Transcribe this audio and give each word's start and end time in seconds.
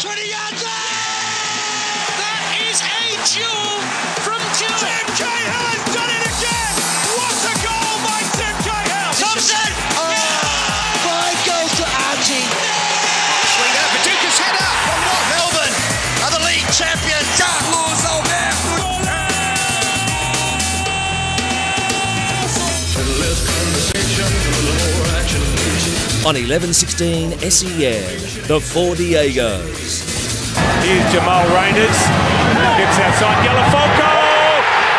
20 0.00 0.32
yards 0.32 0.64
That 2.16 2.40
is 2.56 2.80
a 2.80 3.20
duel 3.36 3.84
from 4.24 4.40
Tim 4.56 4.72
Cahill 5.12 5.76
done 5.92 6.08
it 6.08 6.24
again! 6.24 6.72
What 7.20 7.36
a 7.44 7.54
goal 7.60 8.00
by 8.08 8.24
Tim 8.32 8.56
Cahill! 8.64 9.12
Thompson! 9.20 9.60
Oh, 10.00 10.08
five 11.04 11.36
goals 11.44 11.72
to 11.76 11.84
Archie. 11.84 12.48
Swing 12.48 13.74
out, 13.76 13.92
Paducah's 13.92 14.40
header 14.40 14.72
from 14.88 15.04
what? 15.04 15.20
Melbourne 15.36 15.76
are 16.24 16.32
the 16.32 16.42
league 16.48 16.64
champions. 16.72 17.28
Carlos 17.36 18.00
Alberto! 18.08 18.88
On 26.24 26.36
1116 26.36 27.32
SEN, 27.50 27.70
E 27.80 28.40
the 28.46 28.60
Four 28.60 28.94
Diegos. 28.94 29.89
Jamal 30.90 31.46
Reiners. 31.54 31.98
Gets 32.74 32.98
outside 32.98 33.38
Gallifuoco. 33.46 34.10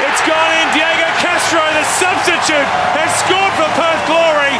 It's 0.08 0.22
gone 0.24 0.52
in. 0.56 0.68
Diego 0.72 1.08
Castro, 1.20 1.60
the 1.60 1.84
substitute, 1.84 2.70
has 2.96 3.12
scored 3.20 3.52
for 3.60 3.68
Perth 3.76 4.04
Glory. 4.08 4.56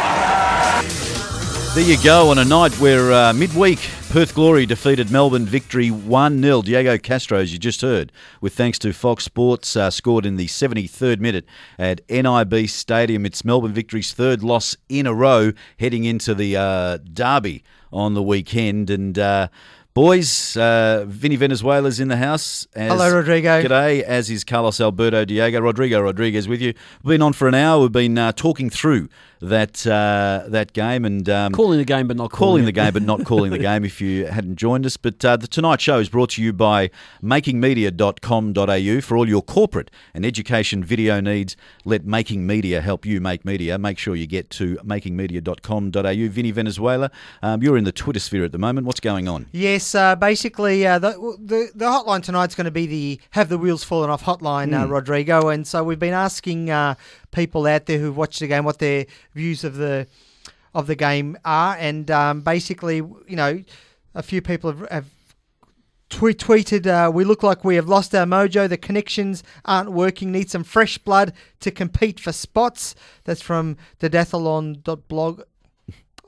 There 1.74 1.90
you 1.90 2.02
go 2.04 2.28
on 2.28 2.36
a 2.36 2.44
night 2.44 2.78
where 2.78 3.12
uh, 3.12 3.32
midweek 3.32 3.78
Perth 4.10 4.34
Glory 4.34 4.66
defeated 4.66 5.10
Melbourne 5.10 5.46
victory 5.46 5.90
1 5.90 6.42
0. 6.42 6.60
Diego 6.60 6.98
Castro, 6.98 7.38
as 7.38 7.50
you 7.50 7.58
just 7.58 7.80
heard, 7.80 8.12
with 8.42 8.52
thanks 8.54 8.78
to 8.80 8.92
Fox 8.92 9.24
Sports, 9.24 9.74
uh, 9.74 9.90
scored 9.90 10.26
in 10.26 10.36
the 10.36 10.48
73rd 10.48 11.18
minute 11.18 11.46
at 11.78 12.02
NIB 12.10 12.68
Stadium. 12.68 13.24
It's 13.24 13.42
Melbourne 13.42 13.72
victory's 13.72 14.12
third 14.12 14.42
loss 14.42 14.76
in 14.90 15.06
a 15.06 15.14
row 15.14 15.52
heading 15.78 16.04
into 16.04 16.34
the 16.34 16.58
uh, 16.58 16.98
derby 16.98 17.64
on 17.90 18.12
the 18.12 18.22
weekend. 18.22 18.90
And 18.90 19.18
uh, 19.18 19.48
boys, 19.94 20.56
uh, 20.56 21.04
Vinny 21.06 21.36
Venezuela's 21.36 22.00
in 22.00 22.08
the 22.08 22.16
house. 22.16 22.66
As, 22.74 22.92
Hello, 22.92 23.14
Rodrigo. 23.14 23.62
G'day, 23.62 24.02
as 24.02 24.30
is 24.30 24.44
Carlos 24.44 24.80
Alberto 24.80 25.24
Diego. 25.24 25.60
Rodrigo 25.60 26.00
Rodriguez 26.00 26.48
with 26.48 26.60
you. 26.60 26.74
We've 27.02 27.14
been 27.14 27.22
on 27.22 27.32
for 27.32 27.48
an 27.48 27.54
hour. 27.54 27.80
We've 27.82 27.92
been 27.92 28.18
uh, 28.18 28.32
talking 28.32 28.70
through 28.70 29.08
that 29.42 29.84
uh, 29.86 30.44
that 30.48 30.72
game 30.72 31.04
and 31.04 31.28
um, 31.28 31.52
Calling 31.52 31.78
the 31.78 31.84
game, 31.84 32.06
but 32.06 32.16
not 32.16 32.30
calling 32.30 32.62
calling, 32.62 32.64
the 32.64 32.72
game, 32.72 32.92
but 32.92 33.02
not 33.02 33.24
calling 33.26 33.50
the 33.50 33.58
game 33.58 33.84
if 33.84 34.00
you 34.00 34.26
hadn't 34.26 34.56
joined 34.56 34.86
us. 34.86 34.96
But 34.96 35.24
uh, 35.24 35.36
the 35.36 35.48
Tonight 35.48 35.80
Show 35.80 35.98
is 35.98 36.08
brought 36.08 36.30
to 36.30 36.42
you 36.42 36.52
by 36.52 36.90
makingmedia.com.au 37.22 39.00
for 39.00 39.16
all 39.16 39.28
your 39.28 39.42
corporate 39.42 39.90
and 40.14 40.24
education 40.24 40.84
video 40.84 41.20
needs. 41.20 41.56
Let 41.84 42.06
Making 42.06 42.46
Media 42.46 42.80
help 42.80 43.04
you 43.04 43.20
make 43.20 43.44
media. 43.44 43.78
Make 43.78 43.98
sure 43.98 44.14
you 44.14 44.28
get 44.28 44.48
to 44.50 44.76
makingmedia.com.au. 44.76 46.28
Vinny 46.28 46.50
Venezuela, 46.52 47.10
um, 47.42 47.62
you're 47.62 47.76
in 47.76 47.84
the 47.84 47.92
Twitter 47.92 48.20
sphere 48.20 48.44
at 48.44 48.52
the 48.52 48.58
moment. 48.58 48.86
What's 48.86 49.00
going 49.00 49.28
on? 49.28 49.46
Yes, 49.50 49.81
uh, 49.94 50.16
basically, 50.16 50.86
uh, 50.86 50.98
the, 50.98 51.12
the 51.40 51.70
the 51.74 51.84
hotline 51.84 52.22
tonight's 52.22 52.54
going 52.54 52.64
to 52.66 52.70
be 52.70 52.86
the 52.86 53.20
"Have 53.30 53.48
the 53.48 53.58
Wheels 53.58 53.84
Fallen 53.84 54.10
Off" 54.10 54.22
hotline, 54.24 54.72
uh, 54.78 54.86
Rodrigo, 54.86 55.48
and 55.48 55.66
so 55.66 55.82
we've 55.84 55.98
been 55.98 56.14
asking 56.14 56.70
uh, 56.70 56.94
people 57.30 57.66
out 57.66 57.86
there 57.86 57.98
who've 57.98 58.16
watched 58.16 58.40
the 58.40 58.46
game 58.46 58.64
what 58.64 58.78
their 58.78 59.06
views 59.34 59.64
of 59.64 59.76
the 59.76 60.06
of 60.74 60.86
the 60.86 60.94
game 60.94 61.36
are, 61.44 61.76
and 61.78 62.10
um, 62.10 62.40
basically, 62.40 62.96
you 62.96 63.36
know, 63.36 63.62
a 64.14 64.22
few 64.22 64.42
people 64.42 64.70
have. 64.72 64.88
have 64.90 65.06
Tweet, 66.10 66.38
tweeted, 66.38 66.86
uh, 66.86 67.10
we 67.10 67.24
look 67.24 67.42
like 67.42 67.64
we 67.64 67.76
have 67.76 67.88
lost 67.88 68.14
our 68.14 68.26
mojo. 68.26 68.68
The 68.68 68.76
connections 68.76 69.42
aren't 69.64 69.92
working. 69.92 70.30
Need 70.30 70.50
some 70.50 70.62
fresh 70.62 70.98
blood 70.98 71.32
to 71.60 71.70
compete 71.70 72.20
for 72.20 72.32
spots. 72.32 72.94
That's 73.24 73.40
from 73.40 73.78
the 74.00 74.10
deathalon.blog 74.10 75.40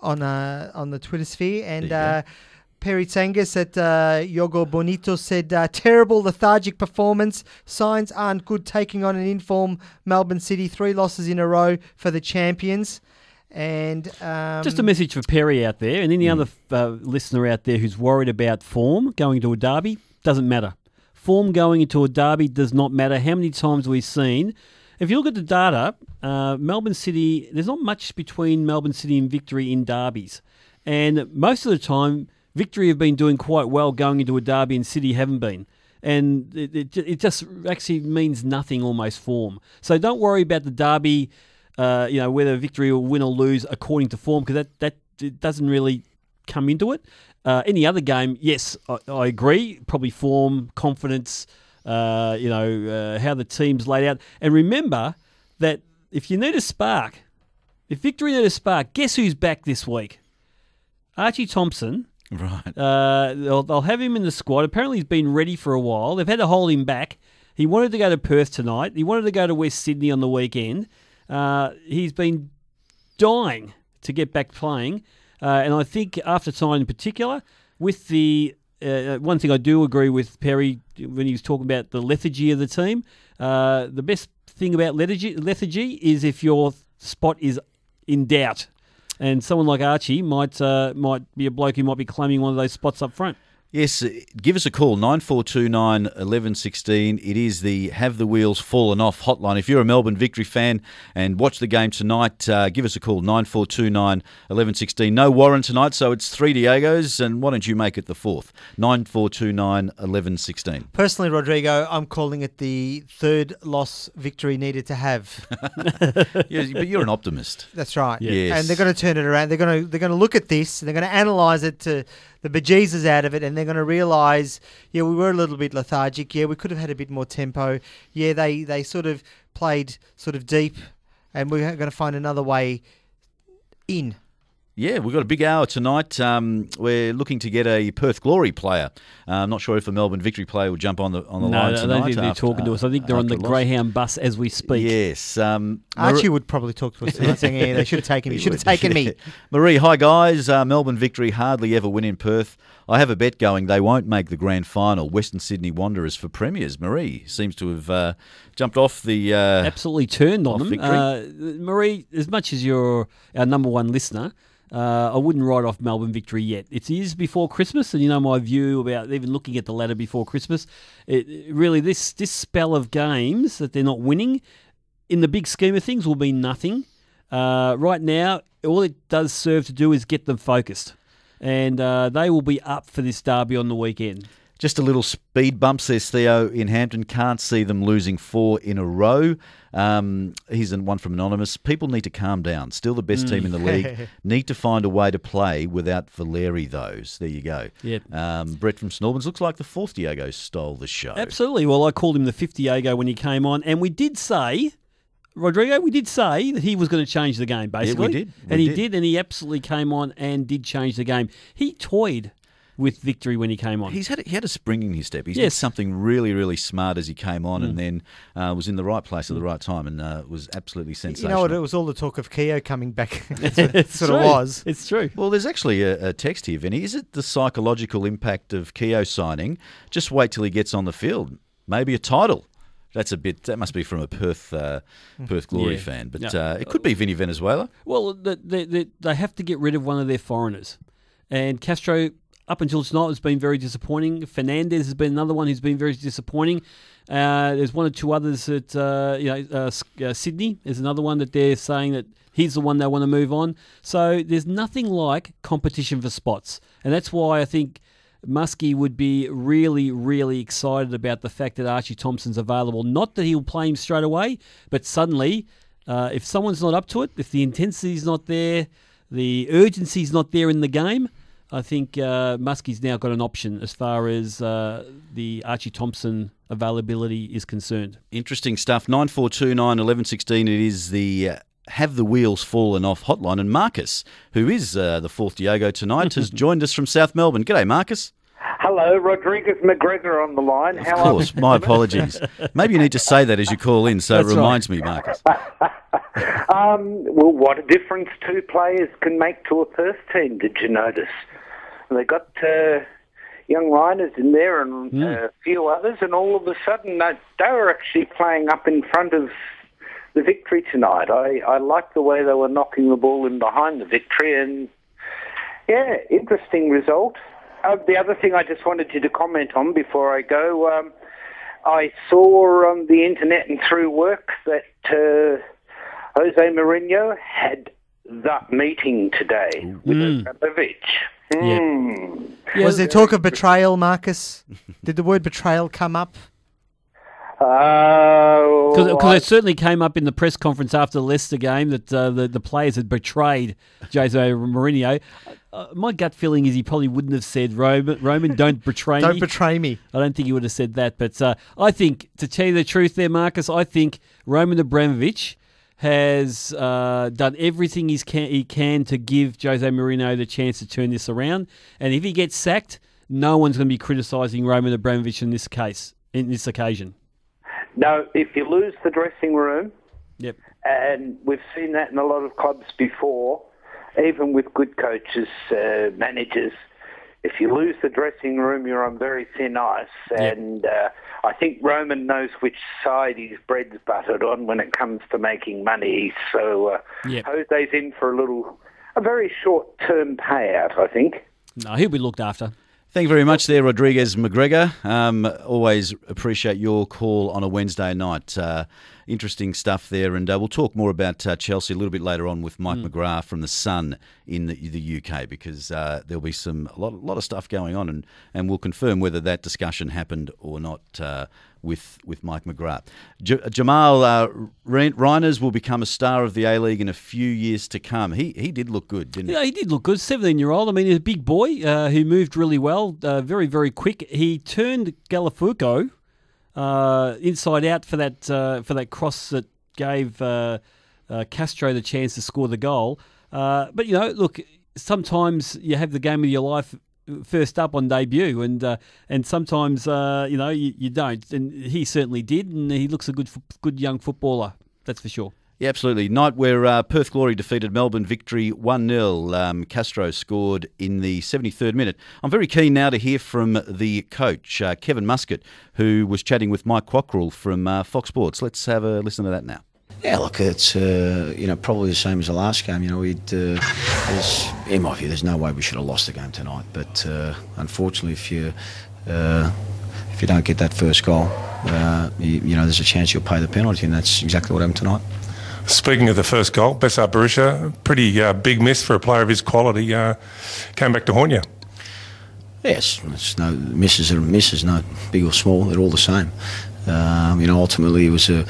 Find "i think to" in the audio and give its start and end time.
351.57-352.27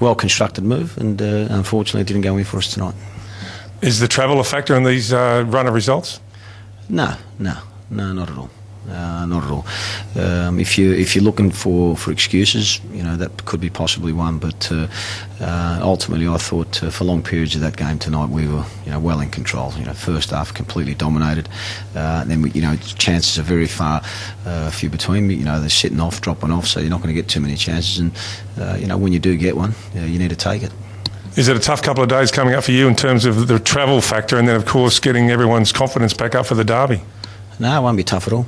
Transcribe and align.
well 0.00 0.14
constructed 0.14 0.64
move, 0.64 0.96
and 0.98 1.20
uh, 1.20 1.48
unfortunately 1.50 2.00
it 2.02 2.06
didn't 2.06 2.22
go 2.22 2.36
in 2.36 2.44
for 2.44 2.58
us 2.58 2.72
tonight. 2.72 2.94
Is 3.82 4.00
the 4.00 4.08
travel 4.08 4.40
a 4.40 4.44
factor 4.44 4.74
in 4.74 4.84
these 4.84 5.12
uh, 5.12 5.44
run 5.46 5.66
of 5.66 5.74
results? 5.74 6.20
No, 6.88 7.14
no, 7.38 7.58
no, 7.90 8.12
not 8.12 8.30
at 8.30 8.38
all. 8.38 8.50
Uh, 8.88 9.26
not 9.26 9.42
at 9.42 9.50
all. 9.50 9.66
Um, 10.14 10.60
if 10.60 10.78
you 10.78 10.92
if 10.92 11.16
you're 11.16 11.24
looking 11.24 11.50
for, 11.50 11.96
for 11.96 12.12
excuses, 12.12 12.80
you 12.92 13.02
know 13.02 13.16
that 13.16 13.44
could 13.44 13.60
be 13.60 13.68
possibly 13.68 14.12
one. 14.12 14.38
But 14.38 14.70
uh, 14.70 14.86
uh, 15.40 15.80
ultimately, 15.82 16.28
I 16.28 16.36
thought 16.36 16.82
uh, 16.82 16.90
for 16.90 17.04
long 17.04 17.22
periods 17.22 17.56
of 17.56 17.62
that 17.62 17.76
game 17.76 17.98
tonight 17.98 18.30
we 18.30 18.46
were 18.46 18.64
you 18.84 18.92
know 18.92 19.00
well 19.00 19.20
in 19.20 19.30
control. 19.30 19.72
You 19.76 19.86
know, 19.86 19.92
first 19.92 20.30
half 20.30 20.54
completely 20.54 20.94
dominated. 20.94 21.48
Uh, 21.96 22.22
then 22.24 22.42
we, 22.42 22.52
you 22.52 22.62
know 22.62 22.76
chances 22.76 23.38
are 23.40 23.42
very 23.42 23.66
far 23.66 24.02
uh, 24.46 24.70
few 24.70 24.88
between. 24.88 25.30
You 25.30 25.44
know 25.44 25.60
they're 25.60 25.68
sitting 25.68 26.00
off, 26.00 26.20
dropping 26.20 26.52
off, 26.52 26.66
so 26.68 26.78
you're 26.78 26.90
not 26.90 27.02
going 27.02 27.14
to 27.14 27.20
get 27.20 27.28
too 27.28 27.40
many 27.40 27.56
chances. 27.56 27.98
And 27.98 28.80
you 28.80 28.86
know 28.86 28.96
when 28.96 29.12
you 29.12 29.18
do 29.18 29.36
get 29.36 29.56
one, 29.56 29.74
you 29.94 30.18
need 30.18 30.30
to 30.30 30.36
take 30.36 30.62
it. 30.62 30.72
Is 31.36 31.48
it 31.48 31.56
a 31.56 31.60
tough 31.60 31.82
couple 31.82 32.02
of 32.02 32.08
days 32.08 32.30
coming 32.30 32.54
up 32.54 32.64
for 32.64 32.72
you 32.72 32.88
in 32.88 32.96
terms 32.96 33.26
of 33.26 33.46
the 33.46 33.58
travel 33.58 34.00
factor, 34.00 34.38
and 34.38 34.48
then 34.48 34.56
of 34.56 34.64
course 34.64 34.98
getting 34.98 35.30
everyone's 35.30 35.70
confidence 35.70 36.14
back 36.14 36.34
up 36.34 36.46
for 36.46 36.54
the 36.54 36.64
derby? 36.64 37.02
No, 37.60 37.78
it 37.78 37.82
won't 37.82 37.98
be 37.98 38.04
tough 38.04 38.26
at 38.26 38.32
all. 38.32 38.46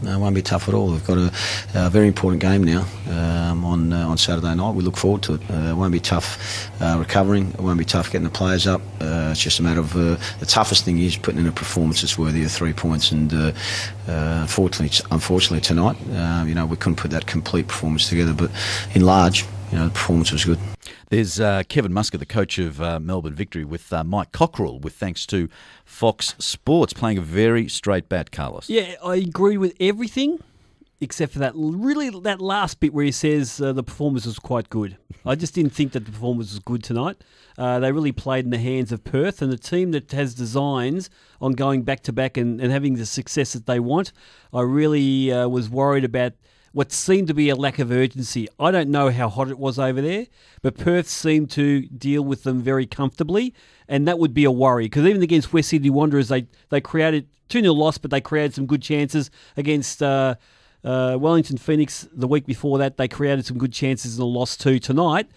No, 0.00 0.14
it 0.14 0.18
won't 0.18 0.34
be 0.34 0.40
tough 0.40 0.66
at 0.66 0.72
all. 0.72 0.92
We've 0.92 1.06
got 1.06 1.18
a, 1.18 1.30
a 1.74 1.90
very 1.90 2.08
important 2.08 2.40
game 2.40 2.64
now 2.64 2.86
um, 3.10 3.66
on 3.66 3.92
uh, 3.92 4.08
on 4.08 4.16
Saturday 4.16 4.54
night. 4.54 4.74
We 4.74 4.82
look 4.82 4.96
forward 4.96 5.22
to 5.24 5.34
it. 5.34 5.42
Uh, 5.50 5.72
it 5.72 5.74
won't 5.74 5.92
be 5.92 6.00
tough 6.00 6.72
uh, 6.80 6.96
recovering. 6.98 7.50
It 7.50 7.60
won't 7.60 7.78
be 7.78 7.84
tough 7.84 8.10
getting 8.10 8.24
the 8.24 8.30
players 8.30 8.66
up. 8.66 8.80
Uh, 8.98 9.28
it's 9.32 9.40
just 9.42 9.60
a 9.60 9.62
matter 9.62 9.80
of 9.80 9.94
uh, 9.94 10.16
the 10.40 10.46
toughest 10.46 10.86
thing 10.86 10.98
is 11.00 11.18
putting 11.18 11.40
in 11.40 11.46
a 11.46 11.52
performance 11.52 12.00
that's 12.00 12.16
worthy 12.16 12.44
of 12.44 12.50
three 12.50 12.72
points. 12.72 13.12
And 13.12 13.30
uh, 13.34 13.52
unfortunately, 14.06 14.98
unfortunately 15.10 15.60
tonight, 15.60 15.98
you 16.48 16.54
know, 16.54 16.64
we 16.64 16.78
couldn't 16.78 16.96
put 16.96 17.10
that 17.10 17.26
complete 17.26 17.68
performance 17.68 18.08
together. 18.08 18.32
But 18.32 18.50
in 18.94 19.02
large, 19.02 19.44
you 19.72 19.78
know, 19.78 19.86
the 19.86 19.94
performance 19.94 20.30
was 20.30 20.44
good. 20.44 20.58
There's 21.08 21.40
uh, 21.40 21.62
Kevin 21.68 21.92
Muscat, 21.92 22.20
the 22.20 22.26
coach 22.26 22.58
of 22.58 22.80
uh, 22.80 23.00
Melbourne 23.00 23.34
Victory, 23.34 23.64
with 23.64 23.90
uh, 23.92 24.04
Mike 24.04 24.30
Cockerill, 24.30 24.80
with 24.82 24.94
thanks 24.94 25.24
to 25.26 25.48
Fox 25.84 26.34
Sports, 26.38 26.92
playing 26.92 27.18
a 27.18 27.22
very 27.22 27.68
straight 27.68 28.08
bat, 28.08 28.30
Carlos. 28.30 28.68
Yeah, 28.68 28.94
I 29.02 29.16
agree 29.16 29.56
with 29.56 29.74
everything 29.80 30.40
except 31.00 31.32
for 31.32 31.40
that 31.40 31.52
really 31.56 32.10
that 32.10 32.40
last 32.40 32.78
bit 32.78 32.94
where 32.94 33.04
he 33.04 33.10
says 33.10 33.60
uh, 33.60 33.72
the 33.72 33.82
performance 33.82 34.24
was 34.24 34.38
quite 34.38 34.70
good. 34.70 34.96
I 35.26 35.34
just 35.34 35.52
didn't 35.52 35.72
think 35.72 35.92
that 35.92 36.04
the 36.04 36.12
performance 36.12 36.52
was 36.52 36.60
good 36.60 36.84
tonight. 36.84 37.16
Uh, 37.58 37.80
they 37.80 37.90
really 37.90 38.12
played 38.12 38.44
in 38.44 38.52
the 38.52 38.58
hands 38.58 38.92
of 38.92 39.02
Perth 39.02 39.42
and 39.42 39.50
the 39.50 39.58
team 39.58 39.90
that 39.90 40.12
has 40.12 40.34
designs 40.34 41.10
on 41.40 41.52
going 41.52 41.82
back 41.82 42.02
to 42.04 42.12
back 42.12 42.36
and, 42.36 42.60
and 42.60 42.70
having 42.70 42.94
the 42.94 43.06
success 43.06 43.52
that 43.52 43.66
they 43.66 43.80
want. 43.80 44.12
I 44.52 44.60
really 44.60 45.32
uh, 45.32 45.48
was 45.48 45.68
worried 45.68 46.04
about 46.04 46.34
what 46.72 46.90
seemed 46.90 47.28
to 47.28 47.34
be 47.34 47.48
a 47.48 47.56
lack 47.56 47.78
of 47.78 47.90
urgency. 47.90 48.48
I 48.58 48.70
don't 48.70 48.90
know 48.90 49.10
how 49.10 49.28
hot 49.28 49.48
it 49.48 49.58
was 49.58 49.78
over 49.78 50.00
there, 50.00 50.26
but 50.62 50.76
Perth 50.76 51.08
seemed 51.08 51.50
to 51.52 51.82
deal 51.82 52.22
with 52.22 52.42
them 52.42 52.62
very 52.62 52.86
comfortably, 52.86 53.54
and 53.88 54.08
that 54.08 54.18
would 54.18 54.34
be 54.34 54.44
a 54.44 54.50
worry 54.50 54.86
because 54.86 55.06
even 55.06 55.22
against 55.22 55.52
West 55.52 55.68
Sydney 55.68 55.90
Wanderers, 55.90 56.28
they 56.28 56.46
they 56.70 56.80
created 56.80 57.28
two 57.48 57.60
0 57.60 57.74
loss, 57.74 57.98
but 57.98 58.10
they 58.10 58.20
created 58.20 58.54
some 58.54 58.66
good 58.66 58.82
chances 58.82 59.30
against. 59.56 60.02
Uh, 60.02 60.34
uh, 60.84 61.16
Wellington 61.16 61.58
Phoenix 61.58 62.08
the 62.12 62.26
week 62.26 62.44
before 62.44 62.78
that, 62.78 62.96
they 62.96 63.06
created 63.06 63.46
some 63.46 63.56
good 63.56 63.72
chances 63.72 64.18
and 64.18 64.26
lost 64.26 64.60
two 64.60 64.80
tonight. 64.80 65.28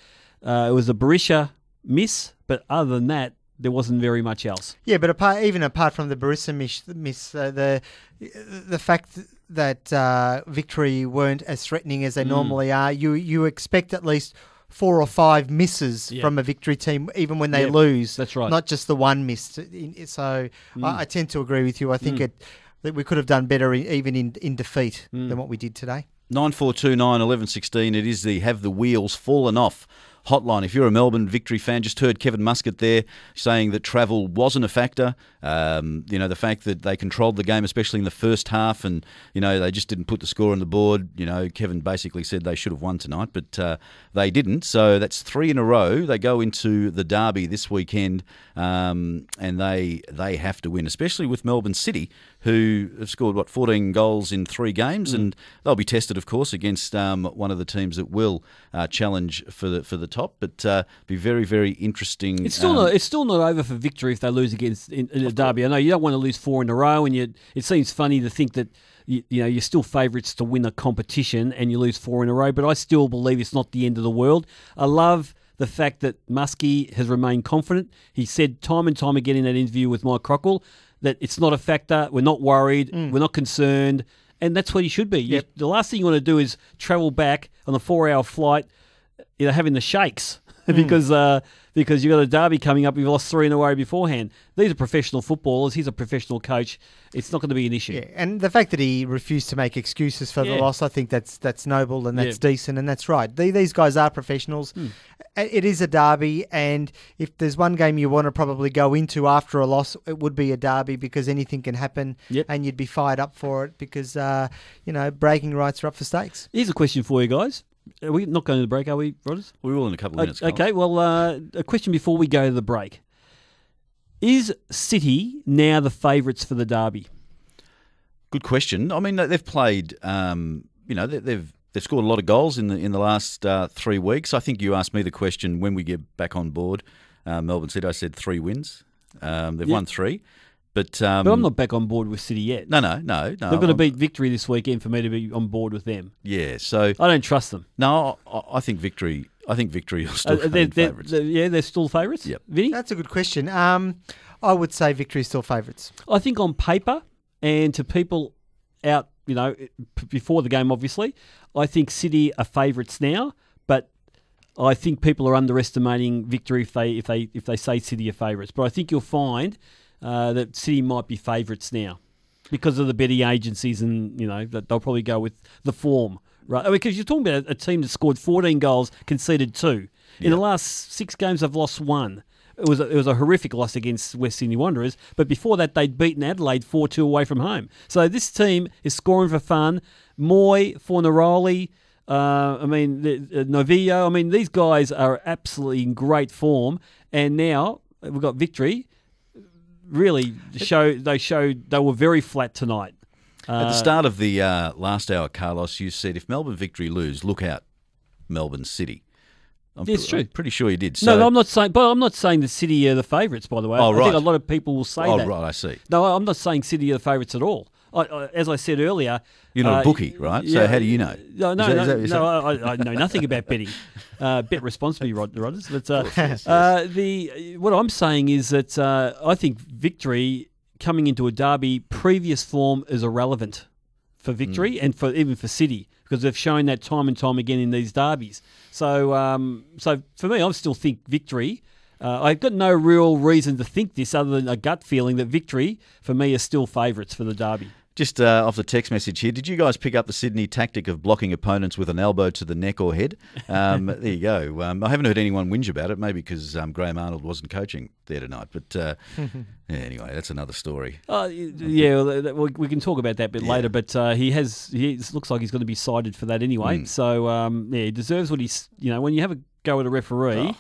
Uh, 0.44 0.68
it 0.70 0.74
was 0.74 0.90
a 0.90 0.94
Berisha 0.96 1.52
miss, 1.84 2.34
but 2.48 2.64
other 2.68 2.96
than 2.96 3.06
that, 3.08 3.34
there 3.60 3.72
wasn't 3.72 4.02
very 4.02 4.22
much 4.22 4.46
else. 4.46 4.76
Yeah, 4.86 4.98
but 4.98 5.10
apart, 5.10 5.44
even 5.44 5.64
apart 5.64 5.94
from 5.94 6.10
the 6.10 6.16
Berisha 6.16 6.54
miss, 6.54 6.84
miss 6.88 7.34
uh, 7.36 7.52
the 7.52 7.82
the 8.20 8.80
fact 8.80 9.20
that 9.50 9.92
uh, 9.94 10.42
victory 10.48 11.06
weren't 11.06 11.42
as 11.44 11.64
threatening 11.64 12.04
as 12.04 12.16
they 12.16 12.24
mm. 12.24 12.30
normally 12.30 12.72
are, 12.72 12.92
you 12.92 13.14
you 13.14 13.46
expect 13.46 13.94
at 13.94 14.06
least 14.06 14.36
four 14.70 15.02
or 15.02 15.08
five 15.08 15.50
misses 15.50 16.12
yeah. 16.12 16.22
from 16.22 16.38
a 16.38 16.44
victory 16.44 16.76
team, 16.76 17.10
even 17.16 17.40
when 17.40 17.52
they 17.52 17.66
yeah, 17.66 17.72
lose. 17.72 18.16
That's 18.16 18.36
right. 18.36 18.50
Not 18.50 18.66
just 18.66 18.88
the 18.88 18.96
one 18.96 19.26
miss. 19.26 19.42
So 19.42 19.62
mm. 19.62 20.50
I, 20.84 21.02
I, 21.02 21.06
tend 21.06 21.30
to 21.30 21.40
agree 21.40 21.64
with 21.64 21.80
you. 21.80 21.94
I 21.94 21.98
think 21.98 22.18
mm. 22.18 22.26
it 22.26 22.44
that 22.82 22.94
we 22.94 23.04
could 23.04 23.18
have 23.18 23.26
done 23.26 23.46
better 23.46 23.74
even 23.74 24.16
in 24.16 24.36
in 24.42 24.56
defeat 24.56 25.08
mm. 25.14 25.30
than 25.30 25.38
what 25.38 25.48
we 25.48 25.58
did 25.58 25.76
today. 25.76 26.08
Nine 26.30 26.52
four 26.52 26.74
two 26.74 26.96
nine 26.96 27.22
eleven 27.22 27.48
sixteen. 27.48 27.96
It 27.96 28.08
is 28.08 28.24
the 28.24 28.40
have 28.40 28.62
the 28.62 28.72
wheels 28.72 29.16
fallen 29.16 29.58
off 29.58 29.88
hotline. 30.28 30.64
If 30.64 30.74
you're 30.74 30.88
a 30.88 30.92
Melbourne 30.92 31.28
victory 31.28 31.58
fan, 31.58 31.84
just 31.84 32.00
heard 32.00 32.20
Kevin 32.20 32.44
Muscat 32.44 32.80
there 32.80 33.04
saying 33.34 33.72
that 33.72 33.84
travel 33.84 34.28
wasn't 34.28 34.66
a 34.66 34.68
factor. 34.68 35.16
Um, 35.44 36.06
you 36.10 36.18
know, 36.18 36.28
the 36.28 36.36
fact 36.36 36.64
that 36.64 36.82
they 36.82 36.98
controlled 36.98 37.36
the 37.36 37.44
game, 37.44 37.64
especially 37.64 38.00
in 38.00 38.06
the 38.06 38.12
first 38.12 38.48
half, 38.48 38.84
and, 38.84 39.06
you 39.34 39.42
know, 39.42 39.60
they 39.60 39.70
just 39.70 39.88
didn't 39.88 40.06
put 40.06 40.20
the 40.20 40.28
score 40.28 40.52
on 40.52 40.60
the 40.60 40.66
board. 40.66 41.10
You 41.16 41.26
know, 41.28 41.50
Kevin 41.50 41.82
basically 41.82 42.24
said 42.24 42.44
they 42.44 42.56
should 42.56 42.72
have 42.72 42.82
won 42.82 42.98
tonight, 42.98 43.30
but 43.32 43.60
uh, 43.60 43.78
they 44.14 44.32
didn't. 44.32 44.64
So 44.64 44.98
that's 44.98 45.22
three 45.22 45.52
in 45.52 45.58
a 45.58 45.64
row. 45.64 46.06
They 46.06 46.18
go 46.18 46.42
into 46.42 46.90
the 46.90 47.04
derby 47.04 47.46
this 47.46 47.70
weekend, 47.70 48.24
um, 48.56 49.28
and 49.38 49.60
they 49.60 50.02
they 50.12 50.38
have 50.38 50.62
to 50.62 50.72
win, 50.72 50.88
especially 50.88 51.28
with 51.28 51.46
Melbourne 51.46 51.76
City, 51.76 52.10
who 52.40 52.90
have 53.00 53.10
scored 53.10 53.36
what 53.36 53.50
14 53.50 53.92
goals 53.92 54.32
in 54.32 54.46
three 54.46 54.72
games, 54.72 55.12
mm. 55.12 55.16
and 55.16 55.36
they'll 55.64 55.76
be 55.76 55.86
tested, 55.86 56.18
of 56.18 56.26
course, 56.26 56.54
against 56.54 56.96
um, 56.96 57.26
one 57.26 57.52
of 57.52 57.58
the 57.58 57.66
teams 57.66 57.98
that 57.98 58.10
will 58.10 58.44
uh, 58.74 58.88
challenge 58.88 59.46
for 59.50 59.70
the 59.70 59.84
for 59.84 59.98
the 59.98 60.08
top. 60.16 60.36
But 60.40 60.66
uh, 60.66 60.84
be 61.08 61.16
very 61.16 61.46
very 61.46 61.72
interesting. 61.72 62.46
It's 62.46 62.56
still 62.56 62.72
um, 62.72 62.76
not 62.78 62.94
it's 62.94 63.06
still 63.06 63.26
not 63.26 63.42
over 63.42 63.64
for 63.64 63.76
victory 63.76 64.14
if 64.14 64.20
they 64.20 64.30
lose 64.30 64.54
against 64.54 64.92
in, 64.92 65.10
in 65.10 65.26
a 65.26 65.32
derby. 65.32 65.66
I 65.66 65.68
know 65.68 65.78
you 65.78 65.92
don't 65.92 66.02
want 66.02 66.14
to 66.14 66.18
lose 66.18 66.38
four 66.38 66.62
in 66.62 66.70
a 66.70 66.76
row, 66.76 67.06
and 67.06 67.16
you, 67.16 67.34
it 67.54 67.64
seems 67.64 67.92
funny 67.92 68.20
to 68.22 68.30
think 68.30 68.54
that. 68.54 68.70
You, 69.08 69.22
you 69.30 69.44
know, 69.44 69.48
you're 69.48 69.62
still 69.62 69.84
favourites 69.84 70.34
to 70.34 70.44
win 70.44 70.66
a 70.66 70.72
competition 70.72 71.54
and 71.54 71.70
you 71.70 71.78
lose 71.78 71.96
four 71.96 72.24
in 72.24 72.30
a 72.30 72.34
row, 72.34 72.52
but 72.52 72.66
I 72.66 72.74
still 72.74 73.08
believe 73.08 73.40
it's 73.40 73.54
not 73.54 73.72
the 73.72 73.86
end 73.86 74.00
of 74.00 74.04
the 74.04 74.10
world. 74.10 74.48
I 74.76 74.86
love 74.86 75.36
the 75.58 75.68
fact 75.68 76.00
that 76.00 76.26
Muskie 76.28 76.92
has 76.94 77.08
remained 77.08 77.46
confident. 77.46 77.92
He 78.12 78.26
said 78.26 78.64
time 78.64 78.88
and 78.88 78.98
time 78.98 79.16
again 79.16 79.36
in 79.36 79.46
that 79.46 79.56
interview 79.56 79.90
with 79.90 80.04
Mike 80.04 80.24
Cockerill 80.24 80.64
that 81.02 81.18
it's 81.22 81.40
not 81.40 81.54
a 81.54 81.58
factor. 81.58 82.10
We're 82.12 82.22
not 82.22 82.42
worried. 82.42 82.92
Mm. 82.92 83.12
We're 83.12 83.20
not 83.20 83.34
concerned. 83.34 84.06
And 84.42 84.56
that's 84.56 84.74
what 84.74 84.84
you 84.84 84.90
should 84.90 85.10
be. 85.10 85.22
Yep. 85.22 85.44
You, 85.44 85.50
the 85.56 85.68
last 85.68 85.90
thing 85.90 86.00
you 86.00 86.06
want 86.06 86.16
to 86.16 86.22
do 86.22 86.40
is 86.40 86.58
travel 86.78 87.12
back 87.12 87.50
on 87.68 87.76
a 87.76 87.80
four 87.80 88.10
hour 88.10 88.24
flight, 88.24 88.66
you 89.38 89.46
know, 89.46 89.52
having 89.52 89.74
the 89.74 89.82
shakes 89.82 90.40
mm. 90.68 90.76
because 90.76 91.12
uh, 91.12 91.42
because 91.74 92.04
you've 92.04 92.12
got 92.12 92.20
a 92.20 92.28
derby 92.28 92.58
coming 92.58 92.86
up. 92.86 92.98
You've 92.98 93.10
lost 93.10 93.30
three 93.30 93.46
in 93.46 93.52
a 93.52 93.58
row 93.58 93.76
beforehand. 93.76 94.32
These 94.56 94.72
are 94.72 94.76
professional 94.76 95.22
footballers. 95.22 95.74
He's 95.74 95.88
a 95.88 95.92
professional 95.92 96.40
coach. 96.40 96.80
It's 97.14 97.32
not 97.32 97.42
going 97.42 97.50
to 97.50 97.56
be 97.56 97.68
an 97.68 97.74
issue. 97.74 97.94
Yeah, 97.94 98.08
and 98.16 98.42
the 98.42 98.50
fact 98.50 98.72
that 98.72 98.80
he 98.80 99.06
refused 99.06 99.50
to 99.50 99.56
make 99.56 99.78
excuses 99.78 100.32
for 100.32 100.44
yeah. 100.44 100.56
the 100.56 100.62
loss, 100.62 100.82
I 100.82 100.88
think 100.88 101.10
that's 101.10 101.38
that's 101.38 101.68
noble 101.68 102.08
and 102.08 102.18
that's 102.18 102.38
yeah. 102.38 102.50
decent 102.50 102.80
and 102.80 102.90
that's 102.90 103.08
right. 103.08 103.34
These 103.36 103.74
guys 103.74 103.96
are 103.96 104.10
professionals. 104.10 104.74
Mm. 104.74 104.92
It 105.38 105.66
is 105.66 105.82
a 105.82 105.88
derby, 105.88 106.46
and 106.52 106.92
if 107.20 107.38
there's 107.38 107.58
one 107.58 107.76
game 107.76 107.98
you 107.98 108.10
want 108.10 108.26
to 108.26 108.32
probably 108.32 108.70
go 108.70 108.94
into 108.94 109.28
after 109.28 109.60
a 109.60 109.66
loss, 109.66 109.98
it 110.08 110.20
would 110.20 110.34
be 110.34 110.52
a 110.54 110.58
derby 110.58 110.96
because 110.96 111.28
anything 111.28 111.62
can 111.62 111.76
happen, 111.76 112.16
yep. 112.30 112.46
and 112.48 112.66
you'd 112.66 112.78
be 112.78 112.86
fired 112.86 113.20
up 113.20 113.36
for 113.36 113.66
it 113.66 113.78
because 113.78 114.16
uh, 114.16 114.48
you 114.86 114.94
know 114.94 115.12
breaking 115.12 115.54
rights 115.54 115.84
are 115.84 115.88
up 115.88 115.96
for 115.96 116.06
stakes. 116.06 116.50
Here's 116.54 116.70
a 116.70 116.74
question 116.74 117.04
for 117.04 117.22
you 117.22 117.28
guys. 117.28 117.64
Are 118.04 118.12
we 118.12 118.26
not 118.26 118.44
going 118.44 118.58
to 118.58 118.62
the 118.62 118.68
break, 118.68 118.88
are 118.88 118.96
we, 118.96 119.14
Rodders? 119.26 119.54
We 119.62 119.74
will 119.74 119.88
in 119.88 119.94
a 119.94 119.98
couple 119.98 120.20
of 120.20 120.26
minutes. 120.26 120.44
Okay, 120.44 120.72
well, 120.72 121.00
uh, 121.00 121.40
a 121.54 121.64
question 121.64 121.92
before 121.92 122.18
we 122.18 122.28
go 122.28 122.48
to 122.48 122.52
the 122.52 122.62
break. 122.62 123.02
Is 124.22 124.54
City 124.70 125.42
now 125.46 125.80
the 125.80 125.90
favourites 125.90 126.44
for 126.44 126.56
the 126.56 126.66
derby? 126.66 127.08
Good 128.32 128.44
question. 128.44 128.92
I 128.92 129.00
mean, 129.00 129.16
they've 129.16 129.46
played, 129.46 129.96
um, 130.02 130.66
you 130.88 130.96
know, 130.96 131.08
they've 131.08 131.54
they've 131.74 131.84
scored 131.84 132.04
a 132.04 132.08
lot 132.08 132.20
of 132.20 132.26
goals 132.26 132.58
in 132.58 132.68
the 132.68 132.76
in 132.76 132.92
the 132.92 133.00
last 133.00 133.46
uh, 133.46 133.68
three 133.68 134.00
weeks. 134.00 134.34
I 134.34 134.40
think 134.40 134.62
you 134.62 134.76
asked 134.76 134.94
me 134.94 135.04
the 135.04 135.12
question 135.12 135.60
when 135.60 135.74
we 135.74 135.84
get 135.84 136.18
back 136.18 136.36
on 136.36 136.50
board. 136.50 136.84
Uh, 137.26 137.42
Melbourne 137.42 137.70
City, 137.70 137.88
I 137.88 137.92
said 137.92 138.16
three 138.16 138.40
wins. 138.40 138.84
Um, 139.22 139.58
they've 139.58 139.68
yep. 139.68 139.74
won 139.74 139.86
three. 139.86 140.22
But, 140.76 141.02
um, 141.02 141.24
but 141.24 141.32
I'm 141.32 141.42
not 141.42 141.56
back 141.56 141.72
on 141.72 141.88
board 141.88 142.10
with 142.10 142.20
City 142.20 142.42
yet. 142.42 142.70
No, 142.70 142.82
no, 142.82 142.98
no, 142.98 143.34
no. 143.40 143.50
They've 143.50 143.62
got 143.62 143.68
to 143.68 143.74
beat 143.74 143.96
Victory 143.96 144.30
this 144.30 144.50
weekend 144.50 144.84
for 144.84 144.90
me 144.90 145.02
to 145.02 145.10
be 145.10 145.32
on 145.32 145.48
board 145.48 145.72
with 145.72 145.86
them. 145.86 146.12
Yeah, 146.22 146.58
so 146.58 146.94
I 147.00 147.08
don't 147.08 147.24
trust 147.24 147.52
them. 147.52 147.66
No, 147.78 148.20
I, 148.28 148.42
I 148.56 148.60
think 148.60 148.80
Victory. 148.80 149.30
I 149.48 149.56
think 149.56 149.72
Victory 149.72 150.06
are 150.06 150.10
still 150.10 150.34
uh, 150.34 150.48
they're, 150.50 150.68
they're, 150.68 150.92
they're, 150.92 151.22
yeah, 151.22 151.48
they're 151.48 151.62
still 151.62 151.88
favourites. 151.88 152.28
Yep. 152.28 152.42
Vinny? 152.50 152.72
That's 152.72 152.92
a 152.92 152.96
good 152.96 153.10
question. 153.10 153.48
Um, 153.48 154.02
I 154.44 154.52
would 154.52 154.74
say 154.74 154.92
Victory 154.92 155.22
is 155.22 155.28
still 155.28 155.42
favourites. 155.42 155.94
I 156.10 156.20
think 156.20 156.42
on 156.42 156.54
paper 156.54 157.04
and 157.42 157.74
to 157.74 157.86
people 157.86 158.34
out, 158.84 159.08
you 159.28 159.36
know, 159.36 159.56
before 160.10 160.42
the 160.42 160.50
game, 160.50 160.74
obviously, 160.74 161.16
I 161.56 161.68
think 161.68 161.90
City 161.90 162.34
are 162.36 162.44
favourites 162.44 163.00
now, 163.00 163.32
but 163.66 163.90
I 164.60 164.74
think 164.74 165.00
people 165.00 165.26
are 165.30 165.36
underestimating 165.36 166.26
Victory 166.26 166.64
if 166.64 166.74
they 166.74 166.98
if 166.98 167.06
they 167.06 167.30
if 167.34 167.46
they 167.46 167.56
say 167.56 167.80
City 167.80 168.10
are 168.10 168.14
favourites. 168.14 168.52
But 168.52 168.64
I 168.64 168.70
think 168.70 168.92
you'll 168.92 169.00
find 169.00 169.58
uh, 170.02 170.34
that 170.34 170.56
City 170.56 170.82
might 170.82 171.08
be 171.08 171.16
favourites 171.16 171.72
now 171.72 172.00
because 172.52 172.78
of 172.80 172.88
the 172.88 172.94
betting 172.94 173.22
agencies, 173.22 173.82
and 173.82 174.20
you 174.20 174.28
know 174.28 174.46
that 174.46 174.70
they'll 174.70 174.80
probably 174.80 175.02
go 175.02 175.20
with 175.20 175.34
the 175.64 175.74
form, 175.74 176.20
right? 176.48 176.70
Because 176.70 176.96
you're 176.96 177.06
talking 177.06 177.28
about 177.28 177.50
a 177.50 177.56
team 177.56 177.82
that 177.82 177.90
scored 177.90 178.20
14 178.20 178.60
goals, 178.60 178.92
conceded 179.06 179.54
two. 179.54 179.88
In 180.22 180.32
the 180.32 180.38
last 180.38 180.94
six 180.94 181.16
games, 181.16 181.42
they've 181.42 181.56
lost 181.56 181.82
one. 181.82 182.24
It 182.58 182.70
was 182.70 182.80
a, 182.80 182.88
it 182.88 182.96
was 182.96 183.08
a 183.08 183.16
horrific 183.16 183.54
loss 183.54 183.76
against 183.76 184.16
West 184.16 184.38
Sydney 184.38 184.56
Wanderers, 184.56 184.96
but 185.18 185.28
before 185.28 185.58
that, 185.58 185.76
they'd 185.76 185.98
beaten 185.98 186.24
Adelaide 186.24 186.64
4 186.64 186.88
2 186.88 187.04
away 187.04 187.26
from 187.26 187.40
home. 187.40 187.70
So 187.90 188.08
this 188.08 188.32
team 188.32 188.70
is 188.84 188.94
scoring 188.94 189.30
for 189.30 189.40
fun. 189.40 189.82
Mooy, 190.18 190.82
Fornaroli, 190.82 191.70
uh, 192.08 192.60
I 192.62 192.66
mean, 192.66 193.02
the, 193.02 193.16
uh, 193.16 193.44
Novillo, 193.44 194.06
I 194.06 194.10
mean, 194.10 194.30
these 194.30 194.50
guys 194.50 194.92
are 194.92 195.22
absolutely 195.26 195.84
in 195.84 195.94
great 195.94 196.32
form. 196.32 196.80
And 197.12 197.36
now 197.36 197.82
we've 198.02 198.22
got 198.22 198.36
victory. 198.36 198.88
Really, 199.90 200.34
show 200.56 200.94
they 200.96 201.18
showed 201.18 201.70
they 201.70 201.80
were 201.80 201.94
very 201.94 202.22
flat 202.22 202.54
tonight. 202.54 202.96
At 203.48 203.66
the 203.66 203.74
start 203.74 204.06
of 204.06 204.18
the 204.18 204.42
uh, 204.42 204.74
last 204.76 205.12
hour, 205.12 205.30
Carlos, 205.30 205.80
you 205.80 205.92
said 205.92 206.18
if 206.18 206.28
Melbourne 206.28 206.56
victory 206.56 206.90
lose, 206.90 207.24
look 207.24 207.44
out, 207.44 207.64
Melbourne 208.28 208.66
City. 208.66 209.04
I'm, 209.78 209.88
It's 209.88 210.08
true. 210.08 210.20
I'm 210.20 210.28
pretty 210.28 210.50
sure 210.50 210.70
you 210.72 210.78
did. 210.78 210.94
no, 211.04 211.12
So, 211.14 211.20
no, 211.20 211.28
I'm 211.28 211.34
not 211.34 211.46
saying, 211.48 211.72
but 211.72 211.92
I'm 211.92 212.00
not 212.00 212.14
saying 212.16 212.40
the 212.40 212.48
City 212.48 212.88
are 212.90 212.96
the 212.96 213.04
favourites. 213.04 213.46
By 213.46 213.62
the 213.62 213.68
way, 213.68 213.78
Oh, 213.80 213.94
I 213.94 214.04
think 214.04 214.16
a 214.16 214.20
lot 214.20 214.34
of 214.36 214.48
people 214.48 214.76
will 214.76 214.86
say 214.86 215.04
Oh, 215.04 215.18
that. 215.18 215.28
right, 215.28 215.44
I 215.44 215.52
see. 215.52 215.78
No, 215.92 216.06
I'm 216.06 216.26
not 216.26 216.38
saying 216.38 216.64
City 216.64 216.90
are 216.92 216.96
the 216.96 217.00
favourites 217.04 217.36
at 217.36 217.42
all. 217.44 217.68
I, 217.96 218.02
I, 218.02 218.26
as 218.34 218.50
I 218.50 218.56
said 218.58 218.80
earlier, 218.80 219.22
You're 219.54 219.66
not 219.66 219.74
a 219.74 219.78
uh, 219.78 219.84
bookie, 219.84 220.16
right? 220.18 220.48
So 220.48 220.68
how 220.68 220.80
do 220.80 220.86
you 220.86 220.98
know? 220.98 221.16
No, 221.34 221.54
no, 221.54 221.68
Is 221.68 221.76
that- 221.76 221.88
no, 221.98 222.04
is 222.04 222.12
no 222.12 222.26
I, 222.26 222.72
I 222.74 222.76
know 222.76 222.94
nothing 222.94 223.24
about 223.24 223.46
betting. 223.48 223.70
Uh, 224.18 224.42
bet 224.42 224.64
responsibly, 224.64 225.12
Rod, 225.12 225.34
Rodders. 225.34 225.70
But 225.70 225.90
uh, 225.92 226.50
uh, 226.50 226.88
the 226.88 227.58
what 227.58 227.74
I'm 227.74 227.90
saying 227.90 228.30
is 228.30 228.48
that 228.48 228.80
uh, 228.80 229.14
I 229.22 229.36
think 229.36 229.60
victory 229.60 230.48
coming 230.80 231.08
into 231.08 231.28
a 231.28 231.34
derby, 231.34 231.82
previous 231.82 232.42
form 232.42 232.86
is 232.88 233.04
irrelevant 233.04 233.66
for 234.16 234.32
victory 234.32 234.76
Mm. 234.76 234.84
and 234.84 234.96
for 234.96 235.12
even 235.14 235.36
for 235.36 235.50
City 235.50 235.90
because 236.04 236.22
they've 236.22 236.38
shown 236.38 236.66
that 236.68 236.82
time 236.82 237.10
and 237.10 237.18
time 237.18 237.38
again 237.38 237.60
in 237.60 237.72
these 237.72 237.92
derbies. 237.92 238.42
So, 238.72 239.14
um, 239.14 239.66
so 239.78 240.02
for 240.16 240.28
me, 240.30 240.42
I 240.42 240.50
still 240.52 240.74
think 240.76 241.06
victory. 241.10 241.62
Uh, 242.00 242.24
I've 242.24 242.40
got 242.40 242.54
no 242.54 242.72
real 242.72 243.18
reason 243.18 243.58
to 243.58 243.66
think 243.66 243.96
this 243.96 244.14
other 244.14 244.30
than 244.30 244.48
a 244.48 244.56
gut 244.56 244.82
feeling 244.82 245.18
that 245.18 245.26
victory 245.26 245.78
for 246.02 246.14
me 246.14 246.34
are 246.34 246.40
still 246.40 246.68
favourites 246.68 247.14
for 247.14 247.26
the 247.26 247.34
derby. 247.34 247.68
Just 247.96 248.20
uh, 248.20 248.46
off 248.46 248.58
the 248.58 248.64
text 248.64 248.92
message 248.92 249.22
here, 249.22 249.32
did 249.32 249.48
you 249.48 249.56
guys 249.56 249.78
pick 249.78 249.96
up 249.96 250.06
the 250.06 250.12
Sydney 250.12 250.48
tactic 250.48 250.90
of 250.90 251.02
blocking 251.02 251.32
opponents 251.32 251.78
with 251.78 251.88
an 251.88 251.98
elbow 251.98 252.30
to 252.30 252.44
the 252.44 252.54
neck 252.54 252.82
or 252.82 252.94
head? 252.94 253.16
Um, 253.48 253.86
there 253.86 254.12
you 254.12 254.20
go. 254.20 254.62
Um, 254.64 254.84
I 254.84 254.90
haven't 254.90 255.06
heard 255.06 255.18
anyone 255.18 255.50
whinge 255.50 255.70
about 255.70 255.92
it, 255.92 255.98
maybe 255.98 256.20
because 256.20 256.58
um, 256.58 256.74
Graham 256.74 256.98
Arnold 256.98 257.24
wasn't 257.24 257.52
coaching 257.52 257.90
there 258.08 258.20
tonight. 258.20 258.50
But 258.52 258.76
uh, 258.76 258.96
yeah, 259.18 259.78
anyway, 259.78 260.12
that's 260.14 260.30
another 260.30 260.52
story. 260.52 261.00
Uh, 261.08 261.30
yeah, 261.32 262.02
well, 262.02 262.50
we 262.58 262.68
can 262.68 262.82
talk 262.82 263.00
about 263.00 263.16
that 263.16 263.26
a 263.28 263.30
bit 263.30 263.44
later. 263.44 263.70
But 263.70 263.96
uh, 263.96 264.14
he 264.14 264.32
has, 264.32 264.68
he 264.74 265.00
looks 265.14 265.32
like 265.32 265.40
he's 265.40 265.52
going 265.52 265.62
to 265.62 265.66
be 265.66 265.76
cited 265.76 266.18
for 266.18 266.26
that 266.26 266.44
anyway. 266.44 266.84
So 266.84 267.30
um, 267.30 267.70
yeah, 267.72 267.86
he 267.86 267.92
deserves 267.92 268.30
what 268.30 268.42
he's. 268.42 268.68
You 268.78 268.92
know, 268.92 269.00
when 269.00 269.14
you 269.14 269.22
have 269.22 269.32
a 269.32 269.38
go 269.64 269.80
at 269.80 269.86
a 269.86 269.90
referee, 269.90 270.54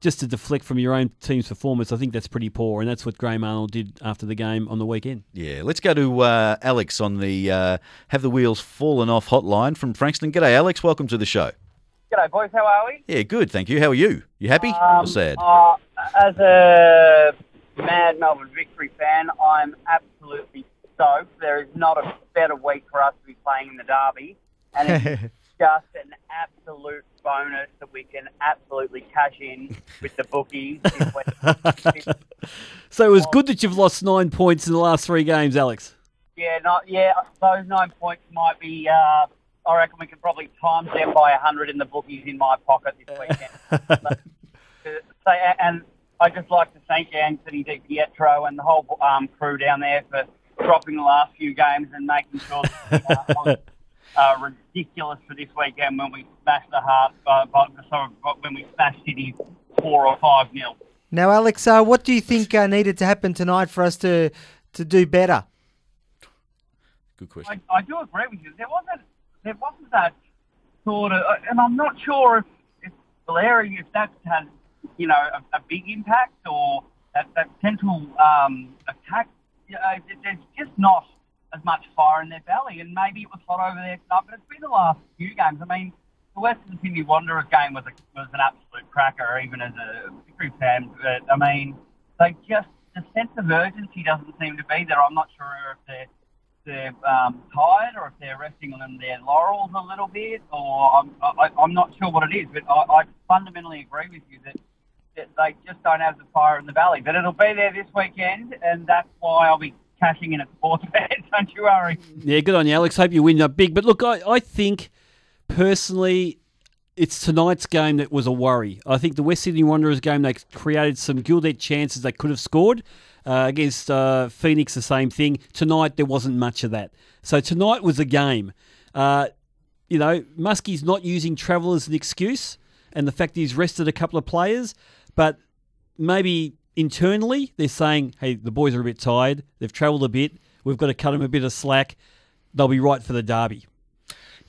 just 0.00 0.20
to 0.20 0.26
deflect 0.26 0.64
from 0.64 0.78
your 0.78 0.94
own 0.94 1.10
team's 1.20 1.48
performance, 1.48 1.90
I 1.92 1.96
think 1.96 2.12
that's 2.12 2.28
pretty 2.28 2.48
poor, 2.50 2.80
and 2.80 2.88
that's 2.90 3.04
what 3.04 3.18
Graham 3.18 3.42
Arnold 3.44 3.70
did 3.72 3.98
after 4.02 4.26
the 4.26 4.34
game 4.34 4.68
on 4.68 4.78
the 4.78 4.86
weekend. 4.86 5.24
Yeah, 5.32 5.62
let's 5.64 5.80
go 5.80 5.94
to 5.94 6.20
uh, 6.20 6.56
Alex 6.62 7.00
on 7.00 7.18
the 7.18 7.50
uh, 7.50 7.78
Have 8.08 8.22
the 8.22 8.30
Wheels 8.30 8.60
Fallen 8.60 9.08
Off 9.10 9.28
hotline 9.28 9.76
from 9.76 9.94
Frankston. 9.94 10.30
G'day, 10.32 10.52
Alex. 10.54 10.82
Welcome 10.82 11.06
to 11.08 11.18
the 11.18 11.26
show. 11.26 11.50
G'day, 12.12 12.30
boys. 12.30 12.50
How 12.52 12.64
are 12.66 12.86
we? 12.86 13.02
Yeah, 13.12 13.22
good. 13.22 13.50
Thank 13.50 13.68
you. 13.68 13.80
How 13.80 13.88
are 13.88 13.94
you? 13.94 14.22
You 14.38 14.48
happy 14.48 14.68
Um, 14.68 15.04
or 15.04 15.06
sad? 15.06 15.36
Uh, 15.38 15.76
as 16.20 16.36
a 16.38 17.32
mad 17.76 18.18
Melbourne 18.20 18.50
victory 18.54 18.90
fan, 18.98 19.28
I'm 19.42 19.74
absolutely 19.88 20.64
stoked. 20.94 21.38
There 21.40 21.60
is 21.62 21.68
not 21.74 21.98
a 21.98 22.14
better 22.34 22.54
week 22.54 22.84
for 22.90 23.02
us 23.02 23.14
to 23.20 23.26
be 23.26 23.36
playing 23.44 23.68
in 23.70 23.76
the 23.76 23.84
derby, 23.84 24.36
and 24.74 24.88
it's 24.88 25.22
just 25.58 25.86
an 25.96 26.12
absolute 26.30 27.04
bonus 27.28 27.68
that 27.80 27.92
we 27.92 28.04
can 28.04 28.26
absolutely 28.40 29.02
cash 29.12 29.34
in 29.40 29.76
with 30.02 30.16
the 30.16 30.24
bookies. 30.24 30.80
So 32.90 33.04
it 33.04 33.10
was 33.10 33.26
good 33.32 33.46
that 33.48 33.62
you've 33.62 33.76
lost 33.76 34.02
nine 34.02 34.30
points 34.30 34.66
in 34.66 34.72
the 34.72 34.78
last 34.78 35.04
three 35.04 35.22
games, 35.22 35.56
Alex. 35.56 35.94
yeah, 36.36 36.58
not 36.64 36.88
yeah. 36.88 37.12
Those 37.40 37.66
nine 37.66 37.92
points 38.00 38.22
might 38.32 38.58
be. 38.58 38.88
Uh, 38.88 39.26
I 39.66 39.76
reckon 39.76 39.98
we 40.00 40.06
could 40.06 40.22
probably 40.22 40.48
times 40.58 40.88
them 40.94 41.12
by 41.12 41.32
hundred 41.32 41.68
in 41.68 41.76
the 41.76 41.84
bookies 41.84 42.22
in 42.26 42.38
my 42.38 42.56
pocket 42.66 42.94
this 42.98 43.18
weekend. 43.18 44.18
So, 44.84 45.32
and 45.32 45.82
I'd 46.20 46.34
just 46.34 46.50
like 46.50 46.72
to 46.72 46.80
thank 46.88 47.14
Anthony 47.14 47.62
Di 47.62 47.82
Pietro 47.86 48.46
and 48.46 48.58
the 48.58 48.62
whole 48.62 48.86
um, 49.02 49.28
crew 49.38 49.58
down 49.58 49.80
there 49.80 50.02
for 50.08 50.24
dropping 50.64 50.96
the 50.96 51.02
last 51.02 51.36
few 51.36 51.52
games 51.52 51.88
and 51.92 52.06
making 52.06 52.40
sure 52.40 52.62
that 52.90 53.36
uh, 53.46 53.56
uh, 54.16 54.36
ridiculous 54.40 55.18
for 55.26 55.34
this 55.34 55.48
weekend 55.56 55.98
when 55.98 56.10
we 56.12 56.26
smashed 56.42 56.70
the 56.70 56.80
Hearts, 56.80 57.14
uh, 57.26 57.46
but, 57.52 57.68
sorry, 57.88 58.10
but 58.22 58.42
when 58.42 58.54
we 58.54 58.66
smashed 58.74 58.98
City 59.06 59.34
four 59.80 60.06
or 60.06 60.16
five 60.18 60.52
nil. 60.52 60.76
Now, 61.10 61.30
Alex, 61.30 61.66
uh, 61.66 61.82
what 61.82 62.04
do 62.04 62.12
you 62.12 62.20
think 62.20 62.54
uh, 62.54 62.66
needed 62.66 62.98
to 62.98 63.06
happen 63.06 63.32
tonight 63.34 63.70
for 63.70 63.82
us 63.84 63.96
to 63.98 64.30
to 64.74 64.84
do 64.84 65.06
better? 65.06 65.44
Good 67.16 67.30
question. 67.30 67.60
I, 67.70 67.78
I 67.78 67.82
do 67.82 67.98
agree 68.00 68.24
with 68.30 68.40
you. 68.42 68.52
There 68.56 68.68
wasn't 68.68 69.00
there 69.44 69.54
wasn't 69.60 69.90
that 69.92 70.14
sort 70.84 71.12
of, 71.12 71.22
and 71.50 71.60
I'm 71.60 71.76
not 71.76 71.98
sure 72.00 72.38
if, 72.38 72.44
if 72.82 72.92
Valeri, 73.26 73.76
if 73.80 73.86
that 73.94 74.10
had 74.24 74.48
you 74.98 75.06
know 75.06 75.14
a, 75.14 75.56
a 75.56 75.60
big 75.68 75.88
impact 75.88 76.34
or 76.50 76.82
that 77.14 77.26
that 77.36 77.48
central 77.62 78.06
um, 78.20 78.74
attack. 78.88 79.28
You 79.68 79.74
know, 79.76 79.80
there- 80.06 80.16
there's 80.22 80.44
just 80.66 80.78
not 80.78 81.04
as 81.54 81.64
much 81.64 81.84
fire 81.96 82.22
in 82.22 82.28
their 82.28 82.42
belly, 82.46 82.80
and 82.80 82.92
maybe 82.92 83.22
it 83.22 83.28
was 83.30 83.40
hot 83.48 83.60
over 83.60 83.80
there 83.80 83.96
tonight. 83.96 84.22
But 84.26 84.34
it's 84.34 84.48
been 84.48 84.60
the 84.60 84.68
last 84.68 85.00
few 85.16 85.34
games. 85.34 85.58
I 85.62 85.64
mean, 85.64 85.92
the 86.34 86.40
Western 86.40 86.78
Sydney 86.82 87.02
Wanderers 87.02 87.46
game 87.50 87.74
was 87.74 87.84
a, 87.86 87.92
was 88.18 88.28
an 88.32 88.40
absolute 88.40 88.90
cracker, 88.90 89.40
even 89.42 89.60
as 89.60 89.72
a 89.74 90.10
victory 90.26 90.52
fan. 90.60 90.90
But 91.02 91.22
I 91.32 91.36
mean, 91.36 91.76
they 92.18 92.36
just 92.48 92.68
the 92.94 93.04
sense 93.14 93.30
of 93.36 93.50
urgency 93.50 94.02
doesn't 94.02 94.34
seem 94.40 94.56
to 94.56 94.64
be 94.64 94.84
there. 94.84 95.02
I'm 95.02 95.14
not 95.14 95.28
sure 95.36 95.48
if 95.72 95.78
they're 95.86 96.06
they're 96.64 96.94
um, 97.08 97.42
tired 97.54 97.94
or 97.96 98.08
if 98.08 98.12
they're 98.20 98.38
resting 98.38 98.74
on 98.74 98.98
their 98.98 99.18
laurels 99.24 99.70
a 99.74 99.80
little 99.80 100.06
bit, 100.06 100.42
or 100.52 100.96
I'm, 100.96 101.10
I, 101.22 101.48
I'm 101.58 101.72
not 101.72 101.92
sure 101.98 102.10
what 102.10 102.30
it 102.30 102.36
is. 102.36 102.46
But 102.52 102.64
I, 102.68 103.00
I 103.00 103.04
fundamentally 103.26 103.80
agree 103.80 104.08
with 104.10 104.22
you 104.30 104.38
that, 104.44 104.56
that 105.16 105.28
they 105.36 105.56
just 105.66 105.82
don't 105.82 106.00
have 106.00 106.18
the 106.18 106.24
fire 106.34 106.58
in 106.58 106.66
the 106.66 106.72
valley. 106.72 107.00
But 107.00 107.14
it'll 107.14 107.32
be 107.32 107.54
there 107.54 107.72
this 107.72 107.86
weekend, 107.94 108.54
and 108.62 108.86
that's 108.86 109.08
why 109.20 109.48
I'll 109.48 109.56
be 109.56 109.74
cashing 110.00 110.32
in 110.32 110.40
at 110.40 110.48
sports 110.56 110.84
bets. 110.92 111.14
Don't 111.30 111.52
you 111.54 111.62
worry. 111.64 111.98
Yeah, 112.20 112.40
good 112.40 112.54
on 112.54 112.66
you, 112.66 112.74
Alex. 112.74 112.96
Hope 112.96 113.12
you 113.12 113.22
win 113.22 113.40
up 113.40 113.56
big. 113.56 113.74
But 113.74 113.84
look, 113.84 114.02
I, 114.02 114.20
I 114.26 114.40
think 114.40 114.90
personally, 115.48 116.38
it's 116.96 117.20
tonight's 117.24 117.66
game 117.66 117.98
that 117.98 118.10
was 118.10 118.26
a 118.26 118.32
worry. 118.32 118.80
I 118.86 118.98
think 118.98 119.16
the 119.16 119.22
West 119.22 119.42
Sydney 119.42 119.62
Wanderers 119.62 120.00
game, 120.00 120.22
they 120.22 120.34
created 120.54 120.98
some 120.98 121.18
gilded 121.22 121.58
chances 121.58 122.02
they 122.02 122.12
could 122.12 122.30
have 122.30 122.40
scored. 122.40 122.82
Uh, 123.26 123.44
against 123.46 123.90
uh, 123.90 124.26
Phoenix, 124.30 124.72
the 124.72 124.80
same 124.80 125.10
thing. 125.10 125.38
Tonight, 125.52 125.96
there 125.96 126.06
wasn't 126.06 126.34
much 126.36 126.64
of 126.64 126.70
that. 126.70 126.92
So 127.22 127.40
tonight 127.40 127.82
was 127.82 127.98
a 127.98 128.06
game. 128.06 128.52
Uh, 128.94 129.28
you 129.90 129.98
know, 129.98 130.24
Muskie's 130.38 130.82
not 130.82 131.04
using 131.04 131.36
travel 131.36 131.74
as 131.74 131.88
an 131.88 131.94
excuse, 131.94 132.56
and 132.94 133.06
the 133.06 133.12
fact 133.12 133.36
he's 133.36 133.54
rested 133.54 133.86
a 133.86 133.92
couple 133.92 134.18
of 134.18 134.24
players, 134.24 134.74
but 135.14 135.36
maybe 135.98 136.54
internally 136.78 137.52
they're 137.56 137.68
saying, 137.68 138.14
hey, 138.20 138.34
the 138.34 138.50
boys 138.50 138.74
are 138.74 138.80
a 138.80 138.84
bit 138.84 138.98
tired. 138.98 139.42
They've 139.58 139.72
travelled 139.72 140.04
a 140.04 140.08
bit. 140.08 140.32
We've 140.64 140.76
got 140.76 140.86
to 140.86 140.94
cut 140.94 141.10
them 141.10 141.22
a 141.22 141.28
bit 141.28 141.42
of 141.44 141.52
slack. 141.52 141.96
They'll 142.54 142.68
be 142.68 142.80
right 142.80 143.02
for 143.02 143.12
the 143.12 143.22
derby. 143.22 143.66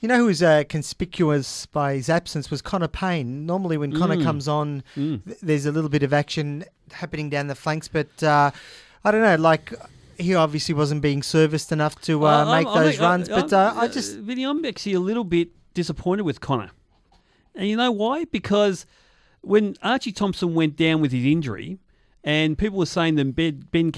You 0.00 0.08
know 0.08 0.16
who 0.16 0.26
was 0.26 0.42
uh, 0.42 0.64
conspicuous 0.68 1.66
by 1.66 1.94
his 1.94 2.08
absence 2.08 2.50
was 2.50 2.62
Connor 2.62 2.88
Pain. 2.88 3.44
Normally, 3.44 3.76
when 3.76 3.92
Connor 3.92 4.16
Mm. 4.16 4.22
comes 4.24 4.48
on, 4.48 4.82
th- 4.94 5.20
there's 5.42 5.66
a 5.66 5.72
little 5.72 5.90
bit 5.90 6.02
of 6.02 6.14
action 6.14 6.64
happening 6.92 7.28
down 7.28 7.48
the 7.48 7.54
flanks, 7.54 7.86
but 7.88 8.22
uh, 8.22 8.50
I 9.04 9.10
don't 9.10 9.20
know. 9.20 9.36
Like 9.36 9.74
he 10.16 10.34
obviously 10.34 10.74
wasn't 10.74 11.02
being 11.02 11.22
serviced 11.22 11.70
enough 11.72 12.00
to 12.02 12.26
uh, 12.26 12.30
I'm- 12.44 12.48
make 12.58 12.66
I'm- 12.66 12.84
those 12.84 12.98
runs. 12.98 13.28
I'm- 13.28 13.40
but 13.42 13.52
uh, 13.52 13.74
I 13.76 13.88
just 13.88 14.16
Vinny, 14.16 14.44
I'm 14.44 14.64
actually 14.64 14.94
a 14.94 15.00
little 15.00 15.24
bit 15.24 15.48
disappointed 15.74 16.22
with 16.22 16.40
Connor. 16.40 16.70
And 17.54 17.68
you 17.68 17.76
know 17.76 17.90
why? 17.90 18.24
Because 18.24 18.86
when 19.42 19.76
Archie 19.82 20.12
Thompson 20.12 20.54
went 20.54 20.76
down 20.76 21.00
with 21.02 21.12
his 21.12 21.24
injury, 21.26 21.78
and 22.22 22.58
people 22.58 22.78
were 22.78 22.86
saying 22.86 23.14
that 23.16 23.34
Ben, 23.34 23.64
ben 23.70 23.92